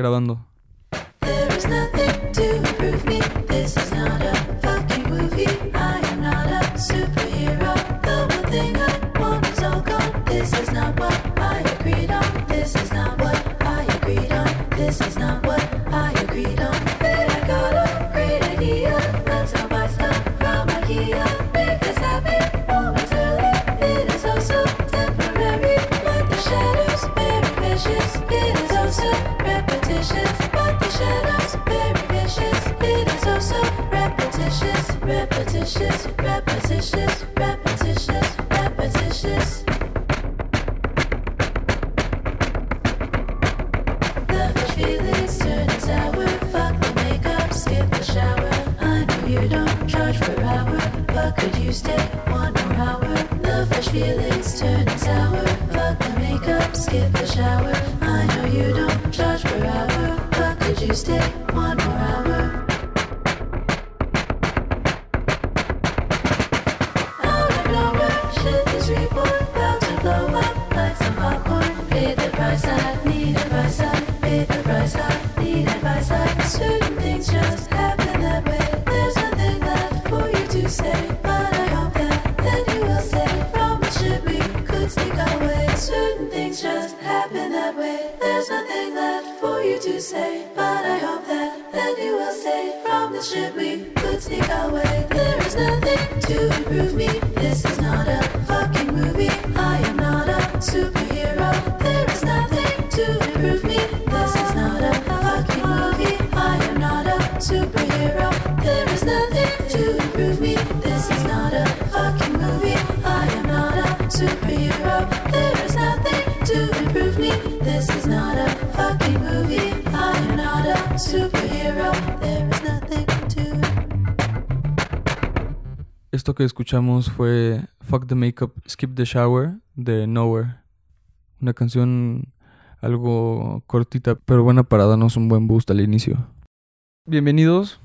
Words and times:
Grabando. 0.00 0.40
Escuchamos 126.70 127.10
fue 127.10 127.64
Fuck 127.80 128.06
the 128.06 128.14
Makeup, 128.14 128.52
Skip 128.68 128.94
the 128.94 129.04
Shower 129.04 129.56
de 129.74 130.06
Nowhere. 130.06 130.58
Una 131.40 131.52
canción 131.52 132.32
algo 132.80 133.64
cortita, 133.66 134.14
pero 134.14 134.44
buena 134.44 134.62
para 134.62 134.86
darnos 134.86 135.16
un 135.16 135.26
buen 135.26 135.48
boost 135.48 135.68
al 135.72 135.80
inicio. 135.80 136.28
Bienvenidos 137.06 137.80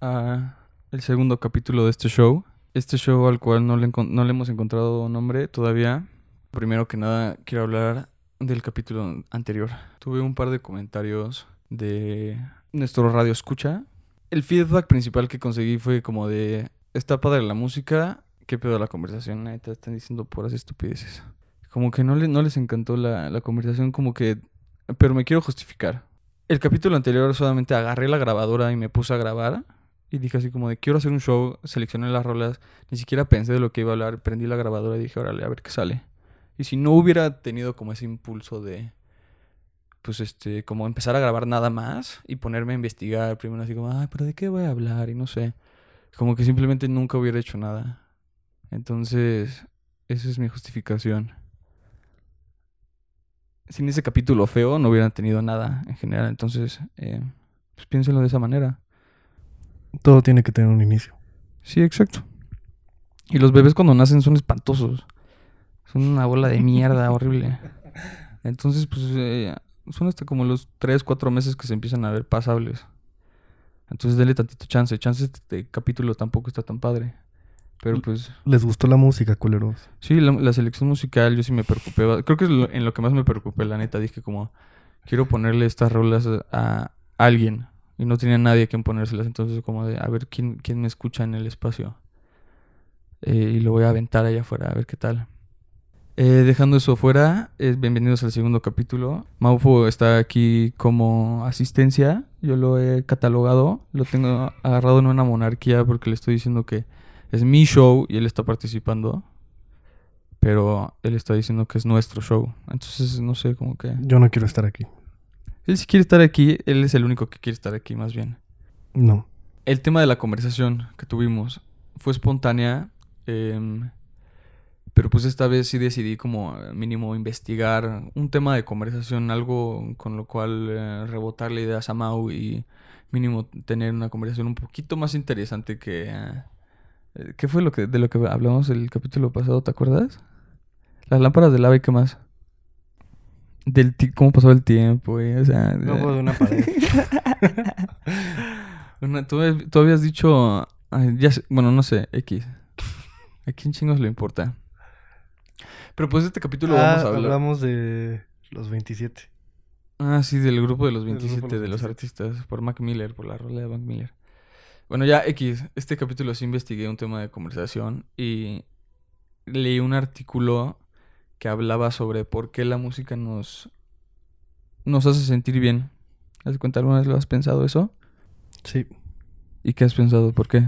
a 0.00 0.54
el 0.92 1.00
segundo 1.00 1.40
capítulo 1.40 1.82
de 1.82 1.90
este 1.90 2.08
show. 2.08 2.44
Este 2.74 2.96
show 2.96 3.26
al 3.26 3.40
cual 3.40 3.66
no 3.66 3.76
le, 3.76 3.90
no 4.06 4.22
le 4.22 4.30
hemos 4.30 4.48
encontrado 4.48 5.08
nombre 5.08 5.48
todavía. 5.48 6.06
Primero 6.52 6.86
que 6.86 6.96
nada, 6.96 7.38
quiero 7.44 7.64
hablar 7.64 8.08
del 8.38 8.62
capítulo 8.62 9.24
anterior. 9.30 9.70
Tuve 9.98 10.20
un 10.20 10.36
par 10.36 10.50
de 10.50 10.60
comentarios 10.60 11.48
de 11.70 12.38
nuestro 12.72 13.10
radio 13.10 13.32
escucha. 13.32 13.82
El 14.30 14.44
feedback 14.44 14.86
principal 14.86 15.26
que 15.26 15.40
conseguí 15.40 15.78
fue 15.78 16.02
como 16.02 16.28
de 16.28 16.68
está 16.94 17.20
padre 17.20 17.42
la 17.42 17.54
música, 17.54 18.22
qué 18.48 18.58
pedo 18.58 18.80
la 18.80 18.88
conversación, 18.88 19.44
neta, 19.44 19.72
están 19.72 19.94
diciendo 19.94 20.26
puras 20.26 20.54
estupideces. 20.54 21.22
Como 21.70 21.92
que 21.92 22.02
no, 22.04 22.16
le- 22.16 22.28
no 22.28 22.42
les 22.42 22.56
encantó 22.56 22.96
la, 22.96 23.30
la 23.30 23.42
conversación, 23.42 23.92
como 23.92 24.14
que... 24.14 24.38
Pero 24.98 25.14
me 25.14 25.24
quiero 25.24 25.42
justificar. 25.42 26.04
El 26.48 26.58
capítulo 26.60 26.96
anterior 26.96 27.34
solamente 27.36 27.74
agarré 27.76 28.08
la 28.08 28.18
grabadora 28.18 28.72
y 28.72 28.76
me 28.76 28.88
puse 28.88 29.14
a 29.14 29.18
grabar. 29.18 29.64
Y 30.10 30.18
dije 30.18 30.38
así 30.38 30.50
como 30.50 30.70
de 30.70 30.78
quiero 30.78 30.98
hacer 30.98 31.12
un 31.12 31.20
show, 31.20 31.58
seleccioné 31.64 32.08
las 32.10 32.24
rolas, 32.26 32.60
ni 32.90 32.98
siquiera 32.98 33.26
pensé 33.28 33.52
de 33.52 33.60
lo 33.60 33.72
que 33.72 33.82
iba 33.82 33.90
a 33.90 33.94
hablar, 33.94 34.22
prendí 34.22 34.46
la 34.48 34.56
grabadora 34.56 34.96
y 34.98 35.00
dije, 35.00 35.20
órale, 35.20 35.44
a 35.44 35.48
ver 35.48 35.62
qué 35.62 35.70
sale. 35.70 36.02
Y 36.58 36.64
si 36.64 36.76
no 36.78 36.92
hubiera 36.92 37.42
tenido 37.42 37.76
como 37.76 37.92
ese 37.92 38.06
impulso 38.06 38.62
de, 38.62 38.92
pues 40.02 40.20
este, 40.20 40.64
como 40.64 40.86
empezar 40.86 41.16
a 41.16 41.20
grabar 41.20 41.46
nada 41.46 41.70
más 41.70 42.20
y 42.26 42.36
ponerme 42.36 42.72
a 42.72 42.76
investigar 42.76 43.36
primero 43.38 43.62
así 43.62 43.74
como, 43.74 43.90
ay, 43.92 44.06
pero 44.10 44.24
¿de 44.24 44.34
qué 44.34 44.48
voy 44.48 44.64
a 44.64 44.70
hablar? 44.70 45.10
Y 45.10 45.14
no 45.14 45.26
sé. 45.26 45.54
Como 46.16 46.36
que 46.36 46.44
simplemente 46.44 46.88
nunca 46.88 47.18
hubiera 47.18 47.38
hecho 47.40 47.58
nada. 47.58 48.00
Entonces, 48.70 49.66
esa 50.08 50.28
es 50.28 50.38
mi 50.38 50.48
justificación. 50.48 51.32
Sin 53.68 53.88
ese 53.88 54.02
capítulo 54.02 54.46
feo 54.46 54.78
no 54.78 54.88
hubieran 54.88 55.10
tenido 55.10 55.42
nada 55.42 55.82
en 55.86 55.96
general. 55.96 56.28
Entonces, 56.28 56.80
eh, 56.96 57.20
pues 57.74 57.86
piénsenlo 57.86 58.20
de 58.20 58.26
esa 58.26 58.38
manera. 58.38 58.80
Todo 60.02 60.22
tiene 60.22 60.42
que 60.42 60.52
tener 60.52 60.70
un 60.70 60.80
inicio. 60.80 61.14
Sí, 61.62 61.82
exacto. 61.82 62.24
Y 63.30 63.38
los 63.38 63.52
bebés 63.52 63.74
cuando 63.74 63.94
nacen 63.94 64.22
son 64.22 64.34
espantosos. 64.34 65.06
Son 65.92 66.02
una 66.02 66.26
bola 66.26 66.48
de 66.48 66.60
mierda 66.60 67.10
horrible. 67.12 67.58
Entonces, 68.44 68.86
pues, 68.86 69.02
eh, 69.14 69.54
son 69.90 70.08
hasta 70.08 70.24
como 70.24 70.44
los 70.44 70.68
3, 70.78 71.04
4 71.04 71.30
meses 71.30 71.56
que 71.56 71.66
se 71.66 71.74
empiezan 71.74 72.04
a 72.04 72.10
ver 72.10 72.26
pasables. 72.26 72.86
Entonces, 73.90 74.18
denle 74.18 74.34
tantito 74.34 74.66
chance. 74.66 74.98
Chance 74.98 75.24
este 75.24 75.66
capítulo 75.66 76.14
tampoco 76.14 76.48
está 76.48 76.62
tan 76.62 76.78
padre. 76.78 77.14
Pero 77.82 78.00
pues, 78.02 78.32
¿Les 78.44 78.64
gustó 78.64 78.86
la 78.88 78.96
música, 78.96 79.36
culeros? 79.36 79.88
sí, 80.00 80.20
la, 80.20 80.32
la 80.32 80.52
selección 80.52 80.88
musical 80.88 81.36
yo 81.36 81.42
sí 81.42 81.52
me 81.52 81.62
preocupé. 81.64 82.24
Creo 82.24 82.36
que 82.36 82.44
es 82.44 82.50
lo- 82.50 82.70
en 82.70 82.84
lo 82.84 82.92
que 82.92 83.02
más 83.02 83.12
me 83.12 83.24
preocupé, 83.24 83.64
la 83.64 83.78
neta. 83.78 83.98
Dije 84.00 84.20
como, 84.22 84.50
quiero 85.04 85.26
ponerle 85.26 85.64
estas 85.66 85.92
rolas 85.92 86.26
a, 86.26 86.42
a 86.52 86.90
alguien. 87.18 87.66
Y 87.96 88.04
no 88.04 88.16
tenía 88.18 88.38
nadie 88.38 88.64
a 88.64 88.66
quien 88.66 88.82
ponérselas. 88.84 89.26
Entonces, 89.26 89.62
como 89.64 89.86
de, 89.86 89.96
a 89.98 90.06
ver 90.08 90.26
quién, 90.28 90.56
quién 90.56 90.80
me 90.80 90.86
escucha 90.88 91.22
en 91.24 91.34
el 91.34 91.46
espacio. 91.46 91.94
Eh, 93.22 93.52
y 93.56 93.60
lo 93.60 93.72
voy 93.72 93.84
a 93.84 93.90
aventar 93.90 94.24
allá 94.24 94.42
afuera, 94.42 94.68
a 94.70 94.74
ver 94.74 94.86
qué 94.86 94.96
tal. 94.96 95.26
Eh, 96.16 96.24
dejando 96.24 96.76
eso 96.78 96.96
fuera, 96.96 97.50
eh, 97.58 97.76
bienvenidos 97.78 98.24
al 98.24 98.32
segundo 98.32 98.60
capítulo. 98.60 99.24
Maufo 99.38 99.86
está 99.86 100.18
aquí 100.18 100.72
como 100.76 101.44
asistencia. 101.46 102.24
Yo 102.42 102.56
lo 102.56 102.78
he 102.80 103.04
catalogado. 103.04 103.80
Lo 103.92 104.04
tengo 104.04 104.52
agarrado 104.64 104.98
en 104.98 105.06
una 105.06 105.22
monarquía 105.22 105.84
porque 105.84 106.10
le 106.10 106.14
estoy 106.14 106.34
diciendo 106.34 106.64
que 106.66 106.84
es 107.30 107.44
mi 107.44 107.64
show 107.64 108.06
y 108.08 108.16
él 108.16 108.26
está 108.26 108.42
participando. 108.42 109.22
Pero 110.40 110.94
él 111.02 111.14
está 111.14 111.34
diciendo 111.34 111.66
que 111.66 111.78
es 111.78 111.86
nuestro 111.86 112.22
show. 112.22 112.54
Entonces, 112.70 113.20
no 113.20 113.34
sé, 113.34 113.56
como 113.56 113.76
que... 113.76 113.96
Yo 114.00 114.20
no 114.20 114.30
quiero 114.30 114.46
estar 114.46 114.64
aquí. 114.64 114.86
Él 115.66 115.76
sí 115.76 115.84
quiere 115.84 116.02
estar 116.02 116.20
aquí. 116.20 116.58
Él 116.64 116.84
es 116.84 116.94
el 116.94 117.04
único 117.04 117.28
que 117.28 117.38
quiere 117.40 117.54
estar 117.54 117.74
aquí, 117.74 117.96
más 117.96 118.14
bien. 118.14 118.36
No. 118.94 119.26
El 119.64 119.80
tema 119.80 120.00
de 120.00 120.06
la 120.06 120.16
conversación 120.16 120.88
que 120.96 121.06
tuvimos 121.06 121.60
fue 121.96 122.12
espontánea, 122.12 122.88
em, 123.26 123.90
pero 124.94 125.10
pues 125.10 125.24
esta 125.24 125.48
vez 125.48 125.68
sí 125.68 125.78
decidí 125.78 126.16
como 126.16 126.56
mínimo 126.72 127.16
investigar 127.16 128.04
un 128.14 128.30
tema 128.30 128.54
de 128.54 128.64
conversación, 128.64 129.30
algo 129.30 129.94
con 129.96 130.16
lo 130.16 130.24
cual 130.24 130.68
eh, 130.70 131.06
rebotarle 131.06 131.62
ideas 131.62 131.90
a 131.90 131.94
Mau 131.94 132.30
y 132.30 132.64
mínimo 133.10 133.46
tener 133.64 133.92
una 133.92 134.08
conversación 134.08 134.46
un 134.46 134.54
poquito 134.54 134.96
más 134.96 135.14
interesante 135.14 135.78
que... 135.78 136.04
eh, 136.08 136.42
¿Qué 137.36 137.48
fue 137.48 137.62
lo 137.62 137.72
que, 137.72 137.86
de 137.86 137.98
lo 137.98 138.08
que 138.10 138.18
hablamos 138.28 138.70
el 138.70 138.90
capítulo 138.90 139.32
pasado, 139.32 139.62
te 139.62 139.70
acuerdas? 139.70 140.20
Las 141.08 141.20
lámparas 141.20 141.52
de 141.52 141.58
lava 141.58 141.76
y 141.76 141.80
qué 141.80 141.90
más. 141.90 142.18
Del 143.66 143.94
ti- 143.94 144.12
cómo 144.12 144.32
pasó 144.32 144.50
el 144.50 144.62
tiempo, 144.62 145.12
güey, 145.12 145.34
o 145.36 145.44
sea... 145.44 145.74
Luego 145.74 146.12
de 146.14 146.20
una 146.20 146.32
pared. 146.32 146.64
Una- 149.00 149.26
tú, 149.26 149.38
tú 149.70 149.78
habías 149.78 150.02
dicho. 150.02 150.66
ay, 150.90 151.16
ya 151.18 151.30
sé- 151.30 151.44
bueno, 151.48 151.70
no 151.72 151.82
sé, 151.82 152.08
X. 152.12 152.46
¿A 153.46 153.52
quién 153.52 153.72
chingos 153.72 154.00
le 154.00 154.08
importa? 154.08 154.54
Pero 155.94 156.08
pues 156.08 156.24
este 156.24 156.40
capítulo 156.40 156.76
Ah, 156.76 156.82
vamos 156.82 157.04
a 157.04 157.08
hablar. 157.08 157.24
hablamos 157.24 157.60
de 157.60 158.22
los 158.50 158.68
27. 158.70 159.22
Ah, 159.98 160.22
sí, 160.22 160.38
del 160.38 160.60
grupo 160.62 160.86
de 160.86 160.92
los 160.92 161.04
Del 161.04 161.14
grupo 161.14 161.26
27 161.26 161.56
de 161.56 161.60
de 161.62 161.68
los 161.68 161.82
los 161.82 161.90
artistas, 161.90 162.44
por 162.46 162.60
Mac 162.60 162.80
Miller, 162.80 163.14
por 163.14 163.26
la 163.26 163.36
rola 163.36 163.60
de 163.60 163.66
Mac 163.68 163.80
Miller. 163.80 164.12
Bueno, 164.88 165.04
ya 165.04 165.22
X, 165.26 165.64
este 165.74 165.98
capítulo 165.98 166.34
sí 166.34 166.46
investigué 166.46 166.88
un 166.88 166.96
tema 166.96 167.20
de 167.20 167.30
conversación 167.30 168.06
y 168.16 168.64
leí 169.44 169.80
un 169.80 169.92
artículo 169.92 170.78
que 171.38 171.48
hablaba 171.48 171.90
sobre 171.90 172.24
por 172.24 172.50
qué 172.50 172.64
la 172.64 172.78
música 172.78 173.14
nos, 173.14 173.70
nos 174.86 175.04
hace 175.04 175.20
sentir 175.20 175.60
bien. 175.60 175.90
¿Has 176.44 176.54
de 176.54 176.58
cuenta 176.58 176.80
alguna 176.80 176.98
vez 176.98 177.06
lo 177.06 177.16
has 177.16 177.26
pensado 177.26 177.66
eso? 177.66 177.92
Sí. 178.64 178.86
¿Y 179.62 179.74
qué 179.74 179.84
has 179.84 179.94
pensado? 179.94 180.32
¿Por 180.32 180.48
qué? 180.48 180.66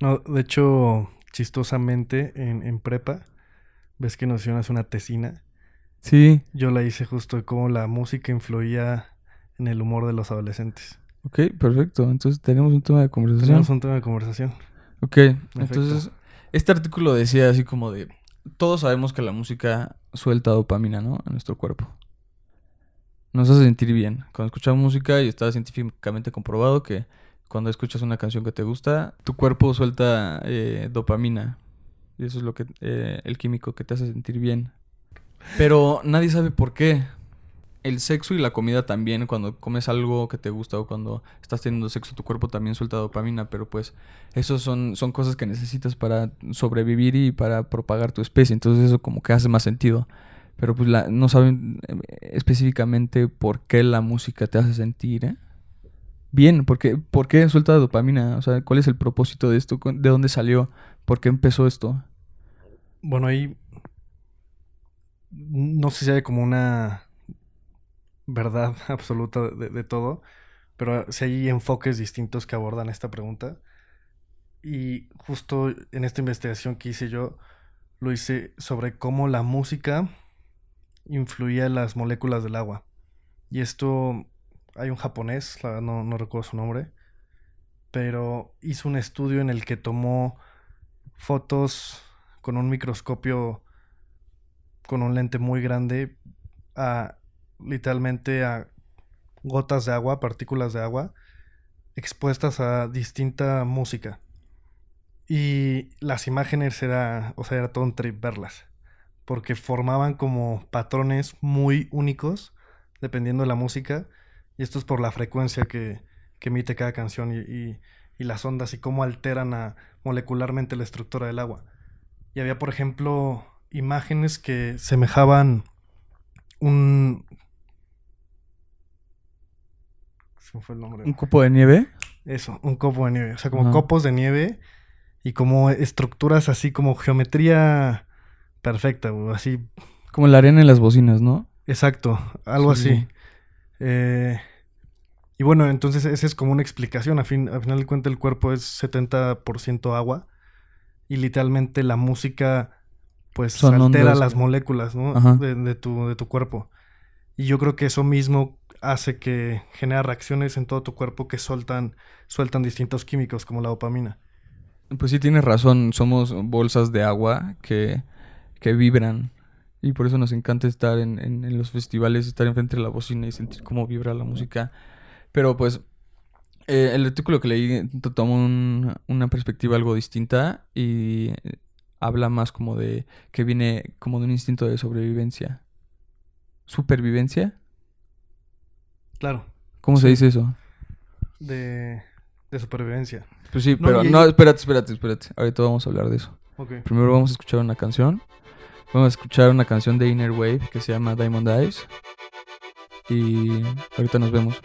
No, 0.00 0.18
de 0.18 0.40
hecho, 0.40 1.08
chistosamente, 1.32 2.32
en, 2.34 2.64
en 2.64 2.80
prepa, 2.80 3.24
ves 3.98 4.16
que 4.16 4.26
nos 4.26 4.40
hicieron 4.40 4.62
una 4.70 4.84
tesina. 4.84 5.44
Sí, 6.00 6.42
Yo 6.52 6.70
la 6.70 6.82
hice 6.82 7.04
justo 7.04 7.36
de 7.36 7.44
cómo 7.44 7.68
la 7.68 7.86
música 7.86 8.32
influía 8.32 9.14
en 9.58 9.68
el 9.68 9.80
humor 9.80 10.06
de 10.06 10.12
los 10.14 10.30
adolescentes. 10.32 10.98
Ok, 11.24 11.58
perfecto. 11.58 12.04
Entonces 12.10 12.40
tenemos 12.40 12.72
un 12.72 12.82
tema 12.82 13.00
de 13.02 13.08
conversación. 13.08 13.48
Tenemos 13.48 13.68
un 13.68 13.80
tema 13.80 13.94
de 13.94 14.00
conversación. 14.00 14.52
Ok, 15.00 15.16
entonces 15.54 16.10
este 16.52 16.72
artículo 16.72 17.14
decía 17.14 17.48
así 17.48 17.64
como 17.64 17.90
de, 17.92 18.08
todos 18.56 18.80
sabemos 18.80 19.12
que 19.12 19.22
la 19.22 19.32
música 19.32 19.96
suelta 20.12 20.50
dopamina, 20.50 21.00
¿no? 21.00 21.18
En 21.26 21.32
nuestro 21.32 21.56
cuerpo. 21.56 21.88
Nos 23.32 23.48
hace 23.48 23.62
sentir 23.62 23.92
bien. 23.92 24.24
Cuando 24.32 24.46
escuchamos 24.46 24.80
música 24.80 25.22
y 25.22 25.28
está 25.28 25.50
científicamente 25.52 26.32
comprobado 26.32 26.82
que 26.82 27.06
cuando 27.48 27.70
escuchas 27.70 28.02
una 28.02 28.16
canción 28.16 28.44
que 28.44 28.52
te 28.52 28.62
gusta, 28.62 29.14
tu 29.24 29.34
cuerpo 29.34 29.72
suelta 29.74 30.40
eh, 30.44 30.88
dopamina. 30.90 31.58
Y 32.18 32.24
eso 32.24 32.38
es 32.38 32.44
lo 32.44 32.54
que 32.54 32.66
eh, 32.80 33.20
el 33.24 33.38
químico 33.38 33.74
que 33.74 33.84
te 33.84 33.94
hace 33.94 34.06
sentir 34.06 34.38
bien. 34.38 34.72
Pero 35.56 36.00
nadie 36.04 36.28
sabe 36.28 36.50
por 36.50 36.74
qué. 36.74 37.04
El 37.82 38.00
sexo 38.00 38.34
y 38.34 38.38
la 38.38 38.52
comida 38.52 38.84
también, 38.84 39.26
cuando 39.26 39.56
comes 39.58 39.88
algo 39.88 40.28
que 40.28 40.36
te 40.36 40.50
gusta 40.50 40.78
o 40.78 40.86
cuando 40.86 41.22
estás 41.40 41.62
teniendo 41.62 41.88
sexo, 41.88 42.14
tu 42.14 42.22
cuerpo 42.22 42.48
también 42.48 42.74
suelta 42.74 42.98
dopamina, 42.98 43.48
pero 43.48 43.70
pues 43.70 43.94
esos 44.34 44.60
son, 44.62 44.96
son 44.96 45.12
cosas 45.12 45.34
que 45.34 45.46
necesitas 45.46 45.96
para 45.96 46.30
sobrevivir 46.50 47.16
y 47.16 47.32
para 47.32 47.70
propagar 47.70 48.12
tu 48.12 48.20
especie. 48.20 48.52
Entonces 48.52 48.84
eso 48.86 48.98
como 49.00 49.22
que 49.22 49.32
hace 49.32 49.48
más 49.48 49.62
sentido. 49.62 50.06
Pero 50.56 50.74
pues 50.74 50.90
la- 50.90 51.08
no 51.08 51.28
saben 51.30 51.80
eh, 51.88 51.96
específicamente 52.32 53.28
por 53.28 53.60
qué 53.60 53.82
la 53.82 54.02
música 54.02 54.46
te 54.46 54.58
hace 54.58 54.74
sentir 54.74 55.24
¿eh? 55.24 55.36
bien. 56.32 56.64
¿Por 56.66 56.78
qué, 56.78 56.98
¿Por 56.98 57.28
qué 57.28 57.48
suelta 57.48 57.74
dopamina? 57.74 58.36
O 58.36 58.42
sea, 58.42 58.60
¿cuál 58.62 58.78
es 58.78 58.88
el 58.88 58.96
propósito 58.96 59.50
de 59.50 59.56
esto? 59.56 59.78
¿De 59.84 60.08
dónde 60.10 60.28
salió? 60.28 60.70
¿Por 61.06 61.20
qué 61.20 61.30
empezó 61.30 61.66
esto? 61.66 62.02
Bueno, 63.02 63.26
ahí 63.28 63.56
no 65.30 65.90
sé 65.90 66.04
si 66.04 66.10
hay 66.10 66.22
como 66.22 66.42
una 66.42 67.02
verdad 68.34 68.74
absoluta 68.88 69.48
de, 69.50 69.84
todo, 69.84 70.22
pero 70.76 71.10
sí 71.12 71.24
hay 71.24 71.48
enfoques 71.48 71.98
distintos 71.98 72.46
que 72.46 72.56
abordan 72.56 72.88
esta 72.88 73.10
pregunta. 73.10 73.58
Y 74.62 75.08
justo 75.16 75.74
en 75.92 76.04
esta 76.04 76.20
investigación 76.20 76.76
que 76.76 76.90
hice 76.90 77.08
yo, 77.08 77.38
lo 77.98 78.12
hice 78.12 78.54
sobre 78.58 78.98
cómo 78.98 79.28
la 79.28 79.42
música 79.42 80.08
influía 81.06 81.66
en 81.66 81.74
las 81.74 81.96
moléculas 81.96 82.44
del 82.44 82.56
agua. 82.56 82.84
Y 83.50 83.60
esto, 83.60 84.26
hay 84.74 84.90
un 84.90 84.96
japonés, 84.96 85.62
la 85.62 85.70
verdad 85.70 85.82
no, 85.82 86.04
no 86.04 86.18
recuerdo 86.18 86.50
su 86.50 86.56
nombre, 86.56 86.92
pero 87.90 88.54
hizo 88.60 88.88
un 88.88 88.96
estudio 88.96 89.40
en 89.40 89.50
el 89.50 89.64
que 89.64 89.76
tomó 89.76 90.38
fotos 91.14 92.02
con 92.40 92.56
un 92.56 92.68
microscopio 92.68 93.62
con 94.86 95.02
un 95.02 95.14
lente 95.14 95.38
muy 95.38 95.62
grande 95.62 96.16
a 96.74 97.19
literalmente 97.64 98.44
a 98.44 98.68
gotas 99.42 99.84
de 99.86 99.92
agua, 99.92 100.20
partículas 100.20 100.72
de 100.72 100.82
agua 100.82 101.14
expuestas 101.96 102.60
a 102.60 102.88
distinta 102.88 103.64
música. 103.64 104.20
Y 105.28 105.90
las 106.00 106.26
imágenes 106.26 106.82
era, 106.82 107.34
o 107.36 107.44
sea, 107.44 107.58
era 107.58 107.72
todo 107.72 107.84
un 107.84 107.94
trip 107.94 108.20
verlas, 108.20 108.64
porque 109.24 109.54
formaban 109.54 110.14
como 110.14 110.66
patrones 110.70 111.36
muy 111.40 111.88
únicos 111.92 112.52
dependiendo 113.00 113.44
de 113.44 113.48
la 113.48 113.54
música, 113.54 114.06
y 114.58 114.62
esto 114.62 114.78
es 114.78 114.84
por 114.84 115.00
la 115.00 115.12
frecuencia 115.12 115.64
que, 115.64 116.00
que 116.38 116.48
emite 116.50 116.74
cada 116.76 116.92
canción 116.92 117.32
y, 117.32 117.38
y- 117.38 117.80
las 118.18 118.44
ondas 118.44 118.74
y 118.74 118.78
cómo 118.78 119.02
alteran 119.02 119.74
molecularmente 120.04 120.76
la 120.76 120.84
estructura 120.84 121.26
del 121.26 121.38
agua. 121.38 121.64
Y 122.34 122.40
había, 122.40 122.58
por 122.58 122.68
ejemplo, 122.68 123.46
imágenes 123.70 124.38
que 124.38 124.78
semejaban 124.78 125.64
un... 126.58 127.24
¿Se 130.50 130.58
me 130.58 130.62
fue 130.62 130.74
el 130.74 130.80
nombre? 130.80 131.04
¿Un 131.04 131.12
copo 131.12 131.42
de 131.42 131.50
nieve? 131.50 131.86
Eso, 132.24 132.58
un 132.62 132.76
copo 132.76 133.06
de 133.06 133.12
nieve. 133.12 133.34
O 133.34 133.38
sea, 133.38 133.50
como 133.50 133.62
Ajá. 133.62 133.72
copos 133.72 134.02
de 134.02 134.12
nieve 134.12 134.58
y 135.22 135.32
como 135.32 135.70
estructuras 135.70 136.48
así 136.48 136.72
como 136.72 136.94
geometría 136.94 138.06
perfecta, 138.62 139.10
güey, 139.10 139.34
así 139.34 139.60
Como 140.12 140.26
la 140.28 140.38
arena 140.38 140.60
en 140.60 140.66
las 140.66 140.80
bocinas, 140.80 141.20
¿no? 141.20 141.46
Exacto, 141.66 142.18
algo 142.44 142.74
Sí, 142.74 142.88
así. 142.88 143.00
sí. 143.00 143.08
Eh, 143.80 144.40
y 145.38 145.42
bueno, 145.44 145.70
entonces 145.70 146.04
esa 146.04 146.26
es 146.26 146.34
como 146.34 146.52
una 146.52 146.62
explicación. 146.62 147.18
A 147.18 147.24
fin, 147.24 147.48
al 147.48 147.62
final 147.62 147.78
de 147.78 147.86
cuentas 147.86 148.12
el 148.12 148.18
cuerpo 148.18 148.52
es 148.52 148.62
70% 148.62 149.94
agua 149.96 150.26
y 151.08 151.16
literalmente 151.16 151.82
la 151.82 151.96
música 151.96 152.72
pues 153.32 153.54
Son 153.54 153.74
altera 153.74 154.12
ondas, 154.12 154.18
las 154.18 154.34
moléculas 154.34 154.94
¿no? 154.94 155.14
De, 155.36 155.54
de 155.54 155.74
tu, 155.74 156.08
de 156.08 156.16
tu 156.16 156.28
cuerpo. 156.28 156.70
Y 157.36 157.46
yo 157.46 157.58
creo 157.58 157.76
que 157.76 157.86
eso 157.86 158.04
mismo 158.04 158.59
hace 158.80 159.18
que 159.18 159.62
genera 159.74 160.02
reacciones 160.02 160.56
en 160.56 160.66
todo 160.66 160.82
tu 160.82 160.94
cuerpo 160.94 161.28
que 161.28 161.38
sueltan, 161.38 161.96
sueltan 162.28 162.62
distintos 162.62 163.04
químicos 163.04 163.44
como 163.46 163.60
la 163.62 163.68
dopamina. 163.70 164.20
Pues 164.98 165.10
sí, 165.12 165.18
tienes 165.20 165.44
razón. 165.44 165.92
Somos 165.92 166.32
bolsas 166.44 166.92
de 166.92 167.02
agua 167.04 167.56
que, 167.62 168.02
que 168.60 168.72
vibran. 168.74 169.32
Y 169.82 169.92
por 169.92 170.06
eso 170.06 170.18
nos 170.18 170.32
encanta 170.32 170.68
estar 170.68 170.98
en, 170.98 171.18
en- 171.20 171.44
en 171.44 171.58
los 171.58 171.70
festivales, 171.70 172.26
estar 172.26 172.46
enfrente 172.46 172.76
de 172.76 172.82
la 172.82 172.88
bocina 172.90 173.26
y 173.26 173.32
sentir 173.32 173.62
cómo 173.62 173.86
vibra 173.86 174.14
la 174.14 174.24
música. 174.24 174.72
Pero 175.32 175.56
pues 175.56 175.80
eh, 176.68 176.92
el 176.94 177.06
artículo 177.06 177.40
que 177.40 177.48
leí 177.48 177.88
to- 178.02 178.12
toma 178.14 178.34
un- 178.34 178.94
una 179.08 179.28
perspectiva 179.28 179.76
algo 179.76 179.94
distinta 179.96 180.66
y 180.74 181.32
habla 182.00 182.28
más 182.30 182.52
como 182.52 182.76
de 182.76 183.06
que 183.32 183.44
viene 183.44 183.94
como 184.00 184.20
de 184.20 184.26
un 184.26 184.32
instinto 184.32 184.66
de 184.68 184.78
sobrevivencia. 184.78 185.62
¿Supervivencia? 186.64 187.60
Claro, 189.20 189.44
¿Cómo 189.82 189.98
se 189.98 190.08
dice 190.08 190.26
eso? 190.26 190.52
de, 191.38 192.02
de 192.50 192.58
supervivencia. 192.58 193.24
Pues 193.52 193.62
sí, 193.64 193.76
No, 193.78 193.86
pero 193.86 194.04
y- 194.04 194.08
no, 194.10 194.24
espérate, 194.24 194.58
espérate, 194.60 194.92
espérate. 194.94 195.28
Ahorita 195.36 195.62
vamos 195.62 195.86
a 195.86 195.90
hablar 195.90 196.08
de 196.08 196.16
eso. 196.16 196.36
Ok. 196.56 196.72
Primero 196.84 197.12
vamos 197.12 197.30
a 197.30 197.34
escuchar 197.34 197.60
una 197.60 197.74
canción. 197.76 198.20
Vamos 198.92 199.06
a 199.06 199.08
escuchar 199.08 199.50
una 199.50 199.64
canción 199.64 199.98
de 199.98 200.08
Inner 200.08 200.30
Wave 200.32 200.60
que 200.72 200.80
se 200.80 200.90
llama 200.92 201.14
Diamond 201.14 201.48
Eyes. 201.48 201.86
Y 203.08 203.62
ahorita 203.96 204.18
nos 204.18 204.30
vemos. 204.32 204.60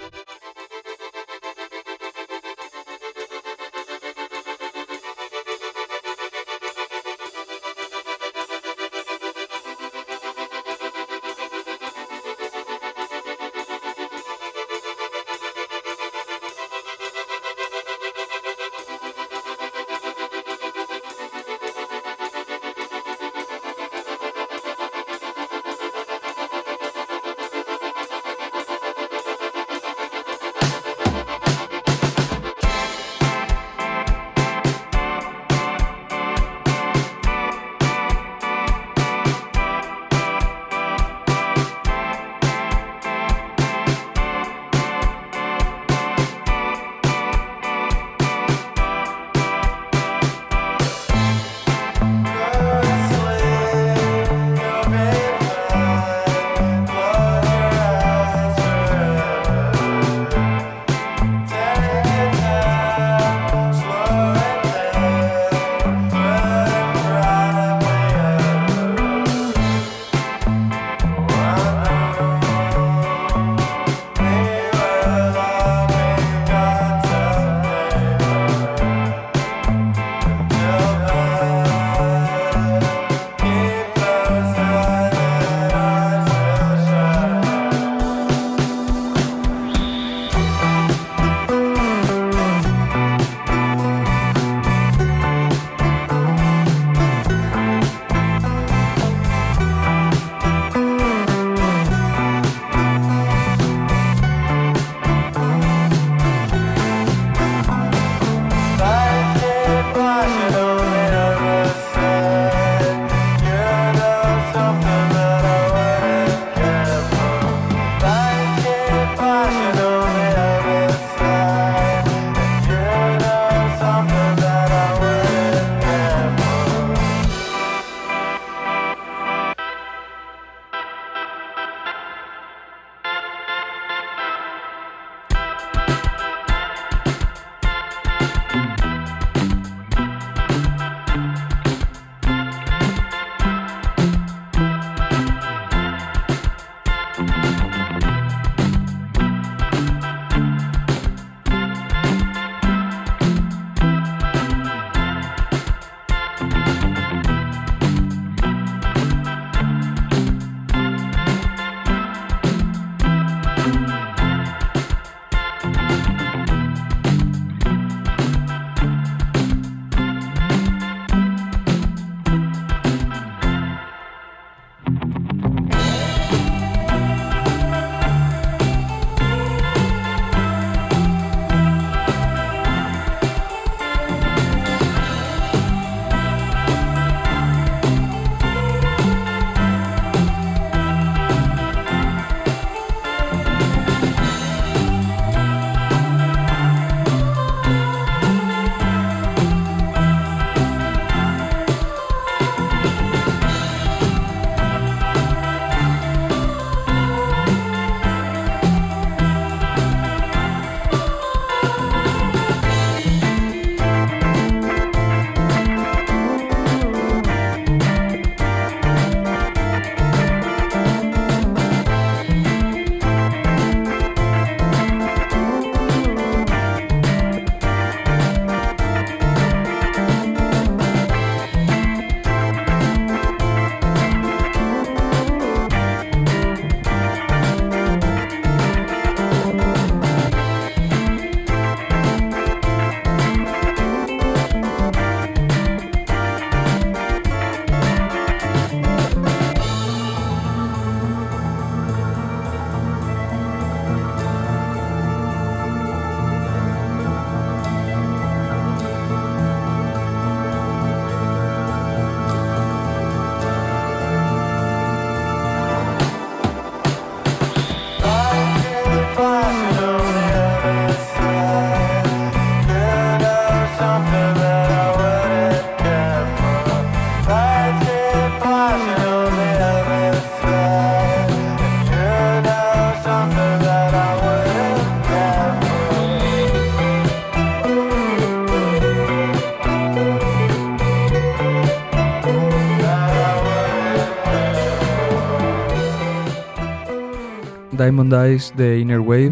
Diamond 297.86 298.12
Eyes 298.16 298.52
de 298.58 298.80
Inner 298.80 299.00
Wave. 299.00 299.32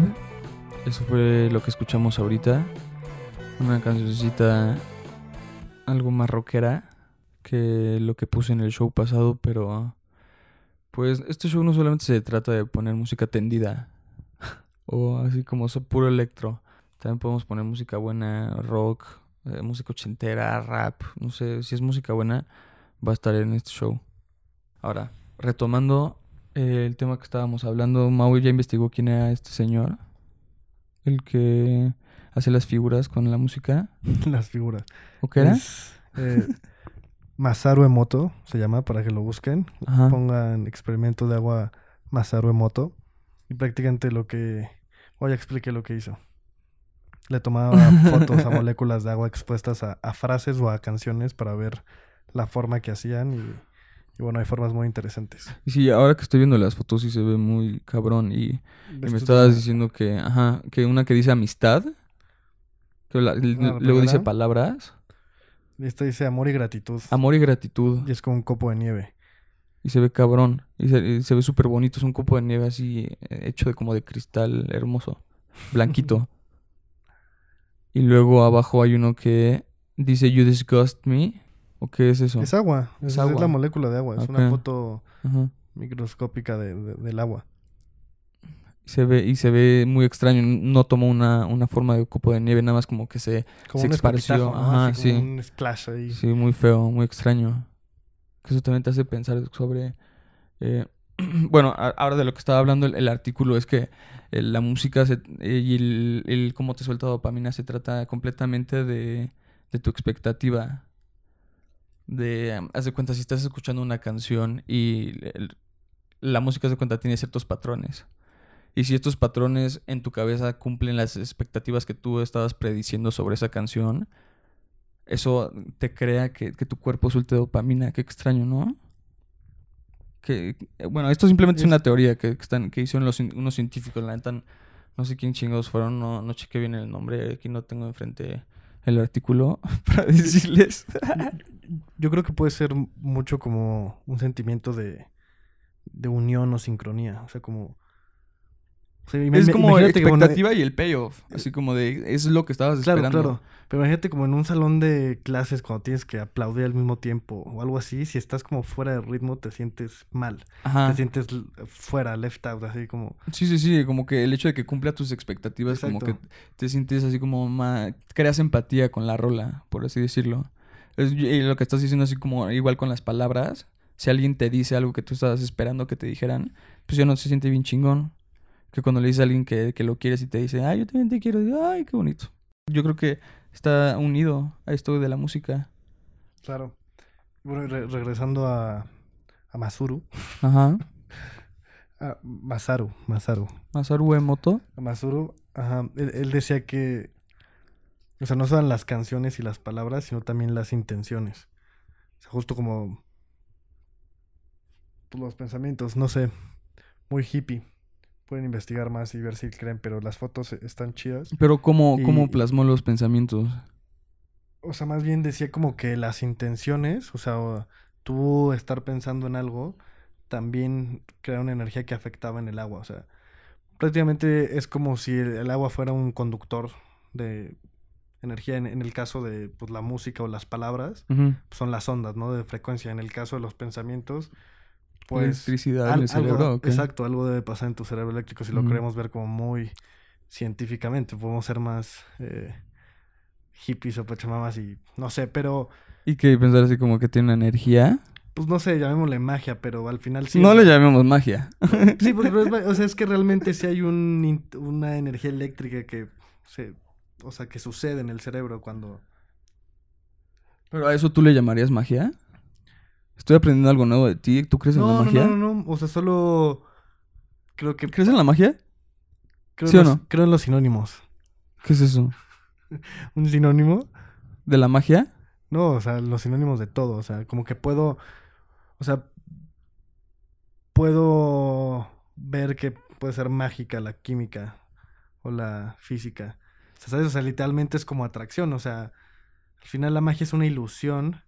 Eso 0.86 1.02
fue 1.06 1.48
lo 1.50 1.60
que 1.60 1.70
escuchamos 1.70 2.20
ahorita. 2.20 2.64
Una 3.58 3.80
cancioncita 3.80 4.76
algo 5.86 6.12
más 6.12 6.30
rockera 6.30 6.88
que 7.42 7.98
lo 8.00 8.14
que 8.14 8.28
puse 8.28 8.52
en 8.52 8.60
el 8.60 8.70
show 8.70 8.92
pasado, 8.92 9.34
pero 9.40 9.96
pues 10.92 11.24
este 11.26 11.48
show 11.48 11.64
no 11.64 11.74
solamente 11.74 12.04
se 12.04 12.20
trata 12.20 12.52
de 12.52 12.64
poner 12.64 12.94
música 12.94 13.26
tendida 13.26 13.88
o 14.86 15.18
así 15.18 15.42
como 15.42 15.68
so- 15.68 15.82
puro 15.82 16.06
electro. 16.06 16.60
También 17.00 17.18
podemos 17.18 17.44
poner 17.44 17.64
música 17.64 17.96
buena, 17.96 18.54
rock, 18.54 19.04
eh, 19.46 19.62
música 19.62 19.90
ochentera, 19.92 20.62
rap. 20.62 21.02
No 21.18 21.30
sé, 21.30 21.64
si 21.64 21.74
es 21.74 21.80
música 21.80 22.12
buena, 22.12 22.46
va 23.04 23.10
a 23.10 23.14
estar 23.14 23.34
en 23.34 23.52
este 23.54 23.72
show. 23.72 23.98
Ahora, 24.80 25.10
retomando 25.38 26.20
eh, 26.54 26.86
el 26.86 26.96
tema 26.96 27.16
que 27.16 27.24
estábamos 27.24 27.64
hablando, 27.64 28.10
Maui 28.10 28.40
ya 28.40 28.50
investigó 28.50 28.90
quién 28.90 29.08
era 29.08 29.32
este 29.32 29.50
señor. 29.50 29.98
El 31.04 31.22
que 31.22 31.92
hace 32.32 32.50
las 32.50 32.66
figuras 32.66 33.08
con 33.08 33.30
la 33.30 33.38
música. 33.38 33.88
Las 34.26 34.50
figuras. 34.50 34.84
¿O 35.20 35.28
qué 35.28 35.40
era? 35.40 35.52
Es, 35.52 35.94
eh, 36.16 36.46
Masaru 37.36 37.84
Emoto 37.84 38.32
se 38.44 38.58
llama 38.58 38.82
para 38.82 39.02
que 39.02 39.10
lo 39.10 39.20
busquen. 39.22 39.66
Ajá. 39.86 40.08
Pongan 40.08 40.66
experimento 40.66 41.28
de 41.28 41.36
agua 41.36 41.72
Masaru 42.10 42.48
Emoto. 42.48 42.92
Y 43.48 43.54
prácticamente 43.54 44.10
lo 44.10 44.26
que. 44.26 44.70
Hoy 45.18 45.32
expliqué 45.32 45.72
lo 45.72 45.82
que 45.82 45.96
hizo. 45.96 46.18
Le 47.28 47.40
tomaba 47.40 47.76
fotos 48.10 48.44
a 48.44 48.50
moléculas 48.50 49.04
de 49.04 49.10
agua 49.10 49.26
expuestas 49.26 49.82
a, 49.82 49.98
a 50.02 50.14
frases 50.14 50.58
o 50.60 50.70
a 50.70 50.78
canciones 50.78 51.34
para 51.34 51.54
ver 51.54 51.84
la 52.32 52.46
forma 52.46 52.80
que 52.80 52.90
hacían. 52.90 53.34
Y, 53.34 53.54
y 54.18 54.22
bueno, 54.22 54.38
hay 54.38 54.44
formas 54.44 54.72
muy 54.72 54.86
interesantes. 54.86 55.52
Y 55.64 55.70
sí, 55.72 55.90
ahora 55.90 56.14
que 56.16 56.22
estoy 56.22 56.38
viendo 56.40 56.56
las 56.58 56.74
fotos 56.74 57.02
sí 57.02 57.10
se 57.10 57.20
ve 57.20 57.36
muy 57.36 57.80
cabrón. 57.84 58.32
Y, 58.32 58.36
y 58.44 58.60
me 59.00 59.06
es 59.08 59.14
estabas 59.14 59.56
diciendo 59.56 59.88
que, 59.88 60.18
ajá, 60.18 60.62
que 60.70 60.86
una 60.86 61.04
que 61.04 61.14
dice 61.14 61.30
amistad. 61.32 61.84
Que 63.08 63.20
la- 63.20 63.32
l- 63.32 63.56
Ah, 63.60 63.72
¿la 63.72 63.78
luego 63.80 64.00
dice 64.00 64.20
palabras. 64.20 64.94
Esta 65.78 66.04
dice 66.04 66.24
amor 66.26 66.48
y 66.48 66.52
gratitud. 66.52 67.02
Amor 67.10 67.34
y 67.34 67.38
gratitud. 67.38 68.06
Y 68.06 68.12
es 68.12 68.22
como 68.22 68.36
un 68.36 68.42
copo 68.42 68.70
de 68.70 68.76
nieve. 68.76 69.14
Y 69.82 69.90
se 69.90 70.00
ve 70.00 70.10
cabrón. 70.10 70.62
Y 70.78 70.88
se, 70.88 70.98
y 71.04 71.22
se 71.22 71.34
ve 71.34 71.42
súper 71.42 71.66
bonito. 71.66 71.98
Es 71.98 72.04
un 72.04 72.12
copo 72.12 72.36
de 72.36 72.42
nieve 72.42 72.66
así 72.66 73.08
eh, 73.28 73.48
hecho 73.48 73.68
de 73.68 73.74
como 73.74 73.92
de 73.94 74.04
cristal 74.04 74.68
hermoso. 74.70 75.20
Blanquito. 75.72 76.28
y 77.92 78.00
luego 78.02 78.44
abajo 78.44 78.82
hay 78.82 78.94
uno 78.94 79.14
que 79.14 79.64
dice 79.96 80.30
You 80.32 80.44
disgust 80.44 81.04
me. 81.06 81.42
¿O 81.84 81.88
qué 81.88 82.08
es 82.08 82.20
eso? 82.22 82.40
Es 82.42 82.54
agua. 82.54 82.88
Es, 83.00 83.08
Es 83.08 83.12
es 83.12 83.18
agua. 83.18 83.40
la 83.42 83.46
molécula 83.46 83.90
de 83.90 83.98
agua. 83.98 84.16
Es 84.22 84.26
una 84.28 84.48
foto 84.48 85.02
Ajá. 85.22 85.50
microscópica 85.74 86.56
de- 86.56 86.74
de- 86.74 86.94
del 86.94 87.18
agua. 87.20 87.44
Se 88.86 89.04
ve, 89.04 89.24
y 89.24 89.36
se 89.36 89.50
ve 89.50 89.84
muy 89.86 90.04
extraño. 90.06 90.40
No 90.42 90.84
tomó 90.84 91.08
una, 91.08 91.44
una 91.46 91.66
forma 91.66 91.96
de 91.96 92.06
copo 92.06 92.32
de 92.32 92.40
nieve, 92.40 92.62
nada 92.62 92.76
más 92.76 92.86
como 92.86 93.06
que 93.06 93.18
se 93.18 93.44
Como 93.70 93.82
Se 93.82 93.88
un 93.88 93.92
Así 93.94 95.10
como 95.12 95.20
sí. 95.20 95.32
un 95.32 95.42
splash 95.42 95.90
ahí. 95.90 96.10
Sí, 96.12 96.26
muy 96.28 96.52
feo, 96.52 96.90
muy 96.90 97.04
extraño. 97.04 97.66
Que 98.42 98.54
eso 98.54 98.62
también 98.62 98.82
te 98.82 98.90
hace 98.90 99.04
pensar 99.04 99.42
sobre... 99.52 99.94
eh, 100.60 100.86
bueno, 101.50 101.74
ahora 101.76 102.16
de 102.16 102.24
lo 102.24 102.32
que 102.32 102.38
estaba 102.38 102.58
hablando 102.58 102.86
el, 102.86 102.94
el 102.94 103.08
artículo 103.08 103.56
es 103.56 103.66
que 103.66 103.90
eh, 104.32 104.42
la 104.42 104.60
música 104.60 105.04
se- 105.06 105.22
eh, 105.40 105.58
y 105.64 105.76
el, 105.76 106.22
el 106.26 106.54
cómo 106.54 106.74
te 106.74 106.84
suelta 106.84 107.06
dopamina 107.06 107.52
se 107.52 107.62
trata 107.62 108.06
completamente 108.06 108.84
de, 108.84 109.30
de 109.72 109.78
tu 109.78 109.90
expectativa. 109.90 110.84
De, 112.06 112.56
um, 112.60 112.68
haz 112.74 112.84
de 112.84 112.92
cuenta, 112.92 113.14
si 113.14 113.20
estás 113.20 113.42
escuchando 113.42 113.80
una 113.82 113.98
canción 113.98 114.62
y 114.66 115.10
el- 115.36 115.56
la 116.20 116.40
música, 116.40 116.66
haz 116.66 116.72
de 116.72 116.76
cuenta, 116.76 116.98
tiene 117.00 117.16
ciertos 117.16 117.44
patrones. 117.44 118.06
Y 118.74 118.84
si 118.84 118.94
estos 118.94 119.16
patrones 119.16 119.82
en 119.86 120.02
tu 120.02 120.10
cabeza 120.10 120.58
cumplen 120.58 120.96
las 120.96 121.16
expectativas 121.16 121.86
que 121.86 121.94
tú 121.94 122.20
estabas 122.20 122.54
prediciendo 122.54 123.10
sobre 123.10 123.34
esa 123.36 123.48
canción, 123.48 124.08
eso 125.06 125.52
te 125.78 125.94
crea 125.94 126.32
que, 126.32 126.52
que 126.52 126.66
tu 126.66 126.76
cuerpo 126.76 127.10
suelte 127.10 127.36
dopamina. 127.36 127.92
Qué 127.92 128.00
extraño, 128.00 128.44
¿no? 128.46 128.74
Que, 130.22 130.56
eh, 130.78 130.86
bueno, 130.86 131.10
esto 131.10 131.28
simplemente 131.28 131.60
es 131.60 131.64
Es- 131.64 131.68
una 131.68 131.78
teoría 131.80 132.16
que, 132.16 132.28
están, 132.28 132.70
que 132.70 132.80
hicieron 132.80 133.04
los, 133.04 133.20
unos 133.20 133.54
científicos. 133.54 134.02
La 134.02 134.16
neta, 134.16 134.32
no 134.96 135.04
sé 135.04 135.16
quién 135.16 135.34
chingados 135.34 135.68
fueron, 135.68 136.00
no, 136.00 136.22
no 136.22 136.32
chequé 136.32 136.58
bien 136.58 136.74
el 136.74 136.90
nombre. 136.90 137.34
Aquí 137.34 137.48
no 137.48 137.62
tengo 137.62 137.86
enfrente 137.86 138.42
el 138.84 139.00
artículo 139.00 139.60
para 139.84 140.04
decirles. 140.06 140.86
Yo 141.96 142.10
creo 142.10 142.22
que 142.22 142.32
puede 142.32 142.50
ser 142.50 142.74
mucho 142.96 143.38
como 143.38 144.02
un 144.06 144.18
sentimiento 144.18 144.72
de, 144.72 145.06
de 145.84 146.08
unión 146.08 146.52
o 146.52 146.58
sincronía. 146.58 147.22
O 147.22 147.28
sea, 147.28 147.40
como. 147.40 147.76
O 149.06 149.10
sea, 149.10 149.22
ima- 149.22 149.36
es 149.38 149.50
como 149.50 149.68
bueno, 149.70 149.86
expectativa 149.86 150.52
y 150.54 150.62
el 150.62 150.74
payoff. 150.74 151.20
Así 151.34 151.50
como 151.50 151.74
de, 151.74 152.14
es 152.14 152.24
lo 152.26 152.44
que 152.44 152.52
estabas 152.52 152.80
Claro, 152.80 153.00
esperando. 153.00 153.22
claro. 153.22 153.40
Pero 153.68 153.82
imagínate 153.82 154.10
como 154.10 154.24
en 154.26 154.34
un 154.34 154.44
salón 154.44 154.78
de 154.78 155.20
clases 155.22 155.62
cuando 155.62 155.82
tienes 155.82 156.04
que 156.04 156.20
aplaudir 156.20 156.64
al 156.66 156.74
mismo 156.74 156.96
tiempo 156.98 157.36
o 157.46 157.62
algo 157.62 157.78
así. 157.78 158.04
Si 158.06 158.18
estás 158.18 158.42
como 158.44 158.62
fuera 158.62 158.92
de 158.92 159.00
ritmo, 159.00 159.36
te 159.36 159.50
sientes 159.50 160.06
mal. 160.12 160.44
Ajá. 160.64 160.90
Te 160.90 160.96
sientes 160.96 161.26
fuera, 161.66 162.16
left 162.16 162.44
out, 162.46 162.62
así 162.64 162.86
como. 162.86 163.16
Sí, 163.32 163.46
sí, 163.46 163.58
sí, 163.58 163.84
como 163.84 164.04
que 164.06 164.22
el 164.22 164.32
hecho 164.32 164.48
de 164.48 164.54
que 164.54 164.64
cumpla 164.66 164.92
tus 164.92 165.12
expectativas, 165.12 165.80
como 165.80 165.98
que 165.98 166.14
te 166.56 166.68
sientes 166.68 167.04
así 167.04 167.18
como 167.18 167.48
ma- 167.48 167.94
creas 168.14 168.38
empatía 168.38 168.90
con 168.92 169.06
la 169.06 169.16
rola, 169.16 169.64
por 169.70 169.84
así 169.84 170.00
decirlo. 170.00 170.50
Es, 170.96 171.12
y 171.12 171.40
lo 171.42 171.56
que 171.56 171.64
estás 171.64 171.80
diciendo 171.80 172.04
así 172.04 172.16
como 172.16 172.50
igual 172.50 172.76
con 172.76 172.88
las 172.88 173.00
palabras, 173.00 173.66
si 173.96 174.10
alguien 174.10 174.36
te 174.36 174.50
dice 174.50 174.76
algo 174.76 174.92
que 174.92 175.02
tú 175.02 175.14
estabas 175.14 175.40
esperando 175.40 175.86
que 175.86 175.96
te 175.96 176.06
dijeran, 176.06 176.52
pues 176.86 176.98
ya 176.98 177.04
no 177.06 177.16
se 177.16 177.28
siente 177.28 177.48
bien 177.50 177.64
chingón. 177.64 178.12
Que 178.74 178.82
cuando 178.82 179.00
le 179.00 179.06
dices 179.06 179.20
a 179.20 179.22
alguien 179.22 179.44
que, 179.44 179.72
que 179.72 179.84
lo 179.84 179.98
quieres 180.00 180.20
y 180.20 180.26
te 180.26 180.38
dice, 180.38 180.64
ay, 180.64 180.80
yo 180.80 180.86
también 180.86 181.08
te 181.08 181.20
quiero, 181.20 181.38
digo, 181.38 181.64
ay, 181.64 181.84
qué 181.84 181.96
bonito. 181.96 182.26
Yo 182.66 182.82
creo 182.82 182.96
que 182.96 183.20
está 183.52 183.96
unido 183.98 184.52
a 184.66 184.72
esto 184.72 184.98
de 184.98 185.08
la 185.08 185.16
música. 185.16 185.70
Claro. 186.42 186.76
Bueno, 187.44 187.68
re- 187.68 187.86
regresando 187.86 188.48
a, 188.48 188.86
a 189.50 189.58
Masuru. 189.58 190.02
Ajá. 190.42 190.76
A 192.00 192.18
Masaru, 192.24 192.90
Masaru. 193.06 193.46
Masaru 193.72 194.14
Emoto. 194.14 194.60
A 194.76 194.80
Masuru, 194.80 195.34
ajá. 195.54 195.88
Él, 195.94 196.10
él 196.12 196.30
decía 196.32 196.66
que. 196.66 197.14
O 198.20 198.26
sea, 198.26 198.34
no 198.34 198.46
solo 198.48 198.66
las 198.66 198.84
canciones 198.84 199.38
y 199.38 199.42
las 199.42 199.60
palabras, 199.60 200.04
sino 200.06 200.20
también 200.20 200.54
las 200.56 200.72
intenciones. 200.72 201.46
O 202.18 202.22
sea, 202.22 202.30
justo 202.32 202.56
como. 202.56 203.04
los 205.12 205.36
pensamientos, 205.36 205.96
no 205.96 206.08
sé. 206.08 206.30
Muy 207.08 207.24
hippie. 207.30 207.62
Pueden 208.26 208.44
investigar 208.44 208.90
más 208.90 209.14
y 209.14 209.20
ver 209.20 209.36
si 209.36 209.50
creen, 209.50 209.78
pero 209.78 210.00
las 210.00 210.18
fotos 210.18 210.52
e- 210.52 210.60
están 210.62 210.94
chidas. 210.94 211.30
Pero 211.38 211.60
¿cómo, 211.60 211.98
cómo 212.04 212.28
plasmó 212.30 212.64
los 212.64 212.82
pensamientos? 212.82 213.48
O 214.60 214.72
sea, 214.72 214.86
más 214.86 215.02
bien 215.02 215.22
decía 215.22 215.50
como 215.50 215.76
que 215.76 215.96
las 215.96 216.22
intenciones, 216.22 217.14
o 217.14 217.18
sea, 217.18 217.66
tú 218.02 218.52
estar 218.52 218.82
pensando 218.82 219.26
en 219.26 219.36
algo, 219.36 219.76
también 220.28 221.02
crea 221.20 221.40
una 221.40 221.52
energía 221.52 221.84
que 221.84 221.94
afectaba 221.94 222.38
en 222.40 222.48
el 222.48 222.58
agua. 222.58 222.80
O 222.80 222.84
sea, 222.84 223.04
prácticamente 223.78 224.56
es 224.56 224.66
como 224.66 224.96
si 224.96 225.12
el, 225.12 225.36
el 225.36 225.50
agua 225.50 225.70
fuera 225.70 225.92
un 225.92 226.12
conductor 226.12 226.70
de 227.12 227.56
energía. 228.22 228.56
En, 228.56 228.66
en 228.66 228.82
el 228.82 228.94
caso 228.94 229.22
de 229.22 229.48
pues, 229.48 229.70
la 229.70 229.82
música 229.82 230.22
o 230.22 230.28
las 230.28 230.46
palabras, 230.46 231.06
son 231.50 231.70
las 231.70 231.88
ondas, 231.88 232.16
¿no? 232.16 232.32
De 232.32 232.44
frecuencia. 232.44 232.90
En 232.90 232.98
el 232.98 233.12
caso 233.12 233.36
de 233.36 233.42
los 233.42 233.54
pensamientos, 233.54 234.30
pues... 235.06 235.24
Electricidad 235.24 235.94
en 235.94 236.02
el 236.02 236.08
cerebro, 236.08 236.54
exacto, 236.64 237.04
algo 237.04 237.26
debe 237.26 237.42
pasar 237.42 237.68
en 237.68 237.74
tu 237.74 237.84
cerebro 237.84 238.10
eléctrico 238.12 238.44
si 238.44 238.52
lo 238.52 238.64
queremos 238.64 238.94
ver 238.94 239.10
como 239.10 239.26
muy 239.26 239.70
científicamente. 240.28 241.16
Podemos 241.16 241.46
ser 241.46 241.60
más 241.60 242.04
eh, 242.20 242.54
hippies 243.52 243.98
o 243.98 244.06
pachamamas 244.06 244.58
y 244.58 244.78
no 244.96 245.10
sé, 245.10 245.26
pero 245.26 245.68
Y 246.06 246.16
que 246.16 246.36
pensar 246.38 246.64
así 246.64 246.78
como 246.78 246.98
que 246.98 247.08
tiene 247.08 247.26
una 247.34 247.34
energía. 247.46 247.98
pues 248.34 248.48
no 248.48 248.58
sé, 248.58 248.78
llamémosle 248.78 249.18
magia, 249.18 249.60
pero 249.60 249.88
al 249.88 249.98
final 250.00 250.28
sí. 250.28 250.40
no 250.40 250.54
le 250.54 250.64
llamemos 250.64 251.04
magia. 251.04 251.50
Sí, 251.98 252.12
porque 252.12 252.42
es, 252.42 252.48
ma- 252.48 252.58
o 252.66 252.74
sea, 252.74 252.84
es 252.84 252.94
que 252.94 253.06
realmente 253.06 253.54
sí 253.54 253.66
hay 253.66 253.82
un, 253.82 254.44
una 254.56 254.96
energía 254.98 255.30
eléctrica 255.30 255.84
que 255.84 256.08
se, 256.46 256.74
o 257.22 257.30
sea, 257.32 257.48
que 257.48 257.58
sucede 257.58 258.00
en 258.00 258.10
el 258.10 258.20
cerebro 258.20 258.60
cuando 258.60 259.00
Pero 260.70 260.86
a 260.86 260.94
eso 260.94 261.10
tú 261.12 261.22
le 261.22 261.32
llamarías 261.32 261.70
magia. 261.70 262.12
Estoy 263.16 263.36
aprendiendo 263.36 263.70
algo 263.70 263.86
nuevo 263.86 264.06
de 264.06 264.16
ti. 264.16 264.44
¿Tú 264.44 264.58
crees 264.58 264.76
en 264.76 264.86
la 264.86 264.92
magia? 264.94 265.24
no, 265.26 265.36
no, 265.36 265.54
no, 265.54 265.64
o 265.66 265.76
sea, 265.76 265.88
solo 265.88 266.62
creo 267.56 267.76
que 267.76 267.88
¿Crees 267.88 268.08
en 268.08 268.16
la 268.16 268.24
magia? 268.24 268.58
creo, 269.54 269.70
¿Sí 269.70 269.76
en 269.76 269.80
o 269.80 269.84
los, 269.84 269.96
no? 269.98 270.06
creo 270.08 270.24
en 270.24 270.30
los 270.30 270.42
sinónimos. 270.42 271.02
¿Qué 271.62 271.72
es 271.72 271.80
eso? 271.80 272.10
Un 273.14 273.28
sinónimo 273.28 273.88
¿De 274.44 274.58
la 274.58 274.68
magia? 274.68 275.12
No, 275.50 275.72
o 275.72 275.80
sea, 275.80 276.00
los 276.00 276.22
sinónimos 276.22 276.58
de 276.58 276.66
todo, 276.66 276.96
o 276.96 277.02
sea, 277.02 277.24
como 277.26 277.44
que 277.44 277.54
puedo, 277.54 277.98
o 278.78 278.84
sea, 278.84 279.04
puedo 280.72 281.90
ver 282.16 282.56
que 282.56 282.72
puede 282.72 283.12
ser 283.12 283.28
mágica 283.28 283.80
la 283.80 283.94
química 283.94 284.58
o 285.22 285.30
la 285.30 285.76
física. 285.78 286.38
O 286.76 286.80
sea, 286.80 286.88
¿sabes? 286.90 287.06
O 287.06 287.10
sea, 287.10 287.22
literalmente 287.22 287.76
es 287.76 287.84
como 287.84 288.04
atracción, 288.04 288.52
o 288.52 288.58
sea, 288.58 288.92
al 289.62 289.68
final 289.68 289.94
la 289.94 290.00
magia 290.00 290.24
es 290.24 290.32
una 290.32 290.46
ilusión 290.46 291.22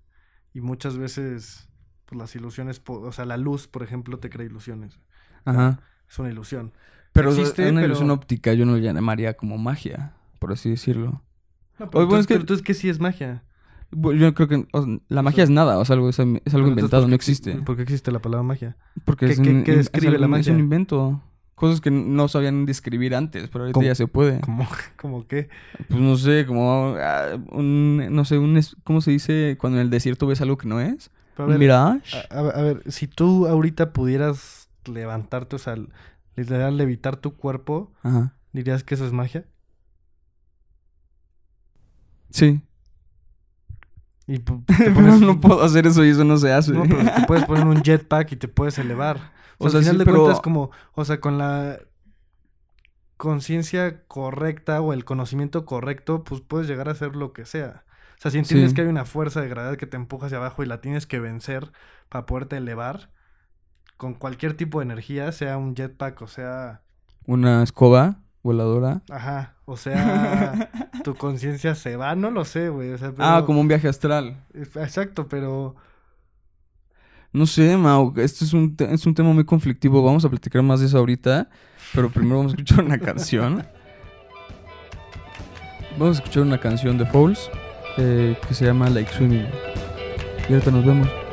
y 0.53 0.61
muchas 0.61 0.99
veces, 0.99 1.66
pues 2.07 2.19
las 2.19 2.35
ilusiones, 2.37 2.81
o 2.87 3.13
sea, 3.13 3.25
la 3.25 3.37
luz, 3.37 3.67
por 3.69 3.83
ejemplo, 3.83 4.19
te 4.19 4.31
crea 4.31 4.47
ilusiones. 4.47 4.99
Ajá. 5.45 5.81
Es 6.09 6.19
una 6.19 6.31
ilusión. 6.31 6.73
Pero 7.13 7.31
existe, 7.31 7.63
una 7.71 7.81
pero- 7.81 7.87
ilusión 7.87 8.11
óptica 8.11 8.53
yo 8.55 8.67
no 8.67 8.73
lo 8.73 8.79
llamaría 8.79 9.35
como 9.37 9.59
magia, 9.59 10.13
por 10.39 10.53
así 10.53 10.71
decirlo. 10.71 11.23
No, 11.79 11.87
Oye, 11.87 11.91
pero 11.93 12.07
bueno, 12.07 12.21
es 12.21 12.31
entonces, 12.31 12.59
que- 12.59 12.65
¿qué 12.65 12.75
sí 12.75 12.89
es 12.89 13.01
magia? 13.01 13.43
Yo 13.93 14.35
creo 14.35 14.49
que 14.49 14.67
o 14.73 14.83
sea, 14.83 14.99
la 15.09 15.23
magia 15.23 15.45
es 15.45 15.51
nada, 15.51 15.79
o 15.79 15.85
sea, 15.85 15.95
algo, 15.95 16.09
es, 16.09 16.19
algo 16.19 16.37
entonces, 16.45 16.69
inventado, 16.69 17.03
¿por 17.05 17.09
no 17.11 17.15
existe. 17.15 17.55
¿Por 17.63 17.77
qué 17.77 17.83
existe 17.83 18.11
la 18.11 18.19
palabra 18.19 18.43
magia? 18.43 18.77
Porque 19.05 19.27
¿Qué- 19.27 19.33
es, 19.33 19.41
qué- 19.41 19.51
un, 19.51 19.63
qué 19.65 19.71
es 19.73 19.77
describe 19.79 20.19
la 20.19 20.27
algo- 20.27 20.37
es 20.37 20.47
un 20.49 20.53
magia? 20.55 20.63
invento. 20.65 21.23
Cosas 21.55 21.81
que 21.81 21.91
no 21.91 22.29
sabían 22.29 22.67
describir 22.67 23.15
antes, 23.15 23.49
pero 23.49 23.65
ahorita 23.65 23.75
¿Cómo? 23.75 23.87
ya 23.87 23.95
se 23.95 24.07
puede. 24.09 24.41
¿Cómo, 24.41 24.67
cómo 25.01 25.27
qué? 25.27 25.49
Pues 25.89 26.01
no 26.01 26.17
sé, 26.17 26.45
como 26.47 26.97
ah, 26.99 27.39
un, 27.53 28.09
no 28.11 28.25
sé, 28.27 28.37
un, 28.39 28.61
¿cómo 28.85 29.01
se 29.01 29.11
dice 29.13 29.57
cuando 29.59 29.79
en 29.79 29.85
el 29.87 29.91
desierto 29.91 30.27
ves 30.27 30.41
algo 30.43 30.59
que 30.59 30.69
no 30.69 30.81
es? 30.81 31.11
Pero 31.37 31.45
a 31.45 31.51
ver, 31.51 31.59
mirage. 31.59 32.17
A, 32.31 32.35
a- 32.39 32.51
a 32.51 32.63
ver, 32.63 32.83
si 32.91 33.07
tú 33.07 33.47
ahorita 33.47 33.93
pudieras 33.93 34.69
levantarte, 34.87 35.57
o 35.57 35.59
sea, 35.59 35.77
literal 36.35 36.77
levitar 36.77 37.17
tu 37.17 37.37
cuerpo, 37.37 37.93
Ajá. 38.03 38.35
¿dirías 38.53 38.83
que 38.85 38.95
eso 38.95 39.07
es 39.07 39.13
magia? 39.13 39.45
Sí. 42.31 42.61
Y 44.27 44.39
Pero 44.41 44.63
pones- 44.95 45.21
no 45.21 45.41
puedo 45.41 45.63
hacer 45.63 45.87
eso 45.87 46.05
y 46.05 46.11
eso 46.11 46.25
no 46.25 46.37
se 46.37 46.53
hace. 46.53 46.73
No, 46.73 46.83
pero 46.83 46.99
te 47.05 47.27
puedes 47.27 47.45
poner 47.45 47.67
un 47.67 47.83
jetpack 47.83 48.33
y 48.33 48.37
te 48.37 48.49
puedes 48.49 48.79
elevar. 48.79 49.35
O, 49.59 49.69
O 49.69 49.71
sea, 49.71 49.71
sea, 49.71 49.79
al 49.79 49.85
final 49.85 49.95
sí, 49.95 49.99
de 50.01 50.05
pero- 50.05 50.25
cuentas, 50.25 50.43
como, 50.43 50.71
o 50.93 51.05
sea, 51.07 51.19
con 51.19 51.39
la 51.39 51.79
conciencia 53.17 54.03
correcta 54.07 54.83
o 54.83 54.93
el 54.93 55.07
conocimiento 55.07 55.65
correcto, 55.65 56.25
pues 56.25 56.43
puedes 56.43 56.69
llegar 56.69 56.91
a 56.91 56.93
hacer 56.93 57.17
lo 57.17 57.33
que 57.33 57.47
sea. 57.47 57.86
O 58.17 58.21
sea, 58.21 58.31
si 58.31 58.39
entiendes 58.39 58.71
Sí. 58.71 58.77
que 58.77 58.83
hay 58.83 58.89
una 58.89 59.05
fuerza 59.05 59.41
de 59.41 59.49
gravedad 59.49 59.77
que 59.77 59.87
te 59.87 59.97
empuja 59.97 60.27
hacia 60.27 60.39
abajo 60.39 60.63
y 60.63 60.67
la 60.67 60.81
tienes 60.81 61.07
que 61.07 61.21
vencer 61.21 61.71
para 62.09 62.27
poderte 62.27 62.57
elevar, 62.57 63.11
con 63.97 64.15
cualquier 64.15 64.55
tipo 64.55 64.81
de 64.81 64.85
energía, 64.85 65.31
sea 65.33 65.57
un 65.59 65.75
jetpack 65.75 66.23
o 66.23 66.27
sea, 66.27 66.83
Una 67.27 67.63
escoba 67.63 68.17
voladora. 68.43 69.03
ajá, 69.11 69.57
o 69.65 69.77
sea, 69.77 70.71
tu 71.05 71.15
conciencia 71.15 71.75
se 71.75 71.97
va, 71.97 72.15
no 72.15 72.31
lo 72.31 72.45
sé, 72.45 72.69
güey. 72.71 72.93
O 72.93 72.99
sea, 72.99 73.13
Ah, 73.19 73.43
como 73.45 73.61
un 73.61 73.69
viaje 73.69 73.89
astral. 73.89 74.45
Exacto, 74.55 75.29
pero 75.29 75.75
No 77.33 77.45
sé, 77.45 77.77
Mau, 77.77 78.15
esto 78.17 78.45
es 78.47 78.53
un, 78.55 78.75
es 78.79 79.05
un 79.07 79.15
tema 79.15 79.31
muy 79.33 79.45
conflictivo. 79.45 80.03
Vamos 80.03 80.25
a 80.25 80.31
platicar 80.31 80.63
más 80.63 80.81
de 80.81 80.87
eso 80.87 80.97
ahorita. 80.99 81.51
Pero 81.93 82.09
primero 82.09 82.39
vamos 82.39 82.53
a 82.53 82.57
escuchar 82.57 82.83
una 82.85 82.99
canción. 82.99 83.67
Vamos 85.99 86.19
a 86.19 86.23
escuchar 86.23 86.43
una 86.45 86.59
canción 86.59 86.97
de 86.99 87.05
Fouls 87.07 87.51
eh, 87.99 88.37
que 88.47 88.55
se 88.55 88.65
llama 88.65 88.89
Like 88.91 89.13
Swimming. 89.13 89.47
Y 90.49 90.53
ahorita 90.53 90.71
nos 90.71 90.85
vemos. 90.85 91.26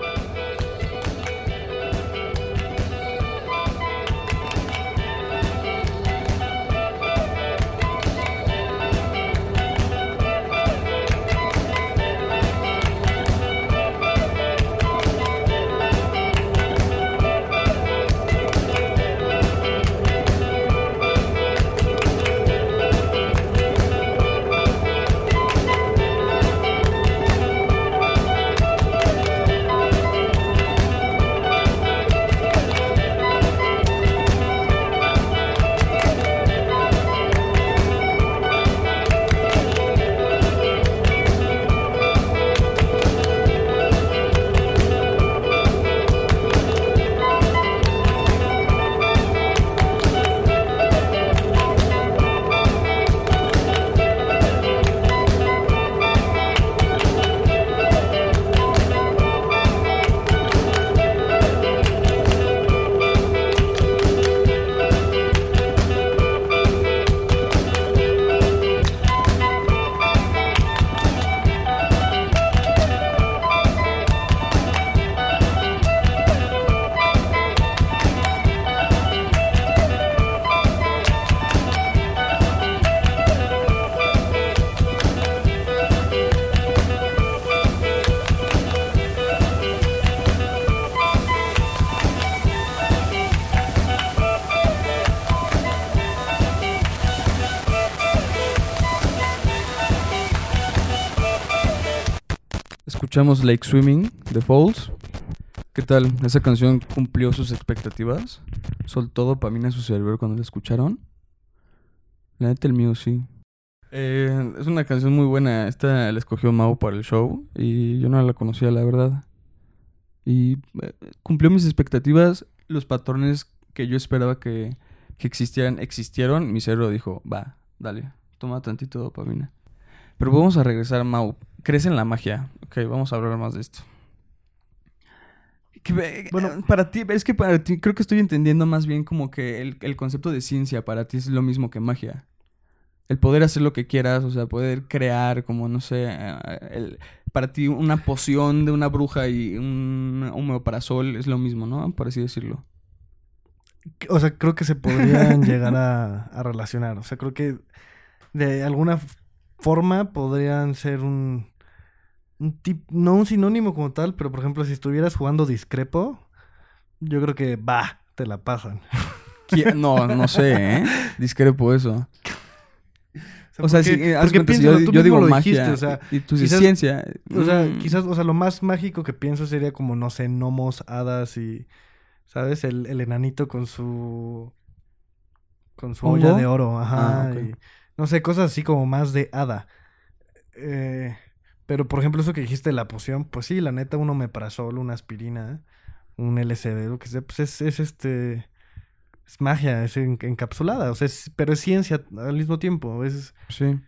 Escuchamos 103.14 103.44
Lake 103.44 103.64
Swimming 103.64 104.10
de 104.32 104.42
Falls. 104.42 104.92
¿Qué 105.72 105.84
tal? 105.84 106.12
¿Esa 106.26 106.40
canción 106.40 106.82
cumplió 106.96 107.32
sus 107.32 107.52
expectativas? 107.52 108.42
¿Soltó 108.86 109.26
dopamina 109.26 109.68
en 109.68 109.72
su 109.72 109.82
cerebro 109.82 110.18
cuando 110.18 110.36
la 110.36 110.42
escucharon? 110.42 111.00
La 112.40 112.48
neta, 112.48 112.68
el 112.68 112.74
mío 112.74 112.96
sí. 112.96 113.24
Eh, 113.92 114.54
es 114.60 114.66
una 114.66 114.84
canción 114.86 115.14
muy 115.14 115.28
buena. 115.28 115.68
Esta 115.68 116.12
la 116.12 116.18
escogió 116.18 116.52
Mau 116.52 116.80
para 116.80 116.96
el 116.96 117.04
show 117.04 117.48
y 117.54 118.00
yo 118.00 118.10
no 118.10 118.20
la 118.20 118.34
conocía, 118.34 118.72
la 118.72 118.84
verdad. 118.84 119.24
Y 120.26 120.54
eh, 120.82 120.94
cumplió 121.22 121.52
mis 121.52 121.66
expectativas. 121.66 122.48
Los 122.68 122.86
patrones 122.88 123.46
que 123.76 123.86
yo 123.86 123.96
esperaba 123.96 124.40
que, 124.40 124.76
que 125.20 125.28
existieran, 125.28 125.78
existieron. 125.78 126.52
Mi 126.52 126.62
cerebro 126.62 126.90
dijo, 126.90 127.22
va, 127.32 127.58
dale, 127.78 128.12
toma 128.40 128.64
tantito 128.64 128.98
dopamina. 128.98 129.52
Pero 130.18 130.32
vamos 130.32 130.58
a 130.58 130.64
regresar, 130.64 131.04
Mau. 131.04 131.36
¿Crees 131.64 131.86
en 131.86 131.96
la 131.96 132.06
magia? 132.06 132.50
Ok, 132.74 132.78
vamos 132.90 133.14
a 133.14 133.18
hablar 133.18 133.38
más 133.38 133.54
de 133.54 133.62
esto. 133.62 133.80
Que 135.84 135.94
ve- 135.94 136.30
Bueno. 136.32 136.48
eh, 136.50 136.62
para 136.68 136.92
ti, 136.92 137.04
es 137.10 137.24
que 137.24 137.34
para 137.34 137.64
ti 137.64 137.80
creo 137.80 137.94
que 137.96 138.04
estoy 138.04 138.20
entendiendo 138.20 138.66
más 138.66 138.86
bien 138.86 139.04
como 139.04 139.30
que 139.32 139.62
el, 139.62 139.78
el 139.82 139.96
concepto 139.96 140.32
de 140.32 140.42
ciencia 140.42 140.86
para 140.86 141.08
ti 141.08 141.18
es 141.18 141.28
lo 141.28 141.42
mismo 141.42 141.70
que 141.70 141.80
magia. 141.80 142.26
El 143.10 143.20
poder 143.20 143.44
hacer 143.44 143.64
lo 143.64 143.74
que 143.74 143.88
quieras, 143.88 144.24
o 144.24 144.32
sea, 144.32 144.48
poder 144.48 144.88
crear 144.88 145.44
como, 145.46 145.70
no 145.70 145.82
sé, 145.82 146.06
eh, 146.10 146.38
el- 146.72 147.00
para 147.32 147.54
ti 147.54 147.68
una 147.68 148.06
poción 148.06 148.66
de 148.66 148.72
una 148.72 148.88
bruja 148.90 149.28
y 149.28 149.58
un 149.58 150.30
homeoparasol 150.34 151.16
es 151.18 151.28
lo 151.28 151.38
mismo, 151.40 151.68
¿no? 151.68 151.94
Por 151.96 152.08
así 152.10 152.22
decirlo. 152.22 152.66
O 154.10 154.20
sea, 154.20 154.38
creo 154.38 154.56
que 154.56 154.66
se 154.66 154.76
podrían 154.76 155.44
llegar 155.46 155.76
a, 155.76 156.26
a 156.28 156.44
relacionar. 156.44 156.98
O 156.98 157.04
sea, 157.04 157.18
creo 157.18 157.34
que 157.34 157.58
de 158.34 158.64
alguna 158.64 159.00
forma 159.60 160.14
podrían 160.14 160.76
ser 160.76 161.02
un, 161.02 161.48
un 162.40 162.58
tip, 162.60 162.84
no 162.92 163.14
un 163.16 163.26
sinónimo 163.26 163.74
como 163.74 163.92
tal, 163.94 164.16
pero 164.16 164.32
por 164.32 164.40
ejemplo, 164.42 164.66
si 164.66 164.74
estuvieras 164.74 165.16
jugando 165.16 165.46
discrepo, 165.46 166.20
yo 167.00 167.22
creo 167.22 167.36
que 167.36 167.56
va, 167.56 168.02
te 168.16 168.26
la 168.26 168.38
pasan. 168.40 168.82
No, 169.76 170.08
no 170.08 170.28
sé, 170.28 170.78
¿eh? 170.78 170.84
Discrepo 171.20 171.76
eso. 171.76 172.08
O 173.60 173.70
sea, 173.70 173.82
porque- 173.82 173.84
si 173.84 173.92
eh, 174.04 174.16
porque 174.20 174.38
cuenta, 174.38 174.54
si 174.54 174.60
piénsalo, 174.62 174.92
yo, 174.92 175.04
digo 175.04 175.22
magia 175.22 175.52
dijiste, 175.52 175.72
o 175.72 175.78
sea, 175.78 176.00
y 176.10 176.20
dices 176.20 176.40
quizás- 176.40 176.60
ciencia. 176.60 177.06
O 177.36 177.44
sea, 177.44 177.66
mm, 177.66 177.78
quizás, 177.78 178.04
o 178.06 178.16
sea, 178.16 178.24
lo 178.24 178.34
más 178.34 178.64
mágico 178.64 179.04
que 179.04 179.14
pienso 179.14 179.46
sería 179.46 179.72
como, 179.72 179.96
no 179.96 180.10
sé, 180.10 180.28
gnomos, 180.28 180.84
hadas 180.88 181.38
y, 181.38 181.68
¿sabes? 182.26 182.64
El, 182.64 182.88
el 182.88 183.00
enanito 183.02 183.48
con 183.48 183.68
su, 183.68 184.52
con 185.76 185.94
su 185.94 186.08
olla 186.08 186.30
¿Hongo? 186.30 186.38
de 186.40 186.46
oro, 186.48 186.80
ajá. 186.80 187.30
Ah, 187.30 187.34
y, 187.36 187.54
no 187.96 188.08
sé, 188.08 188.24
cosas 188.24 188.50
así 188.52 188.64
como 188.64 188.88
más 188.88 189.14
de 189.14 189.30
hada. 189.32 189.68
Eh, 190.56 191.16
pero, 191.74 191.88
por 191.88 191.98
ejemplo, 192.00 192.22
eso 192.22 192.34
que 192.34 192.42
dijiste 192.42 192.70
de 192.70 192.76
la 192.76 192.88
poción, 192.88 193.26
pues 193.26 193.48
sí, 193.48 193.60
la 193.60 193.72
neta, 193.72 193.98
un 193.98 194.08
omeprazol, 194.12 194.78
una 194.78 194.94
aspirina, 194.94 195.64
un 196.18 196.38
LSD, 196.38 196.88
lo 196.88 197.00
que 197.00 197.08
sea, 197.08 197.22
pues 197.24 197.40
es, 197.40 197.62
es 197.62 197.80
este... 197.80 198.48
Es 199.26 199.42
magia, 199.42 199.84
es 199.84 199.98
en- 199.98 200.20
encapsulada, 200.22 200.92
o 200.92 200.96
sea, 200.96 201.06
es- 201.08 201.32
pero 201.36 201.54
es 201.54 201.60
ciencia 201.62 202.04
al 202.16 202.36
mismo 202.36 202.60
tiempo. 202.60 203.04
Es, 203.04 203.34
Sí. 203.50 203.80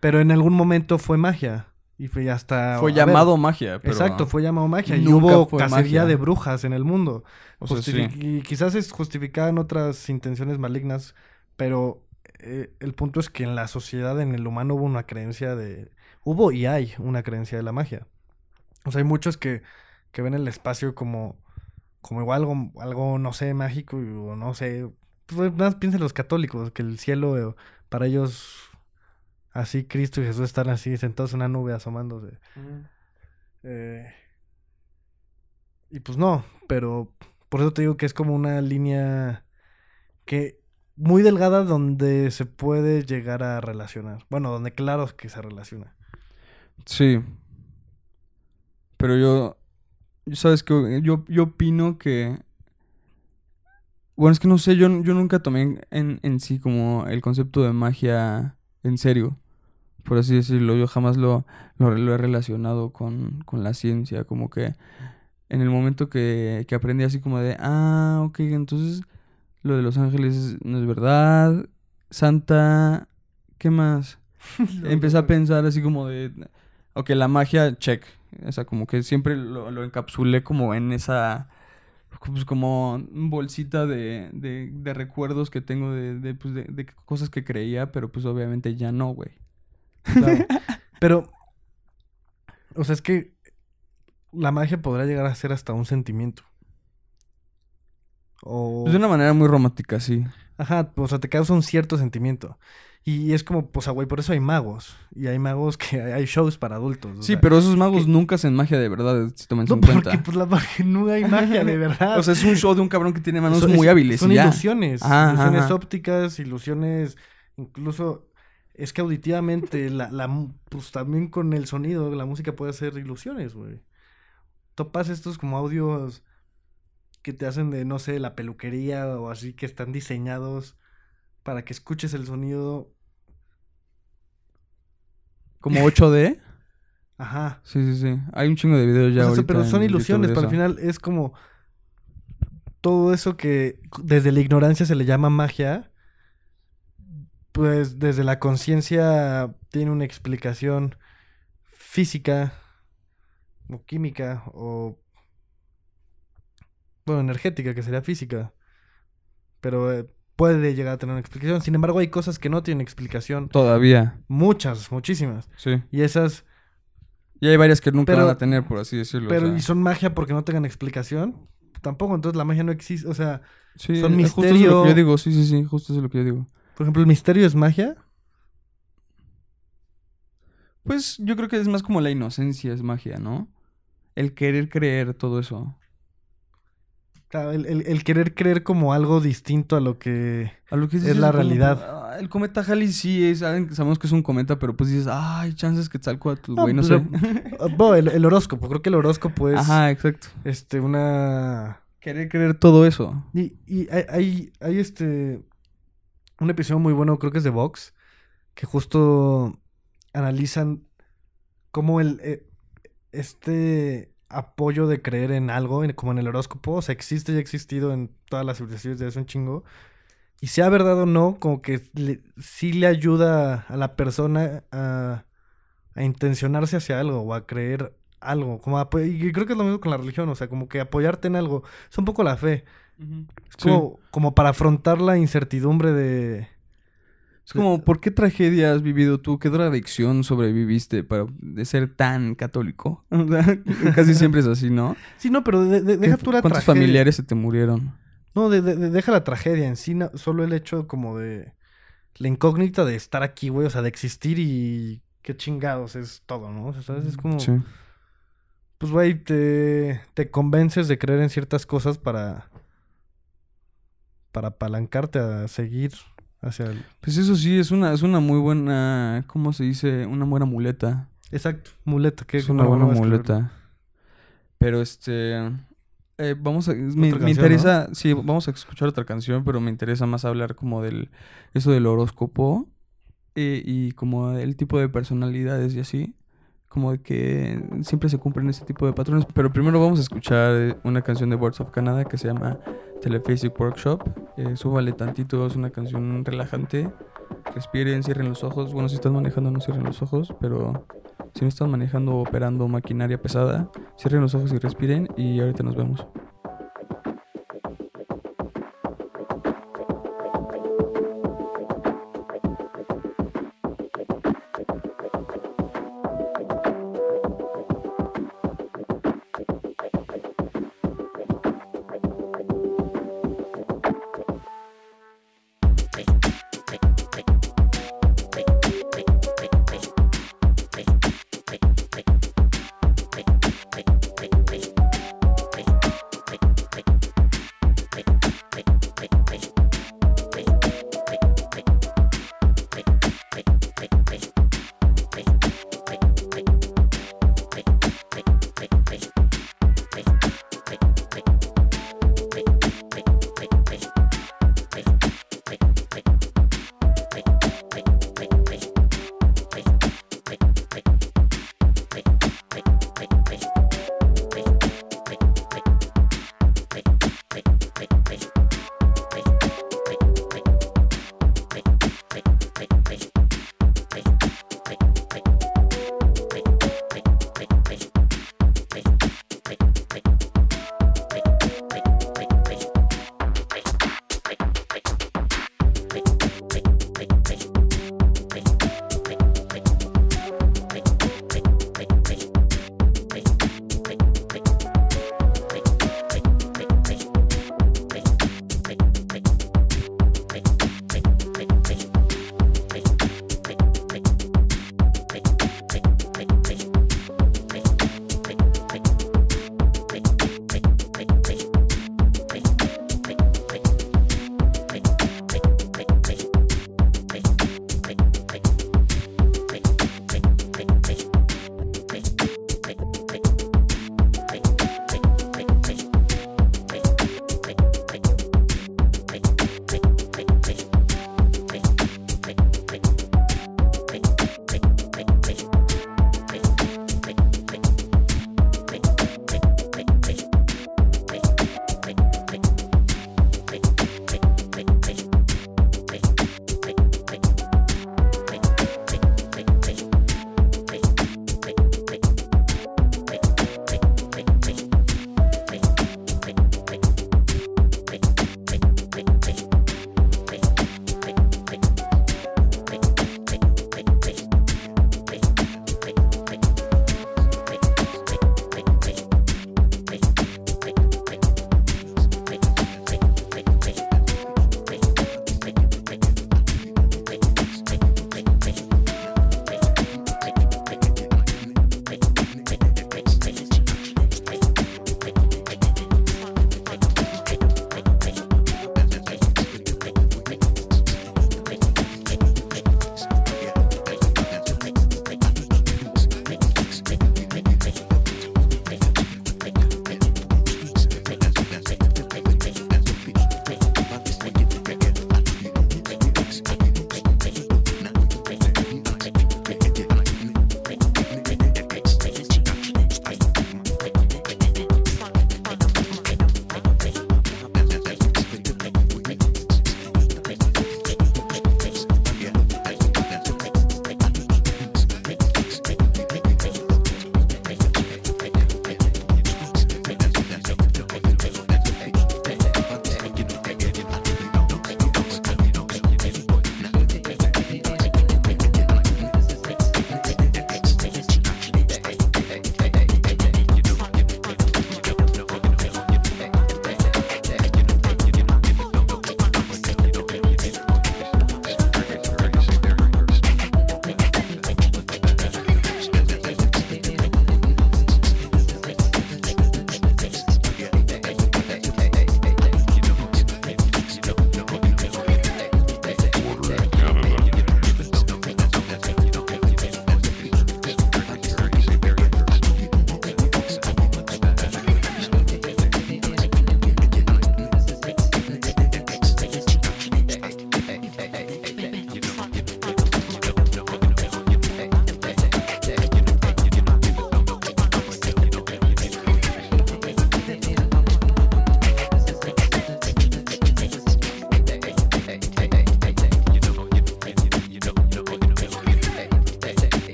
pero 0.00 0.20
en 0.20 0.30
algún 0.32 0.52
momento 0.52 0.98
fue 0.98 1.16
magia. 1.16 1.68
Y 1.96 2.08
fue 2.08 2.30
hasta... 2.30 2.78
Fue 2.78 2.92
ver, 2.92 3.06
llamado 3.06 3.36
magia, 3.38 3.78
pero... 3.78 3.92
Exacto, 3.94 4.26
fue 4.26 4.42
llamado 4.42 4.68
magia. 4.68 4.96
Y 4.96 5.06
hubo 5.08 5.46
cacería 5.48 5.68
magia. 6.02 6.04
de 6.06 6.16
brujas 6.16 6.64
en 6.64 6.74
el 6.74 6.84
mundo. 6.84 7.24
O 7.58 7.66
sea, 7.68 7.80
sí. 7.80 8.06
Y 8.16 8.42
quizás 8.42 8.74
es 8.74 8.90
justificada 8.92 9.48
en 9.48 9.56
otras 9.58 10.08
intenciones 10.10 10.58
malignas, 10.58 11.14
Pero 11.56 12.02
eh, 12.40 12.72
el 12.80 12.92
punto 12.94 13.20
es 13.20 13.30
que 13.30 13.44
en 13.44 13.54
la 13.54 13.66
sociedad, 13.68 14.20
en 14.20 14.34
el 14.34 14.46
humano, 14.46 14.74
hubo 14.74 14.84
una 14.84 15.04
creencia 15.04 15.54
de. 15.56 15.90
Hubo 16.22 16.52
y 16.52 16.66
hay 16.66 16.94
una 16.98 17.22
creencia 17.22 17.56
de 17.58 17.64
la 17.64 17.72
magia. 17.72 18.06
O 18.84 18.90
sea, 18.90 19.00
hay 19.00 19.04
muchos 19.04 19.36
que, 19.36 19.62
que 20.12 20.22
ven 20.22 20.34
el 20.34 20.48
espacio 20.48 20.94
como, 20.94 21.36
como 22.00 22.20
igual 22.20 22.42
algo, 22.42 22.72
algo, 22.80 23.18
no 23.18 23.32
sé, 23.32 23.54
mágico, 23.54 23.96
o 23.96 24.36
no 24.36 24.54
sé. 24.54 24.88
Pues 25.26 25.52
más 25.54 25.76
piensen 25.76 26.00
los 26.00 26.12
católicos, 26.12 26.72
que 26.72 26.82
el 26.82 26.98
cielo, 26.98 27.38
eh, 27.38 27.54
para 27.88 28.06
ellos, 28.06 28.70
así 29.52 29.84
Cristo 29.84 30.20
y 30.20 30.24
Jesús 30.24 30.44
están 30.44 30.68
así 30.68 30.96
sentados 30.96 31.32
en 31.32 31.38
una 31.38 31.48
nube 31.48 31.72
asomándose. 31.72 32.38
Eh, 33.62 34.12
y 35.90 36.00
pues 36.00 36.18
no, 36.18 36.44
pero 36.68 37.12
por 37.48 37.60
eso 37.60 37.72
te 37.72 37.82
digo 37.82 37.96
que 37.96 38.06
es 38.06 38.14
como 38.14 38.34
una 38.34 38.60
línea 38.60 39.44
que 40.24 40.60
muy 40.96 41.22
delgada 41.22 41.64
donde 41.64 42.30
se 42.30 42.46
puede 42.46 43.04
llegar 43.04 43.42
a 43.42 43.60
relacionar. 43.60 44.26
Bueno, 44.30 44.50
donde 44.50 44.72
claro 44.72 45.06
que 45.16 45.28
se 45.28 45.40
relaciona. 45.42 45.96
Sí. 46.86 47.20
Pero 48.96 49.16
yo. 49.16 49.56
¿Sabes 50.32 50.62
qué? 50.62 51.00
Yo, 51.02 51.24
yo 51.28 51.44
opino 51.44 51.98
que. 51.98 52.38
Bueno, 54.16 54.32
es 54.32 54.40
que 54.40 54.48
no 54.48 54.58
sé, 54.58 54.76
yo, 54.76 54.88
yo 55.02 55.14
nunca 55.14 55.38
tomé 55.38 55.62
en, 55.62 55.80
en, 55.90 56.20
en 56.22 56.40
sí 56.40 56.58
como 56.58 57.06
el 57.06 57.22
concepto 57.22 57.62
de 57.62 57.72
magia 57.72 58.56
en 58.82 58.98
serio. 58.98 59.38
Por 60.04 60.18
así 60.18 60.34
decirlo. 60.34 60.76
Yo 60.76 60.86
jamás 60.86 61.16
lo, 61.16 61.46
lo, 61.78 61.94
lo 61.94 62.14
he 62.14 62.18
relacionado 62.18 62.90
con, 62.92 63.42
con 63.46 63.62
la 63.64 63.74
ciencia. 63.74 64.24
Como 64.24 64.50
que 64.50 64.74
en 65.48 65.60
el 65.62 65.70
momento 65.70 66.08
que, 66.08 66.64
que 66.68 66.74
aprendí 66.74 67.04
así 67.04 67.20
como 67.20 67.38
de. 67.40 67.56
Ah, 67.58 68.22
ok, 68.24 68.40
entonces 68.40 69.02
lo 69.62 69.76
de 69.76 69.82
los 69.82 69.98
ángeles 69.98 70.58
no 70.64 70.78
es 70.78 70.86
verdad. 70.86 71.66
Santa. 72.10 73.08
¿Qué 73.58 73.70
más? 73.70 74.18
Empecé 74.84 75.18
a 75.18 75.26
pensar 75.26 75.64
así 75.66 75.82
como 75.82 76.06
de, 76.08 76.32
ok, 77.00 77.10
la 77.10 77.28
magia, 77.28 77.76
check. 77.76 78.04
O 78.46 78.52
sea, 78.52 78.64
como 78.64 78.86
que 78.86 79.02
siempre 79.02 79.36
lo, 79.36 79.70
lo 79.70 79.84
encapsulé 79.84 80.42
como 80.42 80.74
en 80.74 80.92
esa, 80.92 81.48
pues 82.24 82.44
como 82.44 83.00
bolsita 83.10 83.86
de, 83.86 84.30
de, 84.32 84.70
de 84.72 84.94
recuerdos 84.94 85.50
que 85.50 85.60
tengo 85.60 85.92
de, 85.92 86.18
de, 86.18 86.34
pues 86.34 86.54
de, 86.54 86.64
de 86.64 86.86
cosas 87.04 87.30
que 87.30 87.44
creía, 87.44 87.92
pero 87.92 88.10
pues 88.12 88.24
obviamente 88.26 88.76
ya 88.76 88.92
no, 88.92 89.08
güey. 89.08 89.30
Claro. 90.02 90.46
Pero, 91.00 91.32
o 92.74 92.84
sea, 92.84 92.92
es 92.92 93.00
que 93.00 93.32
la 94.32 94.52
magia 94.52 94.82
podrá 94.82 95.06
llegar 95.06 95.24
a 95.24 95.34
ser 95.34 95.50
hasta 95.50 95.72
un 95.72 95.86
sentimiento. 95.86 96.42
O... 98.42 98.82
Pues 98.82 98.92
de 98.92 98.98
una 98.98 99.08
manera 99.08 99.32
muy 99.32 99.48
romántica, 99.48 99.98
sí. 99.98 100.24
Ajá, 100.60 100.92
o 100.96 101.08
sea, 101.08 101.18
te 101.18 101.28
causa 101.28 101.52
un 101.54 101.62
cierto 101.62 101.96
sentimiento. 101.96 102.58
Y 103.02 103.32
es 103.32 103.42
como, 103.44 103.70
pues, 103.70 103.88
ah, 103.88 103.92
güey, 103.92 104.06
por 104.06 104.20
eso 104.20 104.32
hay 104.34 104.40
magos. 104.40 104.94
Y 105.14 105.26
hay 105.26 105.38
magos 105.38 105.78
que 105.78 106.02
hay 106.02 106.26
shows 106.26 106.58
para 106.58 106.76
adultos. 106.76 107.24
Sí, 107.24 107.32
sea, 107.32 107.40
pero 107.40 107.56
esos 107.58 107.76
magos 107.76 108.04
que- 108.04 108.10
nunca 108.10 108.34
hacen 108.34 108.54
magia 108.54 108.78
de 108.78 108.88
verdad, 108.90 109.30
si 109.34 109.46
toman 109.46 109.64
No, 109.66 109.76
en 109.76 109.80
porque 109.80 110.02
cuenta. 110.02 110.22
pues 110.22 110.36
la 110.36 110.44
magia, 110.44 110.84
no 110.84 111.08
hay 111.10 111.24
magia 111.24 111.64
de 111.64 111.76
verdad. 111.78 112.18
O 112.18 112.22
sea, 112.22 112.34
es 112.34 112.44
un 112.44 112.56
show 112.56 112.74
de 112.74 112.82
un 112.82 112.88
cabrón 112.88 113.14
que 113.14 113.20
tiene 113.22 113.40
manos 113.40 113.60
Son- 113.60 113.72
muy 113.74 113.86
es- 113.86 113.90
hábiles 113.90 114.20
Son 114.20 114.30
y 114.30 114.34
ilusiones. 114.38 115.02
Ajá, 115.02 115.32
ilusiones 115.32 115.62
ajá. 115.62 115.74
ópticas, 115.74 116.38
ilusiones, 116.38 117.16
incluso... 117.56 118.26
Es 118.74 118.92
que 118.94 119.00
auditivamente, 119.02 119.90
la, 119.90 120.10
la, 120.10 120.28
pues 120.70 120.90
también 120.90 121.28
con 121.28 121.52
el 121.52 121.66
sonido, 121.66 122.14
la 122.14 122.24
música 122.24 122.54
puede 122.56 122.70
hacer 122.70 122.96
ilusiones, 122.96 123.54
güey. 123.54 123.80
Topas 124.74 125.08
estos 125.10 125.36
como 125.36 125.58
audios 125.58 126.22
que 127.22 127.32
te 127.32 127.46
hacen 127.46 127.70
de, 127.70 127.84
no 127.84 127.98
sé, 127.98 128.18
la 128.18 128.34
peluquería 128.34 129.06
o 129.06 129.30
así, 129.30 129.52
que 129.52 129.66
están 129.66 129.92
diseñados 129.92 130.78
para 131.42 131.64
que 131.64 131.72
escuches 131.72 132.14
el 132.14 132.26
sonido. 132.26 132.92
Como 135.60 135.80
8D. 135.80 136.40
Ajá. 137.18 137.60
Sí, 137.64 137.84
sí, 137.84 138.00
sí. 138.00 138.18
Hay 138.32 138.48
un 138.48 138.56
chingo 138.56 138.78
de 138.78 138.86
videos 138.86 139.14
ya 139.14 139.20
O 139.20 139.24
sea, 139.24 139.28
ahorita 139.30 139.46
pero 139.46 139.64
son 139.64 139.82
ilusiones, 139.82 140.30
pero 140.30 140.40
al 140.40 140.50
final 140.50 140.78
es 140.78 140.98
como 140.98 141.34
todo 142.80 143.12
eso 143.12 143.36
que 143.36 143.78
desde 144.02 144.32
la 144.32 144.40
ignorancia 144.40 144.86
se 144.86 144.94
le 144.94 145.04
llama 145.04 145.28
magia, 145.28 145.90
pues 147.52 147.98
desde 147.98 148.24
la 148.24 148.38
conciencia 148.38 149.54
tiene 149.70 149.90
una 149.90 150.06
explicación 150.06 150.96
física 151.72 152.54
o 153.68 153.84
química 153.84 154.44
o 154.46 154.98
bueno, 157.10 157.20
energética 157.20 157.74
que 157.74 157.82
sería 157.82 158.02
física. 158.02 158.52
Pero 159.60 159.92
eh, 159.92 160.08
puede 160.36 160.74
llegar 160.74 160.94
a 160.94 160.98
tener 160.98 161.12
una 161.12 161.20
explicación. 161.20 161.60
Sin 161.62 161.74
embargo, 161.74 161.98
hay 161.98 162.08
cosas 162.08 162.38
que 162.38 162.48
no 162.48 162.62
tienen 162.62 162.80
explicación. 162.80 163.48
Todavía, 163.48 164.20
Muchas, 164.28 164.90
muchísimas. 164.90 165.50
sí. 165.56 165.82
Y 165.90 166.02
esas 166.02 166.44
Y 167.40 167.48
hay 167.48 167.56
varias 167.56 167.80
que 167.80 167.90
nunca 167.92 168.12
Pero- 168.12 168.26
van 168.26 168.34
a 168.34 168.38
tener, 168.38 168.64
por 168.66 168.78
así 168.78 168.96
decirlo. 168.96 169.28
o 169.28 169.30
Pero, 169.30 169.48
sea. 169.48 169.56
¿y 169.56 169.60
son 169.60 169.82
magia 169.82 170.14
porque 170.14 170.32
no 170.34 170.44
tengan 170.44 170.64
explicación? 170.64 171.48
Tampoco, 171.82 172.14
entonces 172.14 172.36
la 172.36 172.44
magia 172.44 172.62
no 172.64 172.72
existe. 172.72 173.08
O 173.08 173.14
sea, 173.14 173.40
Sí, 173.76 174.00
son 174.00 174.12
eh, 174.18 174.24
Justo 174.24 174.42
eso 174.42 174.54
es 174.54 174.60
lo 174.60 174.66
misterio. 174.66 174.82
que 174.82 174.88
yo 174.90 174.94
digo, 174.94 175.16
sí, 175.18 175.32
sí, 175.32 175.46
sí, 175.46 175.64
justo 175.64 175.92
eso 175.92 176.00
es 176.00 176.02
lo 176.02 176.10
que 176.10 176.18
yo 176.18 176.24
digo. 176.24 176.46
por 176.74 176.84
ejemplo, 176.84 177.00
el 177.02 177.06
misterio 177.08 177.46
es 177.46 177.54
magia. 177.54 177.96
Pues 180.84 181.16
yo 181.18 181.36
creo 181.36 181.48
que 181.48 181.56
es 181.58 181.68
más 181.68 181.82
como 181.82 182.00
la 182.00 182.10
inocencia, 182.10 182.72
es 182.72 182.82
magia, 182.82 183.18
¿no? 183.18 183.48
El 184.14 184.34
querer 184.34 184.68
creer 184.68 185.14
todo 185.14 185.38
eso. 185.38 185.76
Claro, 187.30 187.52
el, 187.52 187.64
el- 187.66 187.86
el 187.86 188.02
querer 188.04 188.34
creer 188.34 188.64
como 188.64 188.92
algo 188.92 189.20
distinto 189.20 189.76
a 189.76 189.80
lo 189.80 189.98
que. 190.00 190.50
A 190.68 190.74
lo 190.76 190.88
que 190.88 190.96
Es 190.96 191.16
la 191.16 191.28
como, 191.28 191.32
realidad. 191.42 191.80
ah, 192.12 192.16
el 192.18 192.28
cometa 192.28 192.60
Halley 192.62 192.92
sí 192.92 193.24
es, 193.24 193.38
sabemos 193.38 193.98
que 194.00 194.08
es 194.08 194.12
un 194.12 194.22
cometa, 194.24 194.58
pero 194.58 194.76
pues 194.76 194.90
dices, 194.90 195.06
ay, 195.08 195.54
chances 195.54 195.88
que 195.88 195.98
Quetzalcóatl, 195.98 196.54
No, 196.54 196.62
güey, 196.62 196.74
no, 196.74 196.82
pero- 196.82 196.98
sé. 197.00 197.76
Bueno, 197.76 197.94
el, 197.94 198.08
el 198.08 198.24
horóscopo. 198.24 198.68
Creo 198.68 198.82
que 198.82 198.88
el 198.88 198.96
horóscopo 198.96 199.48
es 199.48 199.60
Ajá, 199.60 199.90
exacto. 199.92 200.26
este 200.44 200.80
una. 200.80 201.80
Querer 202.00 202.28
creer 202.28 202.54
todo 202.54 202.84
eso. 202.84 203.24
Y, 203.32 203.52
y 203.66 203.88
hay, 203.92 204.04
hay, 204.08 204.52
hay, 204.60 204.78
este. 204.78 205.40
Un 206.40 206.50
episodio 206.50 206.78
muy 206.80 206.94
bueno, 206.94 207.18
creo 207.18 207.30
que 207.30 207.38
es 207.38 207.44
de 207.44 207.50
Vox. 207.50 207.94
Que 208.54 208.66
justo 208.66 209.60
analizan 210.12 210.82
cómo 211.70 212.00
el. 212.00 212.18
eh, 212.24 212.46
este 213.12 214.12
apoyo 214.30 214.86
de 214.86 215.02
creer 215.02 215.32
en 215.32 215.50
algo, 215.50 215.84
en- 215.84 215.92
como 215.92 216.12
en 216.12 216.18
el 216.18 216.28
horóscopo, 216.28 216.72
o 216.74 216.82
sea, 216.82 216.92
existe 216.94 217.32
y 217.32 217.36
ha 217.36 217.40
existido 217.40 217.92
en 217.92 218.10
todas 218.30 218.46
las 218.46 218.56
civilizaciones 218.58 218.98
de 218.98 219.06
hace 219.08 219.18
un 219.18 219.26
chingo. 219.26 219.64
Y 220.40 220.46
sea 220.46 220.68
verdad 220.70 220.98
o 221.02 221.06
no, 221.06 221.36
como 221.38 221.60
que 221.60 221.82
le- 221.94 222.22
sí 222.38 222.72
le 222.72 222.86
ayuda 222.86 223.66
a 223.68 223.76
la 223.76 223.94
persona 223.96 224.64
a, 224.72 225.24
a 225.94 226.02
intencionarse 226.02 226.76
hacia 226.78 226.98
algo 227.00 227.20
o 227.20 227.34
a 227.34 227.46
creer 227.46 227.94
algo. 228.20 228.58
Como 228.60 228.80
y 229.04 229.32
creo 229.32 229.46
que 229.46 229.52
es 229.52 229.58
lo 229.58 229.64
mismo 229.64 229.80
con 229.80 229.90
la 229.90 229.96
religión, 229.98 230.28
o 230.30 230.34
sea, 230.34 230.48
como 230.48 230.68
que 230.68 230.80
apoyarte 230.80 231.28
en 231.28 231.36
algo. 231.36 231.62
Es 231.90 231.98
un 231.98 232.04
poco 232.06 232.22
la 232.22 232.36
fe. 232.36 232.64
Es 232.98 233.06
Sí. 233.58 233.68
como, 233.68 233.98
como 234.10 234.34
para 234.34 234.50
afrontar 234.50 235.00
la 235.00 235.18
incertidumbre 235.18 235.92
de... 235.92 236.48
Es 237.50 237.54
como, 237.54 237.82
¿por 237.82 237.98
qué 238.00 238.12
tragedia 238.12 238.72
has 238.72 238.80
vivido 238.80 239.18
tú? 239.20 239.40
¿Qué 239.40 239.48
drogadicción 239.50 240.22
sobreviviste 240.22 241.02
para 241.02 241.26
de 241.40 241.64
ser 241.64 241.92
tan 241.92 242.36
católico? 242.36 243.04
Casi 243.96 244.14
siempre 244.14 244.40
es 244.40 244.46
así, 244.46 244.70
¿no? 244.70 244.94
Sí, 245.16 245.30
no, 245.30 245.42
pero 245.42 245.64
de- 245.64 245.80
de- 245.80 245.96
deja 245.96 246.16
¿Qué- 246.16 246.22
tú 246.22 246.30
la 246.30 246.42
¿Cuántos 246.42 246.62
tragedia. 246.64 246.80
familiares 246.82 247.16
se 247.16 247.24
te 247.24 247.34
murieron? 247.34 247.92
No, 248.36 248.50
de- 248.50 248.62
de- 248.62 248.76
de- 248.76 248.90
deja 248.90 249.10
la 249.10 249.24
tragedia 249.24 249.66
en 249.66 249.74
sí, 249.74 249.94
no- 249.94 250.12
solo 250.14 250.44
el 250.44 250.52
hecho 250.52 250.86
como 250.86 251.18
de... 251.18 251.54
La 252.18 252.28
incógnita 252.28 252.84
de 252.84 252.94
estar 252.94 253.24
aquí, 253.24 253.48
güey, 253.48 253.66
o 253.66 253.70
sea, 253.70 253.82
de 253.82 253.88
existir 253.88 254.38
y... 254.38 255.02
Qué 255.22 255.36
chingados 255.36 255.96
es 255.96 256.22
todo, 256.26 256.52
¿no? 256.52 256.66
O 256.66 256.72
sea, 256.72 256.82
¿sabes? 256.82 257.04
Es 257.06 257.16
como... 257.16 257.40
Sí. 257.40 257.50
Pues, 258.78 258.92
güey, 258.92 259.14
te, 259.24 260.00
te 260.14 260.30
convences 260.30 260.86
de 260.86 260.98
creer 260.98 261.18
en 261.20 261.30
ciertas 261.30 261.66
cosas 261.66 261.98
para... 261.98 262.48
Para 264.32 264.48
apalancarte 264.48 265.18
a 265.18 265.48
seguir 265.48 265.90
hacia 266.42 266.66
el... 266.66 266.84
Pues 267.00 267.16
eso 267.16 267.34
sí, 267.36 267.58
es 267.58 267.70
una, 267.70 267.92
es 267.92 268.02
una 268.02 268.20
muy 268.20 268.38
buena, 268.38 269.24
¿cómo 269.26 269.52
se 269.52 269.64
dice? 269.64 270.06
Una 270.06 270.24
buena 270.24 270.46
muleta. 270.46 271.08
Exacto, 271.30 271.70
muleta. 271.84 272.24
Que 272.24 272.38
Es 272.38 272.48
una 272.48 272.64
buena 272.64 272.86
muleta. 272.86 273.52
Pero 274.58 274.80
este... 274.82 275.36
eh, 276.18 276.34
vamos 276.38 276.68
a... 276.68 276.74
Me, 276.74 277.14
me 277.14 277.30
interesa... 277.30 277.88
Sí, 277.94 278.12
vamos 278.12 278.48
a 278.48 278.50
escuchar 278.52 278.88
otra 278.88 279.04
canción, 279.04 279.44
pero 279.44 279.60
me 279.60 279.70
interesa 279.70 280.06
más 280.06 280.24
hablar 280.24 280.54
como 280.54 280.82
del... 280.82 281.10
Eso 281.54 281.70
del 281.72 281.86
horóscopo. 281.86 282.68
eh, 283.34 283.62
y 283.64 283.92
como 283.92 284.32
el 284.32 284.56
tipo 284.56 284.78
de 284.78 284.88
personalidades 284.88 285.74
y 285.74 285.80
así. 285.80 286.14
Como 286.70 286.92
de 286.92 287.02
que 287.02 287.60
siempre 287.82 288.08
se 288.08 288.16
cumplen 288.16 288.48
ese 288.48 288.64
tipo 288.64 288.86
de 288.86 288.92
patrones. 288.92 289.26
Pero 289.34 289.52
primero 289.52 289.80
vamos 289.80 289.98
a 289.98 290.02
escuchar 290.02 290.54
eh, 290.54 290.76
una 290.84 291.02
canción 291.02 291.28
de 291.28 291.36
Birds 291.36 291.60
of 291.60 291.70
Canada 291.70 292.04
que 292.04 292.16
se 292.16 292.28
llama 292.28 292.58
Telephasic 293.02 293.58
Workshop. 293.58 294.08
Eh, 294.36 294.56
súbale 294.56 294.92
tantito, 294.92 295.44
es 295.46 295.56
una 295.56 295.70
canción 295.70 296.24
relajante. 296.24 296.88
Respiren, 297.54 298.04
cierren 298.04 298.28
los 298.28 298.44
ojos. 298.44 298.72
Bueno, 298.72 298.88
si 298.88 298.94
están 298.94 299.14
manejando, 299.14 299.50
no 299.50 299.60
cierren 299.60 299.82
los 299.82 300.00
ojos. 300.00 300.32
Pero 300.40 300.86
si 301.34 301.42
no 301.42 301.48
están 301.48 301.72
manejando 301.72 302.14
o 302.14 302.22
operando 302.22 302.68
maquinaria 302.68 303.20
pesada, 303.20 303.68
cierren 303.98 304.22
los 304.22 304.34
ojos 304.36 304.52
y 304.52 304.58
respiren. 304.58 305.08
Y 305.16 305.40
ahorita 305.40 305.64
nos 305.64 305.74
vemos. 305.74 306.06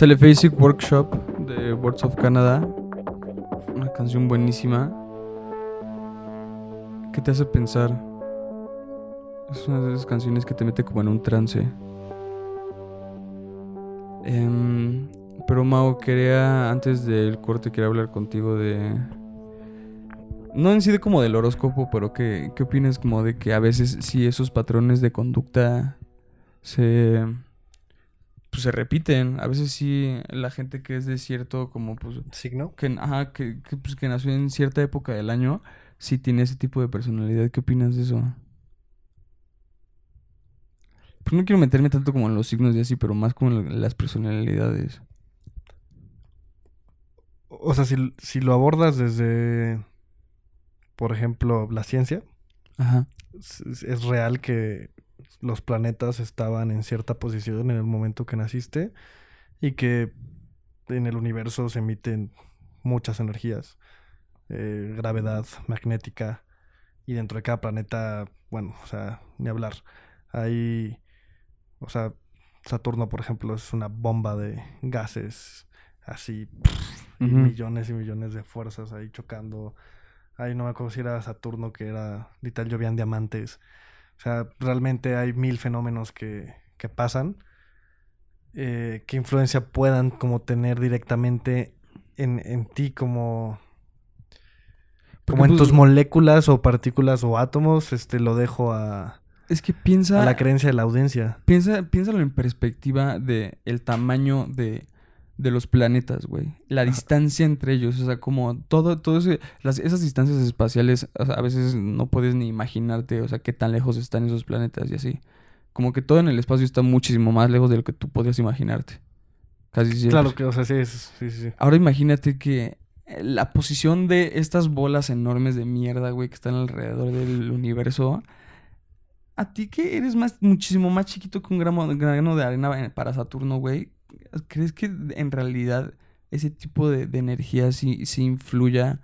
Telephasic 0.00 0.58
Workshop 0.58 1.12
de 1.40 1.74
Words 1.74 2.04
of 2.04 2.14
Canada. 2.16 2.66
Una 3.74 3.92
canción 3.92 4.28
buenísima. 4.28 4.90
Que 7.12 7.20
te 7.20 7.30
hace 7.30 7.44
pensar. 7.44 8.02
Es 9.50 9.68
una 9.68 9.78
de 9.82 9.92
esas 9.92 10.06
canciones 10.06 10.46
que 10.46 10.54
te 10.54 10.64
mete 10.64 10.82
como 10.84 11.02
en 11.02 11.08
un 11.08 11.22
trance. 11.22 11.68
Em, 14.24 15.06
pero 15.46 15.64
Mao, 15.64 15.98
quería, 15.98 16.70
antes 16.70 17.04
del 17.04 17.38
corte, 17.38 17.70
quería 17.70 17.88
hablar 17.88 18.10
contigo 18.10 18.56
de... 18.56 18.96
No 20.54 20.72
en 20.72 20.80
sí 20.80 20.92
de 20.92 20.98
como 20.98 21.20
del 21.20 21.36
horóscopo, 21.36 21.90
pero 21.92 22.14
¿qué, 22.14 22.52
qué 22.56 22.62
opinas 22.62 22.98
como 22.98 23.22
de 23.22 23.36
que 23.36 23.52
a 23.52 23.58
veces 23.58 23.98
sí 24.00 24.26
esos 24.26 24.50
patrones 24.50 25.02
de 25.02 25.12
conducta 25.12 25.98
se... 26.62 27.26
Pues 28.50 28.62
se 28.64 28.72
repiten. 28.72 29.38
A 29.40 29.46
veces 29.46 29.72
sí 29.72 30.16
la 30.28 30.50
gente 30.50 30.82
que 30.82 30.96
es 30.96 31.06
de 31.06 31.18
cierto 31.18 31.70
como 31.70 31.96
pues... 31.96 32.20
¿Signo? 32.32 32.74
Que, 32.74 32.96
ajá, 32.98 33.32
que, 33.32 33.60
que, 33.62 33.76
pues, 33.76 33.96
que 33.96 34.08
nació 34.08 34.32
en 34.32 34.50
cierta 34.50 34.82
época 34.82 35.12
del 35.12 35.30
año, 35.30 35.62
sí 35.98 36.18
tiene 36.18 36.42
ese 36.42 36.56
tipo 36.56 36.80
de 36.80 36.88
personalidad. 36.88 37.50
¿Qué 37.50 37.60
opinas 37.60 37.94
de 37.96 38.02
eso? 38.02 38.22
Pues 41.24 41.34
no 41.34 41.44
quiero 41.44 41.58
meterme 41.58 41.90
tanto 41.90 42.12
como 42.12 42.28
en 42.28 42.34
los 42.34 42.48
signos 42.48 42.74
y 42.74 42.80
así, 42.80 42.96
pero 42.96 43.14
más 43.14 43.34
como 43.34 43.52
en 43.60 43.80
las 43.80 43.94
personalidades. 43.94 45.00
O 47.48 47.74
sea, 47.74 47.84
si, 47.84 48.14
si 48.18 48.40
lo 48.40 48.52
abordas 48.52 48.96
desde, 48.96 49.84
por 50.96 51.12
ejemplo, 51.12 51.68
la 51.70 51.84
ciencia, 51.84 52.22
Ajá. 52.78 53.06
es, 53.38 53.60
es 53.82 54.02
real 54.04 54.40
que 54.40 54.90
los 55.40 55.60
planetas 55.60 56.20
estaban 56.20 56.70
en 56.70 56.82
cierta 56.82 57.18
posición 57.18 57.70
en 57.70 57.76
el 57.76 57.84
momento 57.84 58.26
que 58.26 58.36
naciste 58.36 58.92
y 59.60 59.72
que 59.72 60.12
en 60.88 61.06
el 61.06 61.16
universo 61.16 61.68
se 61.68 61.78
emiten 61.78 62.32
muchas 62.82 63.20
energías, 63.20 63.78
eh, 64.48 64.94
gravedad 64.96 65.46
magnética 65.66 66.42
y 67.06 67.14
dentro 67.14 67.36
de 67.36 67.42
cada 67.42 67.60
planeta, 67.60 68.28
bueno, 68.50 68.74
o 68.82 68.86
sea, 68.86 69.22
ni 69.38 69.48
hablar. 69.48 69.74
Hay, 70.32 70.98
o 71.78 71.88
sea, 71.88 72.14
Saturno, 72.64 73.08
por 73.08 73.20
ejemplo, 73.20 73.54
es 73.54 73.72
una 73.72 73.88
bomba 73.88 74.36
de 74.36 74.62
gases 74.82 75.66
así, 76.04 76.48
millones 77.18 77.88
y 77.90 77.92
millones 77.94 78.32
de 78.34 78.42
fuerzas 78.42 78.92
ahí 78.92 79.10
chocando. 79.10 79.74
Ahí 80.36 80.54
no 80.54 80.64
me 80.64 80.70
acuerdo 80.70 80.90
si 80.90 81.00
era 81.00 81.20
Saturno, 81.22 81.72
que 81.72 81.86
era, 81.86 82.30
literal, 82.40 82.70
llovían 82.70 82.96
diamantes. 82.96 83.60
O 84.20 84.22
sea, 84.22 84.46
realmente 84.58 85.16
hay 85.16 85.32
mil 85.32 85.56
fenómenos 85.56 86.12
que, 86.12 86.54
que 86.76 86.90
pasan. 86.90 87.36
eh, 88.52 89.02
¿Qué 89.06 89.16
influencia 89.16 89.68
puedan 89.68 90.10
como 90.10 90.42
tener 90.42 90.78
directamente 90.78 91.74
en, 92.18 92.42
en 92.44 92.66
ti 92.66 92.90
como... 92.90 93.58
Como 95.26 95.46
en 95.46 95.52
pues, 95.52 95.58
tus 95.58 95.72
moléculas 95.72 96.50
o 96.50 96.60
partículas 96.60 97.24
o 97.24 97.38
átomos, 97.38 97.94
este 97.94 98.20
lo 98.20 98.36
dejo 98.36 98.74
a, 98.74 99.22
Es 99.48 99.62
que 99.62 99.72
piensa... 99.72 100.20
a 100.20 100.26
la 100.26 100.36
creencia 100.36 100.66
de 100.68 100.74
la 100.74 100.82
audiencia. 100.82 101.38
Piensa, 101.46 101.84
piénsalo 101.84 102.20
en 102.20 102.30
perspectiva 102.30 103.18
de 103.18 103.58
el 103.64 103.80
tamaño 103.80 104.44
de, 104.50 104.86
de 105.42 105.50
los 105.50 105.66
planetas, 105.66 106.26
güey. 106.26 106.54
La 106.68 106.84
distancia 106.84 107.46
entre 107.46 107.72
ellos, 107.74 108.00
o 108.00 108.06
sea, 108.06 108.20
como 108.20 108.56
todo, 108.68 108.98
todo 108.98 109.18
ese, 109.18 109.40
las, 109.62 109.78
esas 109.78 110.00
distancias 110.00 110.38
espaciales, 110.38 111.08
o 111.18 111.24
sea, 111.26 111.34
a 111.36 111.42
veces 111.42 111.74
no 111.74 112.06
puedes 112.06 112.34
ni 112.34 112.46
imaginarte, 112.48 113.22
o 113.22 113.28
sea, 113.28 113.38
qué 113.38 113.52
tan 113.52 113.72
lejos 113.72 113.96
están 113.96 114.26
esos 114.26 114.44
planetas 114.44 114.90
y 114.90 114.94
así. 114.94 115.20
Como 115.72 115.92
que 115.92 116.02
todo 116.02 116.18
en 116.20 116.28
el 116.28 116.38
espacio 116.38 116.64
está 116.64 116.82
muchísimo 116.82 117.32
más 117.32 117.48
lejos 117.50 117.70
de 117.70 117.76
lo 117.76 117.84
que 117.84 117.92
tú 117.92 118.08
podías 118.08 118.38
imaginarte. 118.38 119.00
Casi 119.72 119.92
siempre. 119.92 120.10
Claro 120.10 120.34
que, 120.34 120.44
o 120.44 120.52
sea, 120.52 120.64
sí, 120.64 120.74
es- 120.74 121.12
sí, 121.18 121.30
sí, 121.30 121.42
sí. 121.42 121.52
Ahora 121.56 121.76
imagínate 121.76 122.38
que 122.38 122.76
eh, 123.06 123.22
la 123.22 123.52
posición 123.52 124.08
de 124.08 124.32
estas 124.34 124.68
bolas 124.68 125.10
enormes 125.10 125.54
de 125.54 125.64
mierda, 125.64 126.10
güey, 126.10 126.28
que 126.28 126.34
están 126.34 126.54
alrededor 126.54 127.12
del 127.12 127.50
universo. 127.52 128.22
A 129.36 129.52
ti 129.54 129.68
que 129.68 129.96
eres 129.96 130.14
más, 130.16 130.36
muchísimo 130.40 130.90
más 130.90 131.06
chiquito 131.06 131.40
que 131.40 131.54
un 131.54 131.60
gramo, 131.60 131.86
grano 131.96 132.36
de 132.36 132.44
arena 132.44 132.84
eh, 132.84 132.90
para 132.90 133.14
Saturno, 133.14 133.56
güey. 133.56 133.90
¿Crees 134.48 134.72
que 134.72 134.86
en 134.86 135.30
realidad 135.30 135.94
ese 136.30 136.50
tipo 136.50 136.90
de, 136.90 137.06
de 137.06 137.18
energía 137.18 137.72
sí, 137.72 138.06
sí 138.06 138.22
influya? 138.22 139.00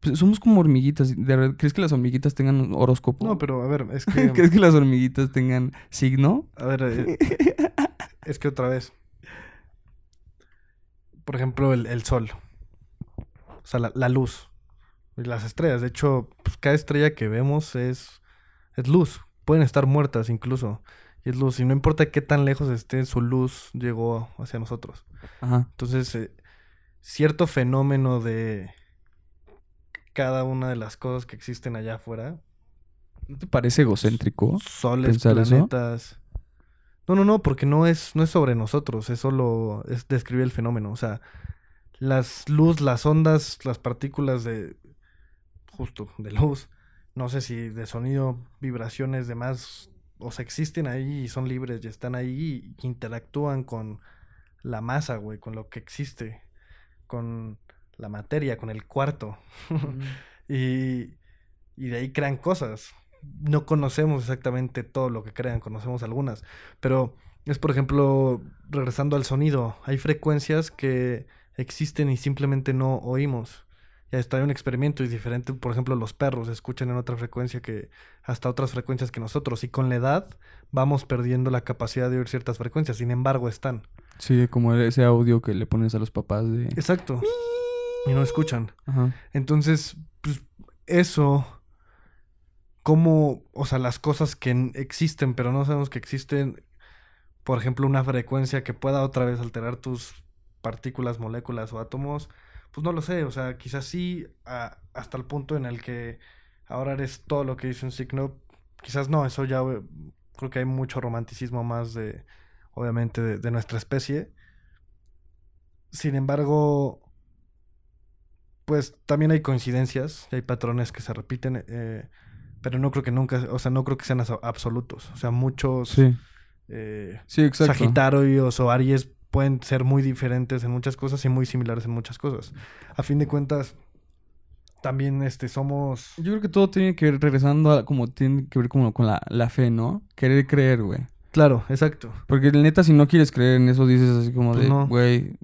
Pues 0.00 0.18
somos 0.18 0.38
como 0.38 0.60
hormiguitas. 0.60 1.16
¿de 1.16 1.36
verdad 1.36 1.56
¿Crees 1.56 1.72
que 1.72 1.80
las 1.80 1.92
hormiguitas 1.92 2.34
tengan 2.34 2.60
un 2.60 2.74
horóscopo? 2.74 3.26
No, 3.26 3.38
pero 3.38 3.62
a 3.62 3.68
ver, 3.68 3.86
es 3.92 4.04
que... 4.04 4.32
¿Crees 4.32 4.50
que 4.50 4.60
las 4.60 4.74
hormiguitas 4.74 5.32
tengan 5.32 5.72
signo? 5.90 6.46
A 6.56 6.66
ver, 6.66 6.82
eh, 6.82 7.18
es 8.24 8.38
que 8.38 8.48
otra 8.48 8.68
vez. 8.68 8.92
Por 11.24 11.36
ejemplo, 11.36 11.72
el, 11.72 11.86
el 11.86 12.02
sol. 12.02 12.30
O 13.16 13.66
sea, 13.66 13.80
la, 13.80 13.92
la 13.94 14.10
luz. 14.10 14.50
Y 15.16 15.22
las 15.22 15.44
estrellas. 15.44 15.80
De 15.80 15.88
hecho, 15.88 16.28
pues, 16.42 16.58
cada 16.58 16.74
estrella 16.74 17.14
que 17.14 17.28
vemos 17.28 17.74
es, 17.74 18.20
es 18.76 18.88
luz. 18.88 19.22
Pueden 19.46 19.62
estar 19.62 19.86
muertas 19.86 20.28
incluso. 20.28 20.82
Y 21.24 21.30
es 21.30 21.36
luz. 21.36 21.60
Y 21.60 21.64
no 21.64 21.72
importa 21.72 22.10
qué 22.10 22.20
tan 22.20 22.44
lejos 22.44 22.68
esté, 22.68 23.04
su 23.06 23.20
luz 23.20 23.70
llegó 23.72 24.28
hacia 24.38 24.58
nosotros. 24.58 25.06
Ajá. 25.40 25.68
Entonces, 25.70 26.14
eh, 26.14 26.30
cierto 27.00 27.46
fenómeno 27.46 28.20
de 28.20 28.70
cada 30.12 30.44
una 30.44 30.68
de 30.68 30.76
las 30.76 30.96
cosas 30.96 31.26
que 31.26 31.34
existen 31.34 31.76
allá 31.76 31.96
afuera 31.96 32.40
¿No 33.28 33.38
te 33.38 33.46
parece 33.46 33.82
egocéntrico? 33.82 34.58
soles, 34.60 35.16
eso? 35.16 35.32
planetas. 35.34 36.20
No, 37.06 37.14
no, 37.14 37.24
no, 37.24 37.42
porque 37.42 37.66
no 37.66 37.86
es, 37.86 38.14
no 38.14 38.22
es 38.22 38.30
sobre 38.30 38.54
nosotros, 38.54 39.10
es 39.10 39.20
solo 39.20 39.84
es 39.88 40.08
describir 40.08 40.44
el 40.44 40.50
fenómeno. 40.50 40.90
O 40.90 40.96
sea, 40.96 41.20
las 41.98 42.48
luz, 42.48 42.80
las 42.80 43.06
ondas, 43.06 43.58
las 43.64 43.78
partículas 43.78 44.44
de 44.44 44.76
justo 45.72 46.08
de 46.18 46.32
luz, 46.32 46.68
no 47.14 47.28
sé 47.28 47.40
si 47.40 47.68
de 47.68 47.86
sonido, 47.86 48.38
vibraciones, 48.60 49.26
demás, 49.26 49.90
o 50.24 50.30
sea, 50.30 50.42
existen 50.42 50.86
ahí 50.86 51.22
y 51.22 51.28
son 51.28 51.48
libres 51.48 51.84
y 51.84 51.88
están 51.88 52.14
ahí 52.14 52.74
y 52.78 52.86
interactúan 52.86 53.64
con 53.64 54.00
la 54.62 54.80
masa, 54.80 55.16
güey, 55.16 55.38
con 55.38 55.54
lo 55.54 55.68
que 55.68 55.78
existe, 55.78 56.42
con 57.06 57.58
la 57.96 58.08
materia, 58.08 58.56
con 58.56 58.70
el 58.70 58.84
cuarto. 58.84 59.38
y, 60.48 61.14
y 61.76 61.88
de 61.88 61.96
ahí 61.98 62.12
crean 62.12 62.36
cosas. 62.36 62.94
No 63.40 63.66
conocemos 63.66 64.22
exactamente 64.22 64.82
todo 64.82 65.10
lo 65.10 65.22
que 65.22 65.32
crean, 65.32 65.60
conocemos 65.60 66.02
algunas. 66.02 66.44
Pero 66.80 67.16
es, 67.44 67.58
por 67.58 67.70
ejemplo, 67.70 68.40
regresando 68.68 69.16
al 69.16 69.24
sonido, 69.24 69.76
hay 69.84 69.98
frecuencias 69.98 70.70
que 70.70 71.26
existen 71.56 72.10
y 72.10 72.16
simplemente 72.16 72.72
no 72.72 72.96
oímos. 72.96 73.63
Está 74.18 74.42
un 74.42 74.50
experimento 74.50 75.02
y 75.02 75.08
diferente, 75.08 75.52
por 75.52 75.72
ejemplo, 75.72 75.96
los 75.96 76.12
perros 76.12 76.48
escuchan 76.48 76.90
en 76.90 76.96
otra 76.96 77.16
frecuencia 77.16 77.60
que 77.60 77.90
hasta 78.22 78.48
otras 78.48 78.70
frecuencias 78.70 79.10
que 79.10 79.20
nosotros 79.20 79.64
y 79.64 79.68
con 79.68 79.88
la 79.88 79.96
edad 79.96 80.28
vamos 80.70 81.04
perdiendo 81.04 81.50
la 81.50 81.62
capacidad 81.62 82.10
de 82.10 82.18
oír 82.18 82.28
ciertas 82.28 82.58
frecuencias, 82.58 82.98
sin 82.98 83.10
embargo 83.10 83.48
están. 83.48 83.82
Sí, 84.18 84.46
como 84.48 84.74
ese 84.74 85.04
audio 85.04 85.42
que 85.42 85.54
le 85.54 85.66
pones 85.66 85.94
a 85.94 85.98
los 85.98 86.10
papás 86.10 86.50
de... 86.50 86.64
Exacto. 86.66 87.20
Y 88.06 88.12
no 88.12 88.22
escuchan. 88.22 88.70
Ajá. 88.86 89.12
Entonces, 89.32 89.96
pues 90.20 90.42
eso, 90.86 91.46
como, 92.82 93.42
o 93.52 93.66
sea, 93.66 93.78
las 93.78 93.98
cosas 93.98 94.36
que 94.36 94.70
existen, 94.74 95.34
pero 95.34 95.52
no 95.52 95.64
sabemos 95.64 95.90
que 95.90 95.98
existen, 95.98 96.62
por 97.42 97.58
ejemplo, 97.58 97.86
una 97.86 98.04
frecuencia 98.04 98.62
que 98.62 98.74
pueda 98.74 99.02
otra 99.02 99.24
vez 99.24 99.40
alterar 99.40 99.76
tus 99.76 100.14
partículas, 100.60 101.18
moléculas 101.18 101.72
o 101.72 101.80
átomos, 101.80 102.28
pues 102.74 102.84
no 102.84 102.92
lo 102.92 103.02
sé, 103.02 103.24
o 103.24 103.30
sea, 103.30 103.56
quizás 103.56 103.84
sí, 103.84 104.26
a- 104.44 104.78
hasta 104.94 105.16
el 105.16 105.24
punto 105.24 105.56
en 105.56 105.64
el 105.64 105.80
que 105.80 106.18
ahora 106.66 106.92
eres 106.94 107.24
todo 107.26 107.44
lo 107.44 107.56
que 107.56 107.68
dice 107.68 107.86
un 107.86 107.92
signo, 107.92 108.40
quizás 108.82 109.08
no, 109.08 109.24
eso 109.26 109.44
ya 109.44 109.60
eh, 109.62 109.80
creo 110.36 110.50
que 110.50 110.58
hay 110.60 110.64
mucho 110.64 111.00
romanticismo 111.00 111.62
más 111.64 111.94
de, 111.94 112.24
obviamente, 112.72 113.20
de, 113.22 113.38
de 113.38 113.50
nuestra 113.52 113.78
especie. 113.78 114.32
Sin 115.92 116.16
embargo, 116.16 117.00
pues 118.64 118.96
también 119.06 119.30
hay 119.30 119.40
coincidencias, 119.40 120.28
y 120.32 120.36
hay 120.36 120.42
patrones 120.42 120.90
que 120.90 121.02
se 121.02 121.12
repiten, 121.12 121.64
eh, 121.68 122.08
pero 122.62 122.78
no 122.78 122.90
creo 122.90 123.02
que 123.04 123.10
nunca, 123.12 123.46
o 123.50 123.58
sea, 123.58 123.70
no 123.70 123.84
creo 123.84 123.98
que 123.98 124.04
sean 124.06 124.22
absolutos. 124.42 125.10
O 125.12 125.16
sea, 125.16 125.30
muchos 125.30 125.90
Sí, 125.90 126.16
eh, 126.68 127.20
sí, 127.26 127.42
exacto. 127.44 127.74
Sagitarios 127.74 128.58
o 128.58 128.70
Aries 128.70 129.10
pueden 129.34 129.60
ser 129.64 129.82
muy 129.82 130.00
diferentes 130.00 130.62
en 130.62 130.70
muchas 130.70 130.96
cosas 130.96 131.24
y 131.24 131.28
muy 131.28 131.44
similares 131.44 131.84
en 131.86 131.90
muchas 131.90 132.18
cosas. 132.18 132.52
A 132.96 133.02
fin 133.02 133.18
de 133.18 133.26
cuentas, 133.26 133.74
también 134.80 135.22
este 135.22 135.48
somos 135.48 136.12
Yo 136.18 136.24
creo 136.32 136.40
que 136.40 136.48
todo 136.48 136.70
tiene 136.70 136.94
que 136.94 137.10
ver, 137.10 137.20
regresando 137.20 137.72
a 137.72 137.84
como 137.84 138.06
tiene 138.06 138.46
que 138.48 138.58
ver 138.60 138.68
como 138.68 138.92
con 138.92 139.06
la, 139.06 139.20
la 139.28 139.48
fe, 139.48 139.70
¿no? 139.70 140.02
Querer 140.14 140.46
creer, 140.46 140.82
güey. 140.82 141.00
Claro, 141.32 141.64
exacto. 141.68 142.12
Porque 142.28 142.52
neta, 142.52 142.84
si 142.84 142.92
no 142.92 143.08
quieres 143.08 143.32
creer 143.32 143.56
en 143.60 143.68
eso, 143.68 143.86
dices 143.88 144.10
así 144.10 144.32
como 144.32 144.52
Pues 144.52 144.62
de, 144.64 144.68
no. 144.68 144.86
güey, 144.86 145.36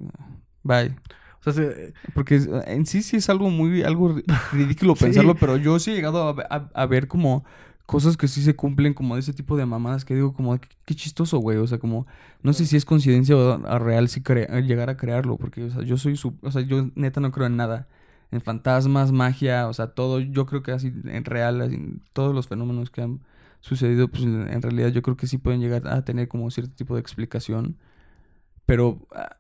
bye. 0.63 0.95
O 1.41 1.43
sea, 1.43 1.53
se- 1.53 1.95
Porque 2.15 2.41
en 2.67 2.87
sí 2.87 3.03
sí 3.03 3.17
es 3.17 3.29
algo 3.29 3.51
muy, 3.51 3.83
algo 3.83 4.15
ri- 4.15 4.25
ridículo 4.53 4.95
Sí. 4.95 5.07
pensarlo, 5.07 5.35
pero 5.35 5.57
yo 5.57 5.79
sí 5.81 5.91
he 5.91 5.95
llegado 5.97 6.23
a, 6.29 6.33
ve- 6.33 6.47
a- 6.49 6.71
a 6.75 6.87
ver 6.87 7.09
como, 7.09 7.45
cosas 7.91 8.17
que 8.17 8.29
sí 8.29 8.43
se 8.43 8.55
cumplen 8.57 8.95
como 8.95 9.15
de 9.17 9.21
ese 9.21 9.33
tipo 9.35 9.57
de 9.57 9.67
mamadas 9.67 10.05
que 10.05 10.15
digo 10.15 10.33
como 10.35 10.59
qué, 10.61 10.69
qué 10.85 10.95
chistoso, 10.95 11.39
güey. 11.39 11.59
O 11.59 11.67
sea, 11.67 11.79
como 11.79 12.07
no 12.43 12.53
sé 12.53 12.67
si 12.67 12.77
es 12.77 12.85
coincidencia 12.85 13.37
o 13.37 13.67
a 13.67 13.79
real 13.79 14.09
si 14.09 14.23
crea- 14.23 14.61
llegar 14.61 14.91
a 14.91 14.97
crearlo, 14.97 15.37
porque 15.39 15.65
o 15.65 15.71
sea, 15.71 15.83
yo 15.83 15.97
soy 15.97 16.17
su, 16.17 16.37
o 16.43 16.51
sea, 16.53 16.63
yo 16.63 16.89
neta 16.95 17.21
no 17.21 17.33
creo 17.33 17.47
en 17.47 17.57
nada. 17.57 17.89
En 18.31 18.41
fantasmas, 18.41 19.11
magia, 19.13 19.67
o 19.69 19.73
sea, 19.75 19.89
todo, 19.89 20.21
yo 20.21 20.47
creo 20.47 20.63
que 20.63 20.71
así 20.73 20.93
en 21.05 21.25
real, 21.25 21.61
así, 21.63 21.79
todos 22.13 22.33
los 22.35 22.47
fenómenos 22.49 22.91
que 22.91 23.03
han 23.03 23.21
sucedido, 23.61 24.09
pues 24.09 24.23
en 24.25 24.49
en 24.49 24.63
realidad 24.63 24.89
yo 24.91 25.03
creo 25.03 25.17
que 25.17 25.27
sí 25.27 25.39
pueden 25.39 25.61
llegar 25.61 25.87
a 25.89 26.05
tener 26.05 26.29
como 26.29 26.51
cierto 26.51 26.73
tipo 26.75 26.95
de 26.95 27.01
explicación. 27.01 27.77
Pero 28.67 29.07
ah, 29.15 29.37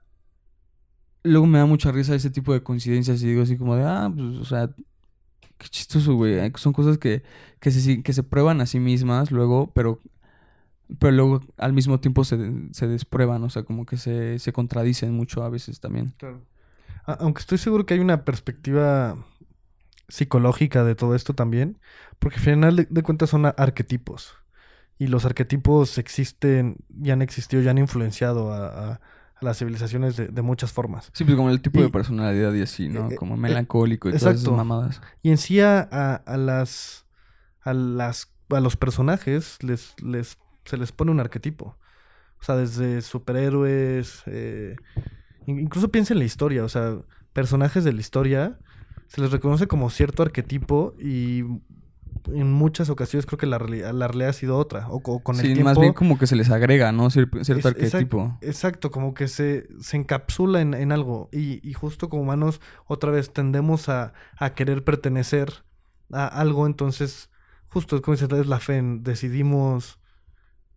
luego 1.22 1.46
me 1.46 1.58
da 1.58 1.66
mucha 1.66 1.92
risa 1.92 2.14
ese 2.14 2.30
tipo 2.30 2.52
de 2.52 2.62
coincidencias 2.62 3.22
y 3.22 3.26
digo 3.28 3.42
así 3.42 3.56
como 3.56 3.76
de, 3.76 3.84
ah, 3.84 4.10
pues, 4.14 4.36
o 4.38 4.44
sea, 4.44 4.74
qué 5.60 5.68
chistoso, 5.68 6.14
güey. 6.16 6.52
Son 6.56 6.72
cosas 6.72 6.98
que, 6.98 7.22
que, 7.60 7.70
se, 7.70 8.02
que 8.02 8.12
se 8.14 8.24
prueban 8.24 8.60
a 8.62 8.66
sí 8.66 8.80
mismas 8.80 9.30
luego, 9.30 9.72
pero, 9.74 10.00
pero 10.98 11.12
luego 11.12 11.40
al 11.58 11.72
mismo 11.72 12.00
tiempo 12.00 12.24
se, 12.24 12.38
se 12.72 12.88
desprueban, 12.88 13.44
o 13.44 13.50
sea, 13.50 13.62
como 13.64 13.86
que 13.86 13.96
se, 13.98 14.38
se 14.40 14.52
contradicen 14.52 15.12
mucho 15.14 15.44
a 15.44 15.50
veces 15.50 15.80
también. 15.80 16.14
Claro. 16.18 16.42
Aunque 17.06 17.40
estoy 17.40 17.58
seguro 17.58 17.86
que 17.86 17.94
hay 17.94 18.00
una 18.00 18.24
perspectiva 18.24 19.16
psicológica 20.08 20.84
de 20.84 20.94
todo 20.94 21.14
esto 21.14 21.34
también, 21.34 21.78
porque 22.18 22.36
al 22.36 22.42
final 22.42 22.76
de, 22.76 22.86
de 22.90 23.02
cuentas 23.02 23.30
son 23.30 23.46
arquetipos. 23.46 24.34
Y 24.98 25.06
los 25.06 25.24
arquetipos 25.24 25.98
existen 25.98 26.76
y 27.02 27.10
han 27.10 27.22
existido 27.22 27.62
y 27.62 27.68
han 27.68 27.78
influenciado 27.78 28.52
a- 28.52 29.00
a 29.40 29.44
las 29.44 29.58
civilizaciones 29.58 30.16
de, 30.16 30.28
de 30.28 30.42
muchas 30.42 30.72
formas. 30.72 31.10
Sí, 31.14 31.24
pues 31.24 31.36
como 31.36 31.50
el 31.50 31.60
tipo 31.60 31.82
de 31.82 31.88
personalidad 31.90 32.52
y 32.54 32.62
así, 32.62 32.88
¿no? 32.88 33.08
eh, 33.10 33.16
Como 33.16 33.34
eh, 33.34 33.38
melancólico 33.38 34.08
y 34.08 34.12
todas 34.12 34.22
esas 34.34 34.44
exacto. 34.44 34.56
mamadas. 34.56 35.00
Y 35.22 35.30
en 35.30 35.38
sí 35.38 35.60
a, 35.60 35.80
a- 35.80 36.36
las 36.36 37.06
a 37.62 37.72
las 37.74 38.32
a 38.50 38.60
los 38.60 38.76
personajes 38.76 39.62
les, 39.62 39.94
les 40.02 40.36
se 40.64 40.76
les 40.76 40.92
pone 40.92 41.10
un 41.10 41.20
arquetipo. 41.20 41.76
O 42.40 42.42
sea, 42.44 42.56
desde 42.56 43.02
superhéroes, 43.02 44.22
eh, 44.26 44.76
in- 45.46 45.60
incluso 45.60 45.90
piensa 45.90 46.14
en 46.14 46.18
la 46.20 46.24
historia, 46.24 46.64
o 46.64 46.68
sea, 46.68 46.96
personajes 47.32 47.84
de 47.84 47.92
la 47.92 48.00
historia 48.00 48.58
se 49.08 49.20
les 49.20 49.30
reconoce 49.32 49.66
como 49.66 49.90
cierto 49.90 50.22
arquetipo 50.22 50.94
y 50.98 51.42
en 52.28 52.50
muchas 52.52 52.90
ocasiones 52.90 53.26
creo 53.26 53.38
que 53.38 53.46
la 53.46 53.58
realidad, 53.58 53.92
la 53.92 54.08
realidad 54.08 54.30
ha 54.30 54.32
sido 54.34 54.56
otra. 54.58 54.88
O, 54.88 55.00
co- 55.00 55.20
con 55.22 55.36
el 55.36 55.42
sí, 55.42 55.48
tiempo. 55.48 55.64
más 55.64 55.78
bien 55.78 55.92
como 55.92 56.18
que 56.18 56.26
se 56.26 56.36
les 56.36 56.50
agrega, 56.50 56.92
¿no? 56.92 57.06
Cier- 57.10 57.44
cierto 57.44 57.68
Es- 57.68 57.76
exact- 57.76 57.84
arquetipo. 57.84 58.38
Exacto, 58.40 58.90
como 58.90 59.14
que 59.14 59.28
se, 59.28 59.68
se 59.80 59.96
encapsula 59.96 60.60
en, 60.60 60.74
en 60.74 60.92
algo. 60.92 61.28
Y, 61.32 61.66
y 61.68 61.72
justo 61.74 62.08
como 62.08 62.22
humanos, 62.22 62.60
otra 62.86 63.10
vez 63.10 63.32
tendemos 63.32 63.88
a, 63.88 64.12
a 64.36 64.54
querer 64.54 64.84
pertenecer 64.84 65.52
a 66.12 66.26
algo. 66.26 66.66
Entonces, 66.66 67.30
justo 67.68 67.96
es 67.96 68.02
como 68.02 68.16
dices, 68.16 68.28
es 68.38 68.46
la 68.46 68.60
fe. 68.60 68.76
en- 68.78 69.02
decidimos, 69.02 69.98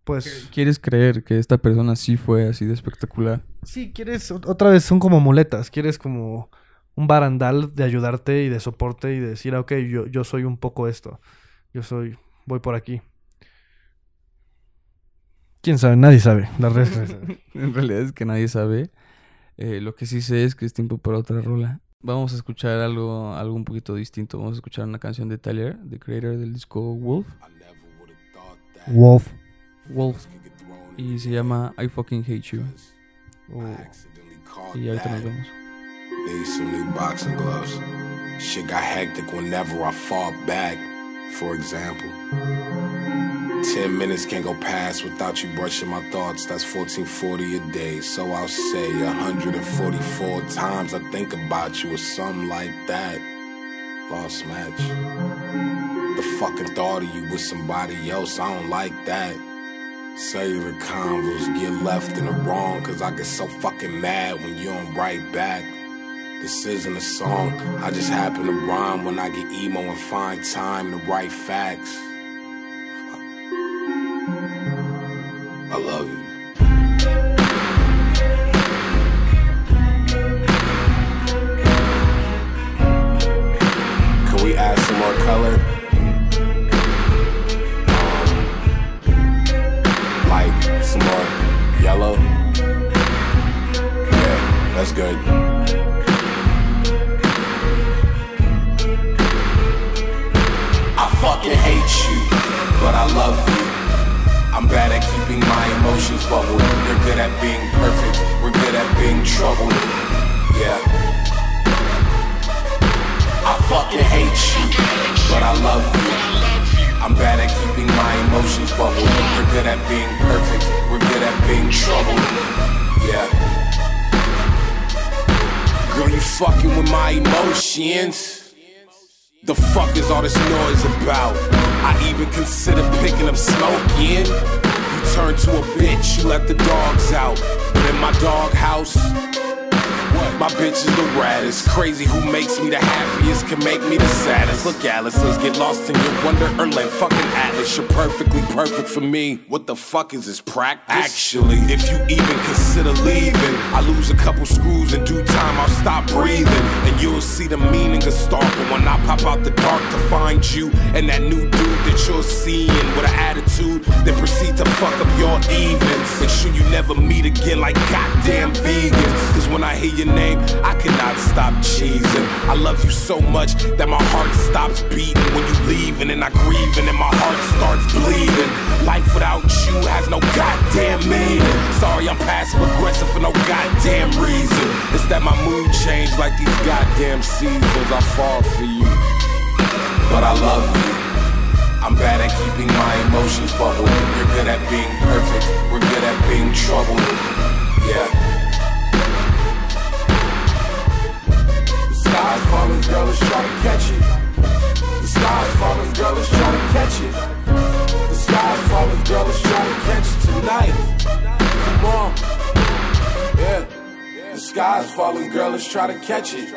pues. 0.04 0.50
¿Quieres 0.54 0.80
creer 0.80 1.24
que 1.24 1.40
esta 1.40 1.58
persona 1.58 1.96
sí 1.96 2.18
fue 2.18 2.48
así 2.48 2.66
de 2.66 2.74
espectacular? 2.74 3.42
Sí, 3.64 3.92
quieres, 3.94 4.32
ot- 4.32 4.48
otra 4.48 4.70
vez 4.70 4.84
son 4.84 5.00
como 5.00 5.20
muletas. 5.20 5.70
Quieres 5.72 5.98
como 5.98 6.50
un 6.96 7.08
barandal 7.08 7.74
de 7.74 7.84
ayudarte 7.84 8.44
y 8.44 8.50
de 8.50 8.60
soporte 8.60 9.14
y 9.16 9.20
de 9.20 9.30
decir, 9.30 9.56
ah, 9.56 9.62
ok, 9.62 9.74
yo, 9.90 10.06
yo 10.08 10.24
soy 10.24 10.44
un 10.44 10.58
poco 10.58 10.88
esto. 10.88 11.20
Yo 11.74 11.82
soy, 11.82 12.18
voy 12.46 12.60
por 12.60 12.76
aquí. 12.76 13.02
¿Quién 15.62 15.80
sabe? 15.80 15.96
Nadie 15.96 16.20
sabe. 16.20 16.50
La 16.60 16.68
en 17.54 17.74
realidad 17.74 18.02
es 18.02 18.12
que 18.12 18.26
nadie 18.26 18.48
sabe. 18.48 18.92
Eh, 19.58 19.80
lo 19.82 19.96
que 19.96 20.06
sí 20.06 20.22
sé 20.22 20.44
es 20.44 20.56
que 20.56 20.66
es 20.66 20.74
tiempo 20.74 20.98
para 20.98 21.18
otra 21.18 21.42
rola. 21.42 21.80
Vamos 22.02 22.34
a 22.34 22.36
escuchar 22.36 22.80
algo, 22.80 23.34
algo 23.34 23.56
un 23.56 23.64
poquito 23.64 23.96
distinto. 23.96 24.38
Vamos 24.38 24.54
a 24.54 24.58
escuchar 24.58 24.86
una 24.86 25.00
canción 25.00 25.30
de 25.30 25.38
Tyler, 25.38 25.80
the 25.90 25.98
creator 26.00 26.38
del 26.38 26.54
disco 26.54 26.82
Wolf. 26.96 27.28
Wolf. 28.88 29.28
Wolf. 29.90 30.26
Y 30.98 31.18
se 31.18 31.32
llama 31.32 31.74
I 31.82 31.88
Fucking 31.88 32.24
Hate 32.24 32.42
You. 32.42 32.64
Y 34.76 34.90
ahorita 34.90 35.12
nos 35.12 35.24
vemos. 35.24 35.63
Need 36.26 36.46
some 36.46 36.72
new 36.72 36.86
boxing 36.94 37.36
gloves. 37.36 37.78
Shit 38.40 38.68
got 38.68 38.82
hectic 38.82 39.34
whenever 39.34 39.84
I 39.84 39.92
fall 39.92 40.34
back, 40.46 40.78
for 41.34 41.54
example. 41.54 42.10
Ten 43.74 43.98
minutes 43.98 44.26
can't 44.26 44.46
go 44.46 44.54
past 44.56 45.04
without 45.04 45.44
you 45.44 45.54
brushing 45.54 45.90
my 45.90 46.02
thoughts. 46.12 46.46
That's 46.46 46.64
1440 46.64 47.58
a 47.58 47.60
day. 47.74 48.00
So 48.00 48.32
I'll 48.32 48.48
say 48.48 49.04
144 49.04 50.42
times 50.44 50.94
I 50.94 51.00
think 51.12 51.34
about 51.34 51.84
you 51.84 51.94
or 51.94 51.98
something 51.98 52.48
like 52.48 52.72
that. 52.88 53.20
Lost 54.10 54.46
match. 54.46 54.78
The 54.78 56.24
fucking 56.40 56.74
thought 56.74 57.04
of 57.04 57.14
you 57.14 57.30
with 57.30 57.42
somebody 57.42 58.10
else, 58.10 58.40
I 58.40 58.54
don't 58.54 58.70
like 58.70 58.94
that. 59.06 59.36
Cellular 60.16 60.72
convos 60.74 61.60
get 61.60 61.84
left 61.84 62.18
in 62.18 62.28
the 62.28 62.32
wrong 62.32 62.84
Cause 62.84 63.02
I 63.02 63.10
get 63.10 63.26
so 63.26 63.48
fucking 63.48 64.00
mad 64.00 64.36
when 64.36 64.56
you 64.60 64.66
don't 64.66 64.94
write 64.94 65.32
back 65.34 65.66
This 66.44 66.66
isn't 66.66 66.98
a 66.98 67.00
song, 67.00 67.54
I 67.82 67.90
just 67.90 68.10
happen 68.10 68.46
to 68.48 68.52
rhyme 68.52 69.06
When 69.06 69.18
I 69.18 69.30
get 69.30 69.50
emo 69.50 69.80
and 69.80 69.98
find 69.98 70.44
time 70.44 70.92
to 70.92 70.98
write 71.08 71.32
facts 71.32 71.96
I 75.72 75.78
love 75.80 76.10
you 76.10 76.18
Can 84.28 84.44
we 84.44 84.58
add 84.58 84.78
some 84.80 85.00
more 85.00 85.14
color? 85.24 85.54
Um, 87.88 88.28
like 90.28 90.84
some 90.84 91.04
more 91.06 91.26
yellow. 91.82 92.18
Yeah, 94.12 94.74
that's 94.76 94.92
good. 94.92 95.53
But 102.84 102.94
I 102.94 103.08
love 103.16 103.40
you. 103.48 103.64
I'm 104.52 104.68
bad 104.68 104.92
at 104.92 105.02
keeping 105.08 105.40
my 105.40 105.66
emotions 105.80 106.20
bubbled. 106.28 106.60
You're 106.60 107.00
good 107.08 107.18
at 107.18 107.32
being 107.40 107.64
perfect. 107.80 108.20
We're 108.44 108.52
good 108.52 108.76
at 108.76 108.88
being 109.00 109.24
troubled. 109.24 109.72
Yeah. 110.60 110.78
I 113.48 113.56
fucking 113.72 114.04
hate 114.04 114.42
you, 114.52 114.68
but 115.32 115.42
I 115.42 115.56
love 115.64 115.88
you. 115.96 116.12
I'm 117.00 117.16
bad 117.16 117.40
at 117.40 117.52
keeping 117.64 117.88
my 117.88 118.14
emotions 118.28 118.72
bubbled. 118.76 119.08
We're 119.36 119.50
good 119.56 119.66
at 119.66 119.80
being 119.88 120.12
perfect. 120.20 120.68
We're 120.92 121.00
good 121.00 121.24
at 121.24 121.36
being 121.48 121.72
troubled. 121.72 122.20
Yeah. 123.08 123.28
Girl, 125.96 126.10
you 126.10 126.20
fucking 126.20 126.76
with 126.76 126.92
my 126.92 127.12
emotions. 127.12 128.43
The 129.46 129.56
fuck 129.56 129.98
is 129.98 130.10
all 130.10 130.22
this 130.22 130.38
noise 130.38 130.86
about? 130.86 131.36
I 131.84 132.02
even 132.10 132.30
consider 132.32 132.82
picking 133.02 133.28
up 133.28 133.36
smoking. 133.36 134.26
You 134.26 135.14
turn 135.14 135.36
to 135.36 135.60
a 135.60 135.64
bitch, 135.76 136.18
you 136.18 136.30
let 136.30 136.48
the 136.48 136.54
dogs 136.54 137.12
out. 137.12 137.38
But 137.74 137.90
in 137.90 138.00
my 138.00 138.14
doghouse, 138.22 138.96
what? 138.96 139.23
My 140.40 140.50
bitch 140.50 140.74
is 140.74 140.86
the 140.86 141.08
raddest. 141.20 141.70
Crazy 141.70 142.06
who 142.06 142.20
makes 142.32 142.60
me 142.60 142.70
the 142.70 142.80
happiest 142.80 143.48
can 143.48 143.60
make 143.60 143.82
me 143.84 143.98
the 143.98 144.08
saddest. 144.08 144.66
Look, 144.66 144.84
Alice, 144.84 145.22
let's 145.24 145.38
get 145.38 145.58
lost 145.58 145.90
in 145.90 145.96
your 145.96 146.26
wonderland. 146.26 146.74
Fucking 146.74 147.30
Atlas, 147.36 147.78
you're 147.78 147.88
perfectly 147.90 148.42
perfect 148.54 148.90
for 148.90 149.02
me. 149.02 149.40
What 149.48 149.68
the 149.68 149.76
fuck 149.76 150.14
is 150.14 150.26
this 150.26 150.42
practice? 150.42 150.96
Actually, 150.96 151.58
if 151.72 151.90
you 151.90 151.98
even 152.10 152.38
consider 152.46 152.92
leaving, 153.04 153.56
I 153.74 153.82
lose 153.82 154.10
a 154.10 154.16
couple 154.16 154.46
screws 154.46 154.94
in 154.94 155.04
due 155.06 155.24
time. 155.24 155.58
I'll 155.60 155.68
stop 155.70 156.08
breathing, 156.08 156.66
and 156.88 157.02
you'll 157.02 157.22
see 157.22 157.48
the 157.48 157.58
meaning 157.58 158.04
of 158.06 158.14
stalking 158.14 158.70
when 158.70 158.88
I 158.88 158.98
pop 159.06 159.22
out 159.24 159.44
the 159.44 159.52
dark 159.52 159.82
to 159.82 160.00
find 160.10 160.44
you 160.54 160.72
and 160.96 161.08
that 161.10 161.22
new 161.22 161.42
dude 161.42 161.80
that 161.88 162.06
you're 162.08 162.24
seeing 162.24 162.68
with 162.96 163.06
an 163.06 163.16
attitude. 163.20 163.84
that 164.06 164.16
proceed 164.18 164.58
to 164.58 164.66
fuck 164.82 164.94
up 165.00 165.12
your 165.20 165.38
evenings. 165.52 166.10
Make 166.20 166.30
sure 166.30 166.52
you 166.52 166.64
never 166.70 166.96
meet 166.96 167.26
again 167.26 167.60
like 167.60 167.76
goddamn 167.92 168.52
vegans. 168.54 169.34
Cause 169.34 169.48
when 169.48 169.64
I 169.64 169.76
hear 169.76 169.94
your 169.96 170.08
name, 170.08 170.23
I 170.32 170.74
cannot 170.80 171.20
stop 171.20 171.54
cheesing. 171.60 172.28
I 172.48 172.56
love 172.56 172.84
you 172.86 172.92
so 172.92 173.20
much 173.20 173.56
that 173.76 173.90
my 173.90 174.02
heart 174.16 174.32
stops 174.48 174.82
beating 174.88 175.28
when 175.36 175.44
you 175.44 175.58
leave, 175.68 176.00
and 176.00 176.10
then 176.10 176.24
I 176.24 176.32
grieve, 176.32 176.78
and 176.80 176.88
then 176.88 176.96
my 176.96 177.12
heart 177.12 177.40
starts 177.60 177.84
bleeding. 177.92 178.52
Life 178.88 179.04
without 179.14 179.44
you 179.68 179.76
has 179.92 180.08
no 180.08 180.24
goddamn 180.32 181.04
meaning. 181.12 181.44
Sorry, 181.84 182.08
I'm 182.08 182.16
passive 182.24 182.64
aggressive 182.64 183.10
for 183.12 183.20
no 183.20 183.36
goddamn 183.44 184.16
reason. 184.16 184.68
It's 184.96 185.08
that 185.12 185.20
my 185.20 185.36
mood 185.44 185.68
changed 185.84 186.16
like 186.16 186.32
these 186.40 186.56
goddamn 186.64 187.20
seasons. 187.20 187.90
I 187.92 188.00
fall 188.16 188.40
for 188.56 188.64
you, 188.64 188.88
but 190.08 190.24
I 190.24 190.32
love 190.40 190.64
you. 190.72 190.92
I'm 191.84 192.00
bad 192.00 192.24
at 192.24 192.32
keeping 192.32 192.72
my 192.72 192.94
emotions 193.12 193.52
bubbled. 193.60 193.92
You're 193.92 194.32
good 194.40 194.48
at 194.48 194.62
being 194.72 194.88
perfect. 195.04 195.44
We're 195.68 195.84
good 195.84 196.04
at 196.08 196.16
being 196.32 196.48
troubled. 196.56 197.04
Yeah. 197.92 198.33
sky 202.24 202.40
falling, 202.50 202.82
girl 202.82 203.06
let's 203.06 203.20
try 203.20 203.42
to 203.42 203.54
catch 203.64 203.92
it. 203.92 204.00
The 205.02 205.08
sky's 205.08 205.56
falling, 205.60 205.94
girl 205.94 206.14
let's 206.14 206.30
try 206.30 206.52
to 206.52 206.64
catch 206.74 207.02
it. 207.02 207.14
The 208.10 208.16
sky's 208.16 208.60
falling, 208.70 209.04
girl 209.04 209.26
let's 209.26 209.42
try 209.42 209.64
to 209.68 209.76
catch 209.88 210.08
it 210.08 210.20
tonight. 210.28 210.76
Come 211.66 211.86
on, 211.86 212.12
yeah. 213.38 213.66
The 214.34 214.40
sky's 214.40 214.94
falling, 214.94 215.30
girl 215.32 215.50
let's 215.50 215.70
try 215.70 215.88
to 215.88 216.00
catch 216.00 216.34
it. 216.34 216.50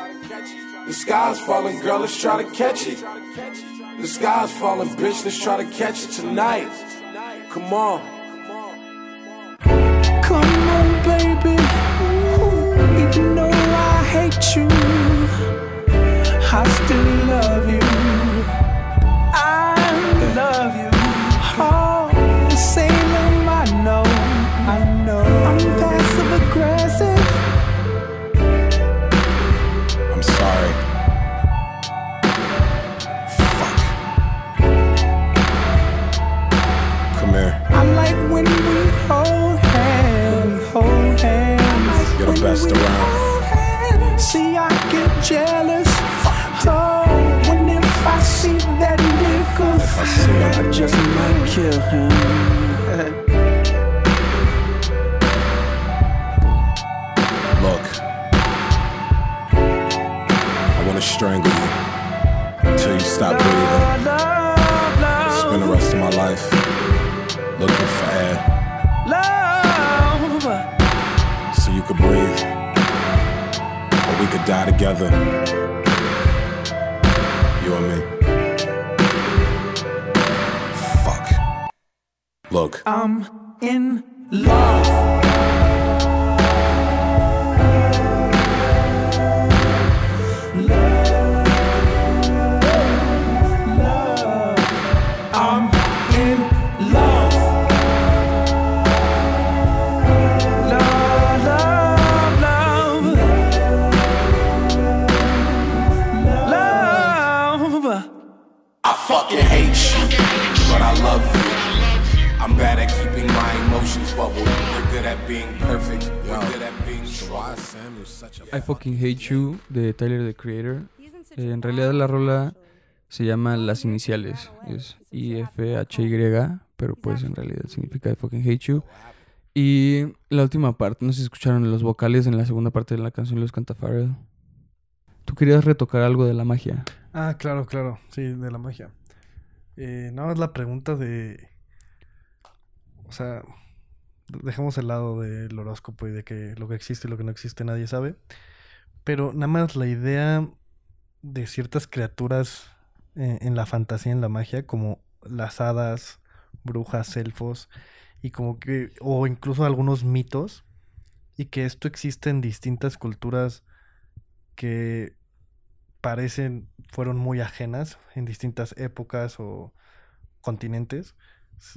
The 0.86 0.92
sky's 0.92 1.40
falling, 1.40 1.80
girl, 1.80 1.98
let's 1.98 2.16
try 2.20 2.40
to 2.40 2.48
catch 2.52 2.86
it. 2.86 3.04
The 4.00 4.06
sky's 4.06 4.52
falling, 4.52 4.90
bitch, 4.90 5.24
let's 5.24 5.42
try 5.42 5.56
to 5.56 5.68
catch 5.72 6.04
it 6.04 6.10
tonight. 6.12 6.70
Come 7.50 7.72
on. 7.72 8.00
Come 10.22 10.68
on, 10.76 11.02
baby. 11.02 11.56
Even 13.02 13.34
though 13.34 13.50
I 13.50 14.04
hate 14.12 14.54
you 14.54 14.95
best 16.56 16.86
When 38.28 38.44
we 38.44 38.90
around. 39.08 40.60
hold 40.72 41.20
hands. 41.20 42.18
Get 42.18 42.28
a 42.28 42.42
best 42.42 42.70
around. 42.70 44.20
See, 44.20 44.56
I 44.56 44.68
get 44.90 45.24
jealous. 45.24 45.85
I 49.98 50.04
see. 50.04 50.32
I 50.32 50.70
just 50.70 50.94
might 50.94 51.46
kill 51.48 51.80
him. 51.90 52.10
Look. 57.62 57.86
I 59.52 60.84
wanna 60.86 61.00
strangle 61.00 61.52
you 61.52 62.70
until 62.70 62.94
you 62.94 63.00
stop 63.00 63.38
breathing. 63.38 63.82
Spend 65.40 65.62
the 65.62 65.68
rest 65.68 65.92
of 65.94 65.98
my 66.00 66.10
life 66.10 66.44
looking 67.58 67.90
for 67.98 68.10
air 68.10 68.56
so 71.66 71.72
you 71.72 71.82
could 71.82 71.96
breathe. 71.96 72.40
Or 74.06 74.20
we 74.20 74.26
could 74.28 74.44
die 74.44 74.66
together. 74.66 75.10
You 77.64 77.74
and 77.74 77.88
me. 77.88 78.15
I'm 82.56 82.86
um, 82.86 83.56
in 83.60 84.02
love. 84.30 85.55
I 118.52 118.60
Fucking 118.60 118.96
Hate 118.96 119.16
You 119.16 119.58
de 119.68 119.92
Tyler 119.92 120.24
the 120.26 120.34
Creator. 120.34 120.82
Eh, 121.36 121.50
en 121.50 121.62
realidad 121.62 121.92
la 121.92 122.06
rola 122.06 122.54
se 123.08 123.24
llama 123.24 123.56
Las 123.56 123.84
Iniciales. 123.84 124.50
Es 124.66 124.96
I-F-H-Y, 125.10 126.60
pero 126.76 126.96
pues 126.96 127.22
en 127.22 127.34
realidad 127.34 127.66
significa 127.68 128.10
I 128.10 128.16
Fucking 128.16 128.42
Hate 128.42 128.58
You. 128.58 128.82
Y 129.54 130.12
la 130.28 130.42
última 130.42 130.76
parte, 130.76 131.04
no 131.04 131.12
sé 131.12 131.18
si 131.18 131.24
escucharon 131.24 131.70
los 131.70 131.82
vocales 131.82 132.26
en 132.26 132.36
la 132.36 132.44
segunda 132.44 132.70
parte 132.70 132.94
de 132.94 133.02
la 133.02 133.10
canción 133.10 133.40
los 133.40 133.52
canta 133.52 133.74
Pharrell. 133.74 134.14
Tú 135.24 135.34
querías 135.34 135.64
retocar 135.64 136.02
algo 136.02 136.26
de 136.26 136.34
la 136.34 136.44
magia. 136.44 136.84
Ah, 137.12 137.36
claro, 137.38 137.66
claro. 137.66 137.98
Sí, 138.10 138.22
de 138.22 138.50
la 138.50 138.58
magia. 138.58 138.90
Eh, 139.76 140.10
nada 140.12 140.28
más 140.28 140.38
la 140.38 140.52
pregunta 140.52 140.94
de. 140.94 141.48
O 143.08 143.12
sea, 143.12 143.42
dejemos 144.28 144.78
el 144.78 144.88
lado 144.88 145.20
del 145.20 145.58
horóscopo 145.58 146.06
y 146.06 146.10
de 146.10 146.24
que 146.24 146.54
lo 146.56 146.68
que 146.68 146.74
existe 146.74 147.06
y 147.06 147.10
lo 147.10 147.16
que 147.16 147.24
no 147.24 147.30
existe 147.30 147.64
nadie 147.64 147.86
sabe. 147.86 148.16
Pero 149.04 149.32
nada 149.32 149.46
más 149.46 149.76
la 149.76 149.86
idea 149.86 150.48
de 151.22 151.46
ciertas 151.46 151.86
criaturas 151.86 152.70
eh, 153.14 153.38
en 153.40 153.54
la 153.56 153.66
fantasía, 153.66 154.12
en 154.12 154.20
la 154.20 154.28
magia, 154.28 154.66
como 154.66 155.00
las 155.22 155.60
hadas, 155.60 156.20
brujas, 156.64 157.16
elfos, 157.16 157.68
y 158.22 158.30
como 158.30 158.58
que. 158.58 158.92
o 159.00 159.26
incluso 159.26 159.64
algunos 159.64 160.04
mitos, 160.04 160.64
y 161.36 161.46
que 161.46 161.64
esto 161.64 161.88
existe 161.88 162.30
en 162.30 162.40
distintas 162.40 162.98
culturas 162.98 163.62
que 164.54 165.16
parecen 166.00 166.68
fueron 166.88 167.16
muy 167.16 167.40
ajenas 167.40 167.98
en 168.14 168.24
distintas 168.24 168.74
épocas 168.78 169.38
o 169.38 169.72
continentes. 170.40 171.14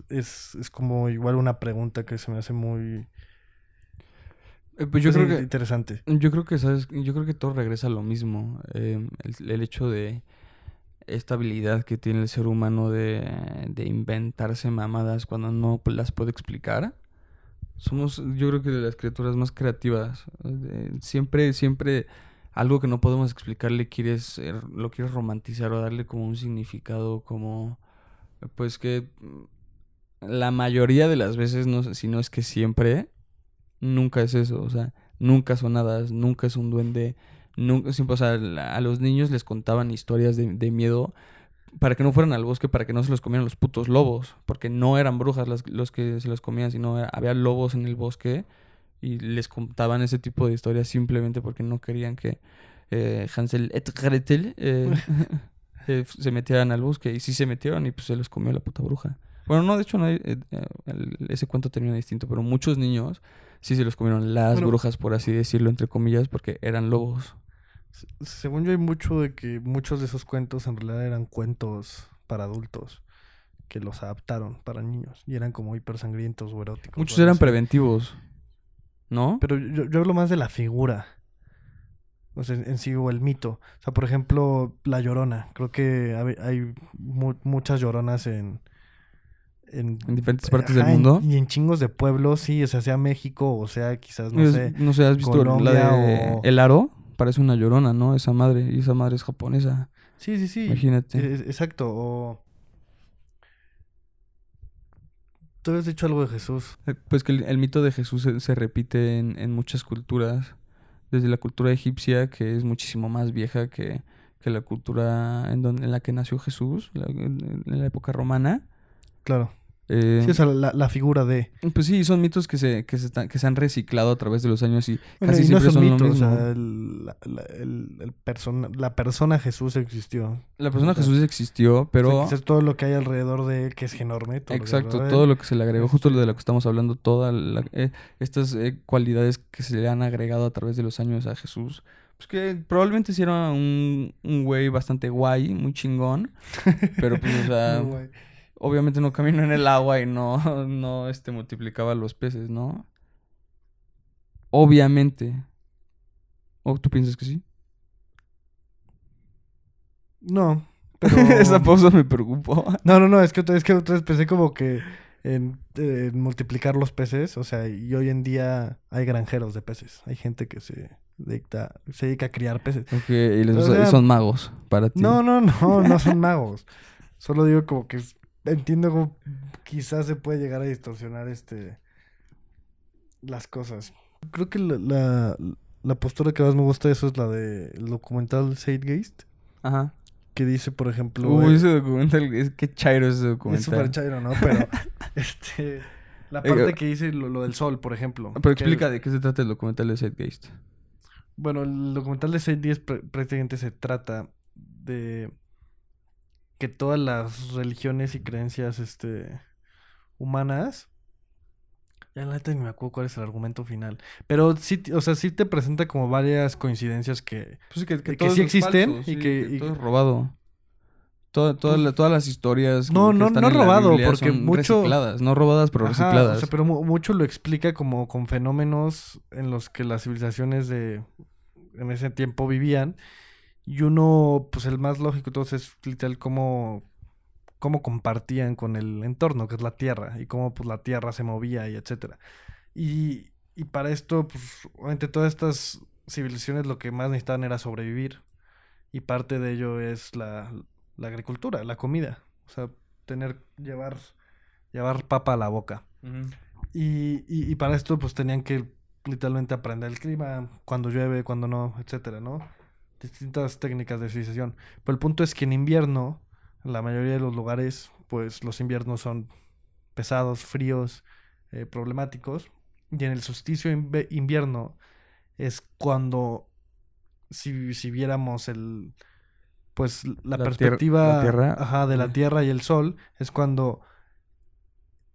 Es, 0.09 0.55
es 0.55 0.69
como 0.69 1.09
igual 1.09 1.35
una 1.35 1.59
pregunta 1.59 2.05
que 2.05 2.17
se 2.17 2.31
me 2.31 2.37
hace 2.37 2.53
muy 2.53 3.07
Eh, 4.77 4.87
pues 4.87 5.03
yo 5.03 5.11
pues, 5.11 5.15
creo 5.15 5.27
que 5.27 5.39
interesante. 5.43 6.03
Yo 6.05 6.31
creo 6.31 6.45
que, 6.45 6.57
¿sabes? 6.57 6.87
Yo 6.89 7.13
creo 7.13 7.25
que 7.25 7.33
todo 7.33 7.53
regresa 7.53 7.87
a 7.87 7.89
lo 7.89 8.01
mismo. 8.01 8.61
Eh, 8.73 9.07
el, 9.23 9.51
el 9.51 9.61
hecho 9.61 9.89
de 9.89 10.23
esta 11.07 11.35
habilidad 11.35 11.83
que 11.83 11.97
tiene 11.97 12.21
el 12.21 12.29
ser 12.29 12.47
humano 12.47 12.91
de, 12.91 13.65
de 13.69 13.85
inventarse 13.85 14.71
mamadas 14.71 15.25
cuando 15.25 15.51
no 15.51 15.81
las 15.85 16.11
puede 16.11 16.31
explicar. 16.31 16.95
Somos, 17.77 18.17
yo 18.35 18.49
creo 18.49 18.61
que 18.61 18.71
de 18.71 18.81
las 18.81 18.95
criaturas 18.95 19.35
más 19.35 19.51
creativas. 19.51 20.25
Eh, 20.45 20.93
siempre, 21.01 21.53
siempre 21.53 22.07
algo 22.53 22.79
que 22.79 22.87
no 22.87 23.01
podemos 23.01 23.31
explicar 23.31 23.71
le 23.71 23.89
quieres, 23.89 24.39
eh, 24.39 24.53
lo 24.75 24.91
quieres 24.91 25.13
romantizar 25.13 25.71
o 25.73 25.81
darle 25.81 26.05
como 26.05 26.27
un 26.27 26.35
significado 26.37 27.21
como, 27.21 27.79
pues 28.55 28.79
que 28.79 29.09
la 30.21 30.51
mayoría 30.51 31.07
de 31.07 31.15
las 31.15 31.37
veces, 31.37 31.67
no 31.67 31.83
sé, 31.83 31.95
si 31.95 32.07
no 32.07 32.19
es 32.19 32.29
que 32.29 32.41
siempre, 32.41 33.07
nunca 33.79 34.21
es 34.21 34.33
eso. 34.33 34.61
O 34.61 34.69
sea, 34.69 34.93
nunca 35.19 35.55
son 35.55 35.77
hadas, 35.77 36.11
nunca 36.11 36.47
es 36.47 36.55
un 36.57 36.69
duende. 36.69 37.15
Nunca, 37.55 37.91
siempre, 37.93 38.13
o 38.13 38.17
sea, 38.17 38.33
a 38.33 38.81
los 38.81 38.99
niños 38.99 39.31
les 39.31 39.43
contaban 39.43 39.91
historias 39.91 40.37
de, 40.37 40.53
de 40.53 40.71
miedo 40.71 41.13
para 41.79 41.95
que 41.95 42.03
no 42.03 42.11
fueran 42.13 42.33
al 42.33 42.45
bosque, 42.45 42.67
para 42.69 42.85
que 42.85 42.93
no 42.93 43.03
se 43.03 43.11
los 43.11 43.21
comieran 43.21 43.43
los 43.43 43.55
putos 43.55 43.87
lobos, 43.89 44.35
porque 44.45 44.69
no 44.69 44.97
eran 44.97 45.19
brujas 45.19 45.47
las- 45.47 45.67
los 45.69 45.91
que 45.91 46.19
se 46.19 46.27
los 46.27 46.41
comían, 46.41 46.71
sino 46.71 46.97
había 47.11 47.33
lobos 47.33 47.75
en 47.75 47.85
el 47.85 47.95
bosque 47.95 48.45
y 49.01 49.19
les 49.19 49.47
contaban 49.47 50.01
ese 50.01 50.17
tipo 50.19 50.47
de 50.47 50.53
historias 50.53 50.87
simplemente 50.87 51.41
porque 51.41 51.61
no 51.63 51.79
querían 51.79 52.15
que 52.15 52.39
eh, 52.91 53.27
Hansel 53.35 53.69
et 53.73 53.87
Gretel 53.93 54.53
eh, 54.57 54.91
eh, 55.87 56.05
se 56.07 56.31
metieran 56.31 56.71
al 56.71 56.81
bosque 56.81 57.13
y 57.13 57.19
sí 57.19 57.33
se 57.33 57.45
metieron 57.45 57.85
y 57.85 57.91
pues 57.91 58.07
se 58.07 58.15
los 58.15 58.29
comió 58.29 58.51
la 58.51 58.59
puta 58.61 58.81
bruja. 58.81 59.17
Bueno, 59.49 59.63
no, 59.63 59.75
de 59.75 59.81
hecho 59.81 59.97
no 59.97 60.05
hay- 60.05 60.21
eh, 60.23 60.37
eh, 60.51 60.65
ese 61.27 61.45
cuento 61.45 61.69
termina 61.69 61.95
distinto, 61.95 62.27
pero 62.29 62.41
muchos 62.41 62.77
niños 62.77 63.21
sí 63.59 63.75
se 63.75 63.83
los 63.83 63.97
comieron 63.97 64.33
las 64.33 64.53
Bueno. 64.53 64.67
brujas, 64.67 64.95
por 64.95 65.13
así 65.13 65.33
decirlo, 65.33 65.69
entre 65.69 65.87
comillas, 65.87 66.29
porque 66.29 66.57
eran 66.61 66.89
lobos. 66.89 67.35
Se- 67.91 68.07
Según 68.21 68.63
yo 68.63 68.71
hay 68.71 68.77
mucho 68.77 69.19
de 69.19 69.33
que 69.33 69.59
muchos 69.59 69.99
de 69.99 70.05
esos 70.05 70.23
cuentos 70.23 70.67
en 70.67 70.77
realidad 70.77 71.05
eran 71.05 71.25
cuentos 71.25 72.07
para 72.27 72.45
adultos 72.45 73.01
que 73.67 73.79
los 73.81 74.01
adaptaron 74.03 74.61
para 74.63 74.81
niños 74.81 75.21
y 75.27 75.35
eran 75.35 75.51
como 75.51 75.75
hipersangrientos 75.75 76.53
o 76.53 76.61
eróticos. 76.61 76.97
Muchos 76.97 77.19
eran 77.19 77.31
así. 77.31 77.39
preventivos, 77.39 78.15
¿no? 79.09 79.37
Pero 79.41 79.57
yo, 79.57 79.85
yo 79.89 79.99
hablo 79.99 80.13
más 80.13 80.29
de 80.29 80.37
la 80.37 80.47
figura. 80.49 81.05
O 82.35 82.43
sea, 82.43 82.55
en 82.55 82.77
sí, 82.77 82.93
o 82.95 83.09
el 83.09 83.19
mito. 83.19 83.59
O 83.79 83.83
sea, 83.83 83.93
por 83.93 84.03
ejemplo, 84.05 84.75
La 84.85 85.01
Llorona. 85.01 85.49
Creo 85.53 85.71
que 85.71 86.15
hay, 86.15 86.35
hay 86.41 86.73
mu- 86.97 87.35
muchas 87.43 87.81
lloronas 87.81 88.27
en... 88.27 88.61
En, 89.73 89.99
En 90.07 90.15
diferentes 90.15 90.49
partes 90.49 90.75
ajá, 90.77 90.85
del 90.85 90.95
en- 90.95 91.01
mundo. 91.03 91.21
y 91.23 91.37
en 91.37 91.47
chingos 91.47 91.79
de 91.79 91.89
pueblos, 91.89 92.39
sí. 92.41 92.63
O 92.63 92.67
sea, 92.67 92.81
sea 92.81 92.97
México 92.97 93.57
o 93.57 93.67
sea 93.67 93.97
quizás, 93.97 94.33
no 94.33 94.41
Es- 94.43 94.53
sé. 94.53 94.73
no 94.77 94.93
sé, 94.93 95.05
¿has 95.05 95.17
visto 95.17 95.31
Colombia 95.31 95.73
la 95.73 95.95
de 95.95 96.31
o- 96.35 96.41
El 96.43 96.59
Aro? 96.59 96.89
Parece 97.17 97.41
una 97.41 97.55
llorona, 97.55 97.93
¿no? 97.93 98.15
Esa 98.15 98.31
madre, 98.33 98.69
y 98.71 98.79
esa 98.79 98.93
madre 98.93 99.15
es 99.15 99.23
japonesa. 99.23 99.89
Sí, 100.17 100.37
sí, 100.37 100.47
sí. 100.47 100.65
Imagínate. 100.65 101.17
E- 101.19 101.35
exacto. 101.35 101.87
O... 101.89 102.41
Tú 105.61 105.71
habías 105.71 105.85
dicho 105.85 106.05
algo 106.05 106.21
de 106.21 106.27
Jesús. 106.27 106.77
Eh, 106.87 106.95
Pues 107.09 107.23
que 107.23 107.33
el, 107.33 107.43
el 107.43 107.57
mito 107.57 107.81
de 107.83 107.91
Jesús 107.91 108.23
se, 108.23 108.39
se 108.39 108.55
repite 108.55 109.19
en, 109.19 109.37
en 109.37 109.51
muchas 109.51 109.83
culturas. 109.83 110.55
Desde 111.11 111.27
la 111.27 111.37
cultura 111.37 111.71
egipcia, 111.71 112.29
que 112.29 112.55
es 112.55 112.63
muchísimo 112.63 113.09
más 113.09 113.31
vieja 113.33 113.67
que, 113.67 114.01
que 114.39 114.49
la 114.51 114.61
cultura 114.61 115.51
en, 115.51 115.61
donde, 115.61 115.85
en 115.85 115.91
la 115.91 115.99
que 115.99 116.13
nació 116.13 116.37
Jesús, 116.39 116.91
la- 116.93 117.07
en, 117.07 117.63
en 117.65 117.79
la 117.79 117.85
época 117.85 118.11
romana. 118.11 118.61
Claro. 119.23 119.51
Eh, 119.91 120.21
Sí, 120.23 120.29
o 120.29 120.33
sea, 120.35 120.45
la, 120.45 120.71
la 120.71 120.87
figura 120.87 121.25
de... 121.25 121.51
Pues 121.73 121.87
sí, 121.87 122.03
son 122.03 122.21
mitos 122.21 122.47
que 122.47 122.57
se, 122.59 122.85
que, 122.85 122.97
se 122.99 123.07
están- 123.07 123.27
que 123.27 123.39
se 123.39 123.47
han 123.47 123.55
reciclado 123.55 124.11
a 124.11 124.15
través 124.17 124.43
de 124.43 124.49
los 124.49 124.61
años 124.61 124.87
y 124.87 124.99
Bueno, 125.19 125.31
casi 125.33 125.41
y 125.43 125.47
siempre 125.47 125.71
son 125.71 125.83
mito, 125.83 126.03
lo 126.03 126.05
o 126.05 126.13
mismo. 126.13 126.29
sea, 126.35 126.49
el- 126.51 127.05
la, 127.05 127.17
la- 127.25 127.41
el- 127.57 127.97
el 127.99 128.11
persona, 128.11 128.69
la 128.75 128.95
persona 128.95 129.39
Jesús 129.39 129.75
existió. 129.77 130.39
La 130.59 130.69
persona 130.69 130.93
Jesús 130.93 131.21
existió, 131.23 131.89
pero... 131.91 132.09
O 132.09 132.11
sea, 132.21 132.29
quizás 132.29 132.45
todo 132.45 132.61
lo 132.61 132.77
que 132.77 132.85
hay 132.85 132.93
alrededor 132.93 133.47
de 133.47 133.65
él, 133.65 133.75
que 133.75 133.85
es 133.85 133.99
enorme. 133.99 134.41
todo 134.41 134.55
lo 134.57 134.63
Exacto, 134.63 135.07
todo 135.07 135.25
lo 135.25 135.37
que 135.37 135.45
se 135.45 135.55
le 135.55 135.63
agregó, 135.63 135.87
justo 135.87 136.09
Este- 136.09 136.19
de 136.19 136.25
lo 136.27 136.33
que 136.35 136.39
estamos 136.39 136.65
hablando, 136.67 136.95
todas 136.95 137.33
estas 138.19 138.53
eh, 138.55 138.77
cualidades 138.85 139.39
que 139.51 139.63
se 139.63 139.77
le 139.77 139.87
han 139.89 140.03
agregado 140.03 140.45
a 140.45 140.51
través 140.51 140.75
de 140.77 140.83
los 140.83 140.99
años 140.99 141.25
a 141.25 141.35
Jesús. 141.35 141.83
Pues 142.17 142.27
que 142.27 142.57
probablemente 142.67 143.13
era 143.19 143.49
un, 143.51 144.13
un 144.23 144.43
güey 144.43 144.67
bastante 144.69 145.09
guay, 145.09 145.49
muy 145.55 145.73
chingón, 145.73 146.31
pero 146.99 147.19
pues, 147.19 147.33
o 147.43 147.47
sea. 147.47 147.83
Obviamente 148.59 149.01
no 149.01 149.11
caminó 149.11 149.43
en 149.43 149.51
el 149.51 149.67
agua 149.67 149.99
y 149.99 150.05
no, 150.05 150.37
no 150.67 151.09
este, 151.09 151.31
multiplicaba 151.31 151.95
los 151.95 152.13
peces, 152.13 152.49
¿no? 152.49 152.85
Obviamente. 154.51 155.43
¿O 156.63 156.77
tú 156.77 156.89
piensas 156.89 157.15
que 157.17 157.25
sí? 157.25 157.43
No, 160.21 160.65
pero... 160.99 161.17
Esa 161.17 161.61
pausa 161.61 161.89
me 161.89 162.03
preocupó. 162.03 162.65
No, 162.83 162.99
no, 162.99 163.07
no, 163.07 163.21
es 163.21 163.33
que, 163.33 163.43
es 163.55 163.63
que 163.63 163.73
otra 163.73 163.95
vez 163.95 164.03
pensé 164.03 164.25
como 164.27 164.53
que 164.53 164.81
en, 165.23 165.57
en 165.75 166.19
multiplicar 166.21 166.75
los 166.75 166.91
peces, 166.91 167.37
o 167.37 167.43
sea, 167.43 167.67
y 167.67 167.93
hoy 167.95 168.09
en 168.09 168.23
día 168.23 168.77
hay 168.89 169.05
granjeros 169.05 169.53
de 169.53 169.61
peces, 169.61 170.01
hay 170.05 170.15
gente 170.15 170.47
que 170.47 170.59
se 170.59 170.89
dedica, 171.17 171.79
se 171.91 172.07
dedica 172.07 172.27
a 172.27 172.29
criar 172.29 172.61
peces. 172.61 172.85
Ok, 172.91 173.09
y 173.09 173.43
les- 173.43 173.55
O 173.57 173.61
sea, 173.73 173.85
son 173.85 174.05
magos 174.05 174.51
para 174.67 174.89
ti. 174.89 175.01
No, 175.01 175.23
no, 175.23 175.41
no, 175.41 175.81
no 175.81 175.99
son 175.99 176.19
magos. 176.19 176.65
Solo 177.17 177.43
digo 177.45 177.65
como 177.65 177.87
que 177.87 177.97
s- 177.97 178.15
entiendo 178.49 178.89
como 178.89 179.17
quizás 179.63 180.05
se 180.05 180.15
puede 180.15 180.39
llegar 180.39 180.61
a 180.61 180.65
distorsionar 180.65 181.27
este 181.27 181.77
las 183.21 183.47
cosas. 183.47 183.93
Creo 184.31 184.49
que 184.49 184.59
la, 184.59 184.77
la, 184.77 185.37
la 185.83 185.95
postura 185.95 186.31
que 186.31 186.43
más 186.43 186.55
me 186.55 186.61
gusta 186.61 186.87
de 186.87 186.93
eso 186.93 187.07
es 187.07 187.17
la 187.17 187.27
del 187.27 187.85
documental 187.85 188.55
Zeitgeist, 188.57 189.23
Ajá. 189.63 189.93
que 190.33 190.45
dice, 190.45 190.71
por 190.71 190.87
ejemplo, 190.87 191.29
Uy, 191.29 191.55
ese 191.55 191.67
documental, 191.67 192.33
es 192.33 192.51
que 192.51 192.73
chairo 192.73 193.07
ese 193.07 193.17
Es 193.17 193.23
documental. 193.23 193.63
súper 193.63 193.91
chairo, 193.91 194.21
¿no? 194.21 194.31
Pero, 194.41 194.67
este... 195.15 195.81
La 196.31 196.43
parte 196.43 196.75
que 196.75 196.85
dice 196.85 197.11
lo, 197.11 197.27
lo 197.27 197.41
del 197.41 197.55
sol, 197.55 197.79
por 197.79 197.91
ejemplo. 197.91 198.31
Pero 198.35 198.51
explica 198.51 198.91
de 198.91 199.01
qué 199.01 199.09
se 199.09 199.19
trata 199.19 199.41
el 199.41 199.47
documental 199.47 199.87
de 199.87 199.97
Zeitgeist. 199.97 200.45
Bueno, 201.35 201.63
el 201.63 201.95
documental 201.95 202.31
de 202.31 202.39
610 202.39 202.85
pr- 202.85 203.09
prácticamente 203.09 203.57
se 203.57 203.71
trata 203.71 204.29
de 204.55 205.31
que 206.59 206.67
todas 206.67 206.99
las 206.99 207.53
religiones 207.53 208.13
y 208.13 208.19
creencias, 208.19 208.77
este... 208.79 209.39
Humanas... 210.19 210.87
Ya 212.15 212.25
la 212.25 212.33
neta 212.33 212.51
ni 212.53 212.59
me 212.59 212.69
acuerdo 212.69 212.91
cuál 212.91 213.05
es 213.05 213.15
el 213.17 213.23
argumento 213.23 213.63
final. 213.63 213.97
Pero 214.27 214.55
sí, 214.57 214.81
o 214.93 214.99
sea, 214.99 215.13
sí 215.15 215.29
te 215.31 215.45
presenta 215.45 215.87
como 215.87 216.09
varias 216.09 216.57
coincidencias 216.57 217.21
que... 217.21 217.59
Pues 217.73 217.81
sí, 217.81 217.85
que, 217.85 218.01
que 218.01 218.29
sí 218.31 218.41
existen 218.41 218.93
falso, 218.95 219.11
y 219.11 219.13
sí, 219.15 219.19
que- 219.19 219.47
y- 219.51 219.59
todo 219.59 219.71
es 219.73 219.77
robado. 219.77 220.33
Todo- 221.31 221.55
todas 221.55 221.79
la- 221.79 221.93
todas 221.93 222.11
las 222.11 222.27
historias. 222.27 222.91
No, 222.91 223.13
no- 223.13 223.29
no 223.29 223.49
robado, 223.51 223.95
porque 224.03 224.31
mucho- 224.31 224.77
recicladas, 224.79 225.21
no 225.21 225.35
robadas, 225.35 225.69
pero 225.69 225.85
Ajá, 225.85 225.91
recicladas. 226.05 226.37
o 226.37 226.39
sea, 226.39 226.49
pero 226.49 226.65
mu- 226.65 226.83
mucho 226.83 227.13
lo 227.13 227.23
explica 227.23 227.73
como 227.75 228.07
con 228.07 228.25
fenómenos 228.27 229.21
en 229.29 229.51
los 229.51 229.69
que 229.69 229.83
las 229.83 230.01
civilizaciones 230.03 230.67
de 230.67 231.03
en 231.75 231.91
ese 231.91 232.09
tiempo 232.09 232.47
vivían. 232.47 232.97
Y 233.69 233.83
uno, 233.83 234.47
pues 234.51 234.65
el 234.65 234.79
más 234.79 234.97
lógico 234.97 235.29
entonces 235.29 235.61
es 235.61 235.77
literal 235.85 236.17
cómo, 236.17 236.81
cómo 237.59 237.83
compartían 237.83 238.55
con 238.55 238.75
el 238.75 239.03
entorno, 239.03 239.47
que 239.47 239.53
es 239.53 239.61
la 239.61 239.77
Tierra, 239.77 240.19
y 240.19 240.25
cómo 240.25 240.55
pues 240.55 240.67
la 240.67 240.79
Tierra 240.79 241.11
se 241.11 241.21
movía 241.21 241.69
y 241.69 241.75
etcétera. 241.75 242.17
Y, 242.73 243.29
y 243.53 243.65
para 243.65 243.91
esto, 243.91 244.27
pues, 244.27 244.67
obviamente 244.73 245.07
todas 245.07 245.31
estas 245.31 245.81
civilizaciones 246.09 246.65
lo 246.65 246.79
que 246.79 246.91
más 246.91 247.11
necesitaban 247.11 247.43
era 247.43 247.59
sobrevivir. 247.59 248.23
Y 248.91 249.01
parte 249.01 249.37
de 249.37 249.51
ello 249.51 249.79
es 249.79 250.15
la, 250.15 250.51
la 250.97 251.07
agricultura, 251.09 251.63
la 251.63 251.75
comida. 251.75 252.23
O 252.47 252.49
sea, 252.49 252.71
tener, 253.05 253.39
llevar, 253.57 253.97
llevar 254.71 255.05
papa 255.05 255.33
a 255.33 255.37
la 255.37 255.47
boca. 255.47 255.83
Y, 256.73 257.23
y, 257.27 257.51
y 257.51 257.53
para 257.53 257.75
esto, 257.75 257.99
pues 257.99 258.15
tenían 258.15 258.41
que 258.41 258.67
literalmente 259.05 259.53
aprender 259.53 259.91
el 259.91 259.99
clima, 259.99 260.49
cuando 260.65 260.89
llueve, 260.89 261.23
cuando 261.23 261.47
no, 261.47 261.75
etcétera, 261.77 262.19
¿no? 262.19 262.39
Distintas 262.99 263.59
técnicas 263.59 263.99
de 263.99 264.09
civilización. 264.09 264.55
Pero 264.83 264.93
el 264.95 264.99
punto 264.99 265.23
es 265.23 265.33
que 265.33 265.45
en 265.45 265.53
invierno, 265.53 266.21
en 266.65 266.73
la 266.73 266.81
mayoría 266.81 267.13
de 267.13 267.19
los 267.19 267.35
lugares, 267.35 267.91
pues 268.07 268.43
los 268.43 268.59
inviernos 268.59 269.01
son 269.01 269.29
pesados, 269.95 270.45
fríos, 270.45 271.03
eh, 271.51 271.65
problemáticos. 271.65 272.51
Y 272.91 273.05
en 273.05 273.11
el 273.11 273.21
solsticio 273.23 273.71
inve- 273.71 274.07
invierno 274.11 274.77
es 275.37 275.61
cuando, 275.77 276.49
si, 277.31 277.73
si 277.75 277.91
viéramos 277.91 278.49
el, 278.49 278.93
pues 279.73 280.03
la, 280.23 280.41
La 280.41 280.55
tier- 280.55 280.85
perspectiva 280.87 281.03
la 281.03 281.55
ajá, 281.57 281.87
de 281.87 281.97
la. 281.97 282.11
Tierra 282.13 282.43
y 282.43 282.49
el 282.49 282.61
Sol, 282.61 282.97
es 283.19 283.31
cuando 283.31 283.81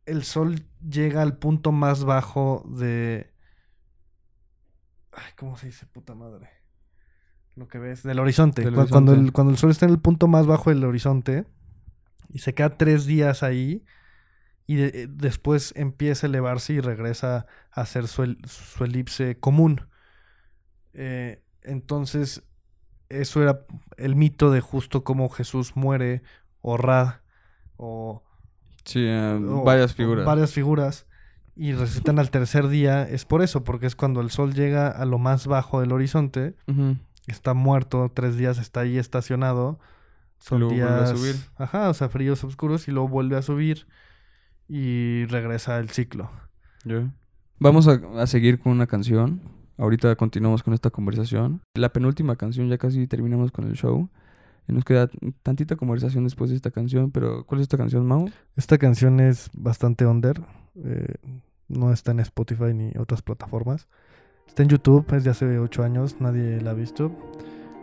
el 0.07 0.24
Sol 0.24 0.66
llega 0.89 1.22
al 1.22 1.39
punto 1.39 1.72
más 1.72 2.05
bajo 2.05 2.64
de... 2.68 3.32
Ay, 5.12 5.32
¿cómo 5.37 5.57
se 5.57 5.66
dice 5.66 5.87
puta 5.87 6.14
madre? 6.14 6.51
Lo 7.57 7.68
que 7.68 7.78
ves, 7.78 8.02
del 8.02 8.18
horizonte. 8.18 8.62
Del 8.62 8.74
Cuando, 8.88 9.14
el, 9.14 9.32
cuando 9.32 9.52
el 9.52 9.59
Sol 9.59 9.70
está 9.70 9.86
en 9.86 9.92
el 9.92 9.98
punto 10.00 10.26
más 10.26 10.46
bajo 10.46 10.70
del 10.70 10.84
horizonte 10.84 11.44
y 12.30 12.40
se 12.40 12.52
queda 12.55 12.76
tres 12.76 13.07
días 13.07 13.42
ahí 13.42 13.84
y 14.66 14.76
de- 14.76 15.02
eh, 15.02 15.07
después 15.09 15.72
empieza 15.76 16.26
a 16.26 16.28
elevarse 16.30 16.72
y 16.72 16.80
regresa 16.80 17.46
a 17.70 17.80
hacer 17.82 18.09
su, 18.09 18.22
el- 18.24 18.38
su 18.46 18.82
elipse 18.84 19.38
común. 19.38 19.82
Eh, 20.94 21.42
entonces, 21.62 22.42
eso 23.09 23.42
era 23.42 23.61
el 23.96 24.16
mito 24.16 24.50
de 24.50 24.61
justo 24.61 25.05
cómo 25.05 25.28
Jesús 25.28 25.76
muere, 25.76 26.22
o 26.61 26.76
Ra, 26.76 27.22
o 27.76 28.22
Sí, 28.84 29.00
eh, 29.02 29.34
o- 29.48 29.62
varias 29.64 29.94
figuras. 29.94 30.24
varias 30.26 30.52
figuras 30.52 31.07
y 31.57 31.72
resucitan 31.72 32.18
al 32.18 32.30
tercer 32.30 32.68
día 32.68 33.02
es 33.09 33.24
por 33.24 33.42
eso 33.42 33.62
porque 33.64 33.86
es 33.86 33.94
cuando 33.96 34.20
el 34.20 34.30
sol 34.30 34.55
llega 34.55 34.88
a 34.88 35.05
lo 35.05 35.18
más 35.18 35.46
bajo 35.46 35.80
del 35.80 35.92
horizonte 35.92 36.55
Ujú. 36.66 36.96
Está 37.26 37.54
muerto 37.54 38.10
tres 38.14 38.36
días 38.36 38.58
está 38.58 38.80
ahí 38.80 38.98
estacionado 38.98 39.78
son 40.38 40.60
luego 40.60 40.74
vuelve 40.74 40.92
a 40.92 41.04
días 41.04 41.18
subir. 41.18 41.36
ajá 41.56 41.88
o 41.90 41.94
sea 41.94 42.08
fríos 42.08 42.44
oscuros 42.44 42.88
y 42.88 42.90
luego 42.90 43.08
vuelve 43.08 43.36
a 43.36 43.42
subir 43.42 43.86
y 44.68 45.26
regresa 45.26 45.78
el 45.78 45.90
ciclo. 45.90 46.30
Vamos 47.58 47.88
a, 47.88 48.00
a 48.20 48.26
seguir 48.26 48.58
con 48.58 48.72
una 48.72 48.86
canción. 48.86 49.40
Ahorita 49.76 50.14
continuamos 50.16 50.62
con 50.62 50.74
esta 50.74 50.90
conversación. 50.90 51.60
La 51.74 51.92
penúltima 51.92 52.36
canción, 52.36 52.68
ya 52.68 52.78
casi 52.78 53.06
terminamos 53.06 53.52
con 53.52 53.66
el 53.66 53.74
show. 53.74 54.08
Y 54.66 54.72
nos 54.72 54.84
queda 54.84 55.10
tantita 55.42 55.76
conversación 55.76 56.24
después 56.24 56.48
de 56.50 56.56
esta 56.56 56.70
canción, 56.70 57.10
pero 57.10 57.44
¿cuál 57.44 57.60
es 57.60 57.64
esta 57.64 57.76
canción, 57.76 58.06
Mau? 58.06 58.30
esta 58.56 58.78
canción 58.78 59.20
es 59.20 59.50
bastante 59.52 60.06
under 60.06 60.40
eh, 60.82 61.16
no 61.68 61.92
está 61.92 62.12
en 62.12 62.20
Spotify 62.20 62.72
ni 62.74 62.92
otras 62.98 63.22
plataformas 63.22 63.88
está 64.47 64.62
en 64.62 64.68
YouTube 64.68 65.05
es 65.14 65.24
de 65.24 65.30
hace 65.30 65.59
ocho 65.59 65.82
años 65.82 66.16
nadie 66.20 66.61
la 66.61 66.70
ha 66.70 66.74
visto 66.74 67.11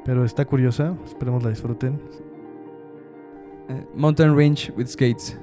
pero 0.06 0.26
está 0.26 0.46
curiosa 0.46 0.96
esperemos 1.06 1.44
la 1.44 1.50
disfruten 1.50 2.00
Eh, 3.70 3.86
Mountain 3.96 4.36
Range 4.36 4.72
with 4.76 4.88
Skates. 4.88 5.38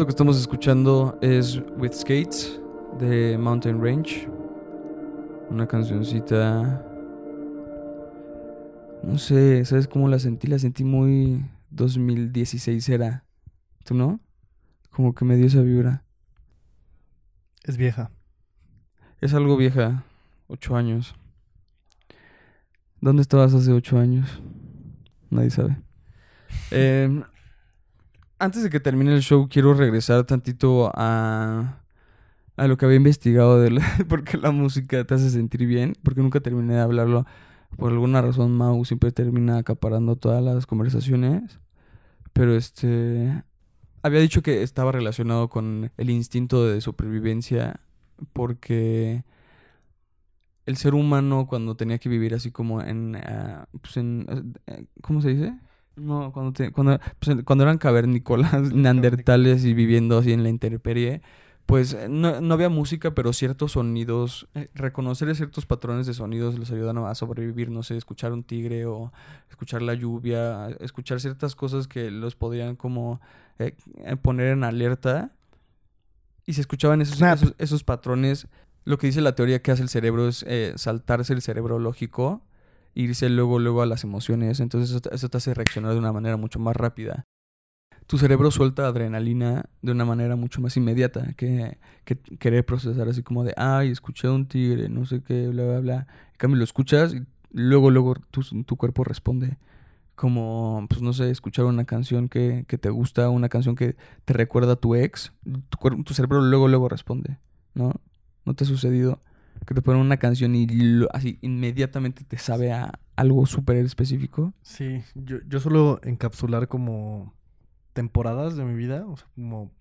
Esto 0.00 0.06
que 0.06 0.12
estamos 0.12 0.40
escuchando 0.40 1.18
es 1.20 1.60
With 1.76 1.92
Skates 1.92 2.58
de 2.98 3.36
Mountain 3.36 3.84
Range. 3.84 4.26
Una 5.50 5.68
cancioncita. 5.68 6.82
No 9.02 9.18
sé, 9.18 9.62
¿sabes 9.66 9.86
cómo 9.86 10.08
la 10.08 10.18
sentí? 10.18 10.46
La 10.46 10.58
sentí 10.58 10.84
muy 10.84 11.44
2016 11.68 12.88
era. 12.88 13.26
¿Tú 13.84 13.92
no? 13.92 14.20
Como 14.88 15.14
que 15.14 15.26
me 15.26 15.36
dio 15.36 15.48
esa 15.48 15.60
vibra. 15.60 16.02
Es 17.64 17.76
vieja. 17.76 18.10
Es 19.20 19.34
algo 19.34 19.58
vieja. 19.58 20.04
Ocho 20.46 20.76
años. 20.76 21.14
¿Dónde 23.02 23.20
estabas 23.20 23.52
hace 23.52 23.70
ocho 23.70 23.98
años? 23.98 24.40
Nadie 25.28 25.50
sabe. 25.50 25.76
Eh, 26.72 27.22
antes 28.40 28.62
de 28.62 28.70
que 28.70 28.80
termine 28.80 29.14
el 29.14 29.22
show, 29.22 29.48
quiero 29.50 29.74
regresar 29.74 30.24
tantito 30.24 30.90
a, 30.94 31.82
a 32.56 32.68
lo 32.68 32.76
que 32.78 32.86
había 32.86 32.98
investigado 32.98 33.60
de 33.60 33.70
la- 33.72 33.82
por 34.08 34.24
qué 34.24 34.38
la 34.38 34.50
música 34.52 35.04
te 35.04 35.14
hace 35.14 35.30
sentir 35.30 35.66
bien. 35.66 35.94
Porque 36.04 36.22
nunca 36.22 36.40
terminé 36.40 36.74
de 36.74 36.80
hablarlo. 36.82 37.26
Por 37.78 37.92
alguna 37.92 38.22
razón, 38.22 38.52
Mau 38.56 38.84
siempre 38.84 39.12
termina 39.12 39.58
acaparando 39.58 40.16
todas 40.16 40.42
las 40.44 40.66
conversaciones. 40.66 41.60
Pero 42.34 42.56
este. 42.56 43.44
Había 44.02 44.20
dicho 44.20 44.42
que 44.42 44.62
estaba 44.62 44.92
relacionado 44.92 45.48
con 45.50 45.92
el 45.98 46.10
instinto 46.10 46.66
de 46.66 46.80
supervivencia. 46.82 47.80
Porque 48.34 49.24
el 50.66 50.76
ser 50.76 50.94
humano 50.94 51.46
cuando 51.46 51.76
tenía 51.76 51.98
que 51.98 52.08
vivir 52.08 52.34
así 52.34 52.50
como 52.50 52.82
en, 52.82 53.16
ah, 53.16 53.66
pues 53.82 53.96
en 53.96 54.54
eh, 54.66 54.84
¿cómo 55.02 55.20
se 55.20 55.30
dice? 55.30 55.54
No, 56.00 56.32
cuando 56.32 56.52
te- 56.52 56.72
cuando, 56.72 56.98
pues, 57.18 57.36
cuando 57.44 57.64
eran 57.64 57.78
cavernícolas, 57.78 58.72
neandertales 58.72 59.64
y 59.64 59.74
viviendo 59.74 60.18
así 60.18 60.32
en 60.32 60.42
la 60.42 60.48
intemperie, 60.48 61.20
pues 61.66 61.92
eh, 61.92 62.08
no, 62.08 62.40
no 62.40 62.54
había 62.54 62.68
música, 62.68 63.14
pero 63.14 63.32
ciertos 63.32 63.72
sonidos, 63.72 64.48
eh, 64.54 64.70
reconocer 64.74 65.34
ciertos 65.36 65.66
patrones 65.66 66.06
de 66.06 66.14
sonidos 66.14 66.58
les 66.58 66.70
ayudan 66.72 66.98
a 66.98 67.14
sobrevivir, 67.14 67.70
no 67.70 67.82
sé, 67.82 67.96
escuchar 67.96 68.32
un 68.32 68.42
tigre 68.42 68.86
o 68.86 69.12
escuchar 69.50 69.82
la 69.82 69.94
lluvia, 69.94 70.68
escuchar 70.80 71.20
ciertas 71.20 71.54
cosas 71.54 71.86
que 71.86 72.10
los 72.10 72.34
podían 72.34 72.76
como 72.76 73.20
eh, 73.58 73.74
poner 74.22 74.48
en 74.48 74.64
alerta. 74.64 75.32
Y 76.46 76.54
se 76.54 76.62
escuchaban 76.62 77.00
esos, 77.02 77.20
esos, 77.20 77.54
esos 77.58 77.84
patrones, 77.84 78.48
lo 78.84 78.98
que 78.98 79.06
dice 79.06 79.20
la 79.20 79.34
teoría 79.34 79.62
que 79.62 79.70
hace 79.70 79.82
el 79.82 79.88
cerebro 79.88 80.26
es 80.26 80.44
eh, 80.48 80.72
saltarse 80.76 81.32
el 81.34 81.42
cerebro 81.42 81.78
lógico, 81.78 82.42
irse 82.94 83.28
luego, 83.28 83.58
luego 83.58 83.82
a 83.82 83.86
las 83.86 84.04
emociones. 84.04 84.60
Entonces 84.60 85.02
eso 85.12 85.28
te, 85.28 85.36
hace 85.36 85.54
reaccionar 85.54 85.92
de 85.92 85.98
una 85.98 86.12
manera 86.12 86.36
mucho 86.36 86.58
más 86.58 86.76
rápida. 86.76 87.26
Tu 88.06 88.18
cerebro 88.18 88.50
suelta 88.50 88.86
adrenalina 88.86 89.66
de 89.82 89.92
una 89.92 90.04
manera 90.04 90.34
mucho 90.34 90.60
más 90.60 90.76
inmediata 90.76 91.32
que, 91.34 91.78
que 92.04 92.16
querer 92.16 92.66
procesar 92.66 93.08
así 93.08 93.22
como 93.22 93.44
de, 93.44 93.54
ay, 93.56 93.90
escuché 93.90 94.28
un 94.28 94.46
tigre, 94.46 94.88
no 94.88 95.06
sé 95.06 95.22
qué, 95.22 95.48
bla, 95.48 95.64
bla, 95.64 95.80
bla. 95.80 96.06
En 96.32 96.38
cambio 96.38 96.58
lo 96.58 96.64
escuchas 96.64 97.14
y 97.14 97.24
luego, 97.52 97.90
luego 97.90 98.14
tu, 98.30 98.76
cuerpo 98.76 99.04
responde. 99.04 99.58
Como, 100.16 100.86
pues 100.88 101.00
no 101.00 101.12
sé, 101.12 101.30
escuchar 101.30 101.64
una 101.64 101.84
canción 101.84 102.28
que, 102.28 102.64
te 102.64 102.90
gusta, 102.90 103.30
una 103.30 103.48
canción 103.48 103.74
que 103.74 103.96
te 104.24 104.34
recuerda 104.34 104.72
a 104.72 104.76
tu 104.76 104.94
ex, 104.94 105.32
tu, 105.44 106.02
tu 106.02 106.12
cerebro 106.12 106.42
luego, 106.42 106.68
luego 106.68 106.88
responde, 106.88 107.38
¿no? 107.74 107.94
¿No 108.44 108.54
te 108.54 108.64
ha 108.64 108.66
sucedido? 108.66 109.20
Que 109.66 109.74
te 109.74 109.82
ponen 109.82 110.00
una 110.00 110.16
canción 110.16 110.54
y 110.54 110.66
lo- 110.66 111.08
así 111.14 111.38
inmediatamente 111.42 112.24
te 112.24 112.38
sabe 112.38 112.72
a 112.72 112.92
algo 113.16 113.46
súper 113.46 113.76
específico. 113.76 114.52
Sí, 114.62 115.02
yo, 115.14 115.38
yo 115.46 115.60
suelo 115.60 116.00
encapsular 116.04 116.68
como 116.68 117.34
temporadas 117.94 118.56
de 118.56 118.64
mi 118.64 118.74
vida, 118.74 119.06
o 119.06 119.16
sea, 119.16 119.28
como, 119.34 119.72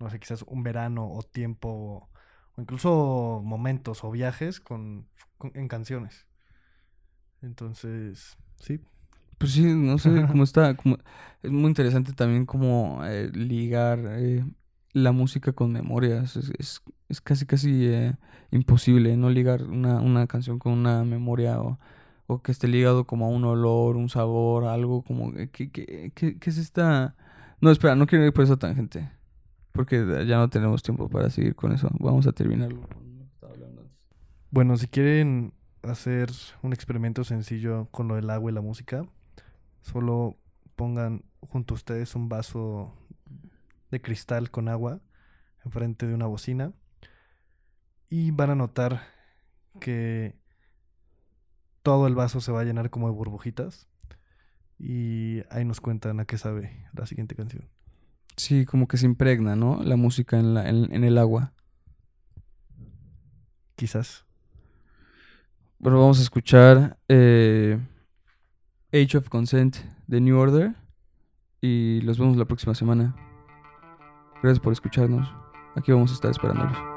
no 0.00 0.10
sé, 0.10 0.20
quizás 0.20 0.42
un 0.44 0.62
verano 0.64 1.10
o 1.10 1.22
tiempo, 1.22 2.10
o 2.56 2.62
incluso 2.62 3.42
momentos 3.44 4.04
o 4.04 4.10
viajes 4.12 4.60
con, 4.60 5.08
con- 5.38 5.52
en 5.54 5.68
canciones. 5.68 6.26
Entonces, 7.42 8.36
sí, 8.60 8.80
Pues 9.38 9.52
sí, 9.52 9.62
no 9.62 9.98
sé 9.98 10.10
cómo 10.30 10.44
está. 10.44 10.76
Como, 10.76 10.98
es 11.42 11.50
muy 11.50 11.68
interesante 11.68 12.12
también 12.12 12.46
como 12.46 13.04
eh, 13.04 13.30
ligar 13.34 14.00
eh, 14.18 14.44
la 14.94 15.12
música 15.12 15.52
con 15.52 15.70
memorias. 15.72 16.36
Es, 16.36 16.80
es, 17.08 17.20
casi, 17.20 17.44
casi 17.44 17.84
eh, 17.84 18.14
imposible 18.50 19.14
no 19.18 19.28
ligar 19.28 19.64
una, 19.64 20.00
una 20.00 20.26
canción 20.26 20.58
con 20.58 20.72
una 20.72 21.04
memoria 21.04 21.60
o, 21.60 21.78
o 22.26 22.40
que 22.40 22.50
esté 22.50 22.66
ligado 22.66 23.04
como 23.04 23.26
a 23.26 23.28
un 23.28 23.44
olor, 23.44 23.96
un 23.96 24.08
sabor, 24.08 24.64
algo 24.64 25.02
como... 25.02 25.34
eh, 25.34 25.50
¿Qué, 25.52 25.70
qué, 25.70 26.10
qué, 26.14 26.38
qué 26.38 26.50
es 26.50 26.56
esta...? 26.56 27.14
No, 27.60 27.70
espera, 27.70 27.94
no 27.94 28.06
quiero 28.06 28.24
ir 28.24 28.32
por 28.32 28.44
esa 28.44 28.56
tangente. 28.56 29.10
Porque 29.72 30.24
ya 30.26 30.38
no 30.38 30.48
tenemos 30.48 30.82
tiempo 30.82 31.08
para 31.08 31.28
seguir 31.28 31.54
con 31.54 31.72
eso. 31.72 31.90
Vamos 31.98 32.26
a 32.26 32.32
terminarlo. 32.32 32.80
Bueno, 34.50 34.76
si 34.76 34.86
quieren 34.86 35.52
hacer 35.82 36.30
un 36.62 36.72
experimento 36.72 37.24
sencillo 37.24 37.88
con 37.90 38.06
lo 38.06 38.14
del 38.14 38.30
agua 38.30 38.52
y 38.52 38.54
la 38.54 38.60
música, 38.60 39.04
solo 39.82 40.36
pongan 40.76 41.24
junto 41.40 41.74
a 41.74 41.76
ustedes 41.76 42.14
un 42.14 42.28
vaso 42.28 42.94
de 43.90 44.00
cristal 44.00 44.50
con 44.50 44.68
agua 44.68 45.00
enfrente 45.64 46.06
de 46.06 46.14
una 46.14 46.26
bocina 46.26 46.72
y 48.10 48.30
van 48.30 48.50
a 48.50 48.54
notar 48.54 49.02
que 49.80 50.36
todo 51.82 52.06
el 52.06 52.14
vaso 52.14 52.40
se 52.40 52.52
va 52.52 52.60
a 52.60 52.64
llenar 52.64 52.90
como 52.90 53.08
de 53.08 53.14
burbujitas 53.14 53.88
y 54.78 55.42
ahí 55.50 55.64
nos 55.64 55.80
cuentan 55.80 56.20
a 56.20 56.24
qué 56.24 56.38
sabe 56.38 56.86
la 56.92 57.06
siguiente 57.06 57.34
canción. 57.34 57.68
Sí, 58.36 58.64
como 58.64 58.88
que 58.88 58.96
se 58.96 59.06
impregna, 59.06 59.54
¿no? 59.54 59.82
La 59.82 59.96
música 59.96 60.38
en, 60.38 60.54
la, 60.54 60.68
en, 60.68 60.92
en 60.92 61.04
el 61.04 61.18
agua. 61.18 61.52
Quizás. 63.76 64.24
Bueno, 65.78 66.00
vamos 66.00 66.18
a 66.18 66.22
escuchar 66.22 66.98
eh, 67.08 67.78
Age 68.92 69.18
of 69.18 69.28
Consent 69.28 69.76
de 70.06 70.20
New 70.20 70.36
Order 70.36 70.74
y 71.60 72.00
los 72.02 72.18
vemos 72.18 72.36
la 72.36 72.46
próxima 72.46 72.74
semana. 72.74 73.14
Gracias 74.44 74.62
por 74.62 74.74
escucharnos. 74.74 75.26
Aquí 75.74 75.90
vamos 75.90 76.10
a 76.10 76.14
estar 76.16 76.30
esperándolos. 76.30 76.93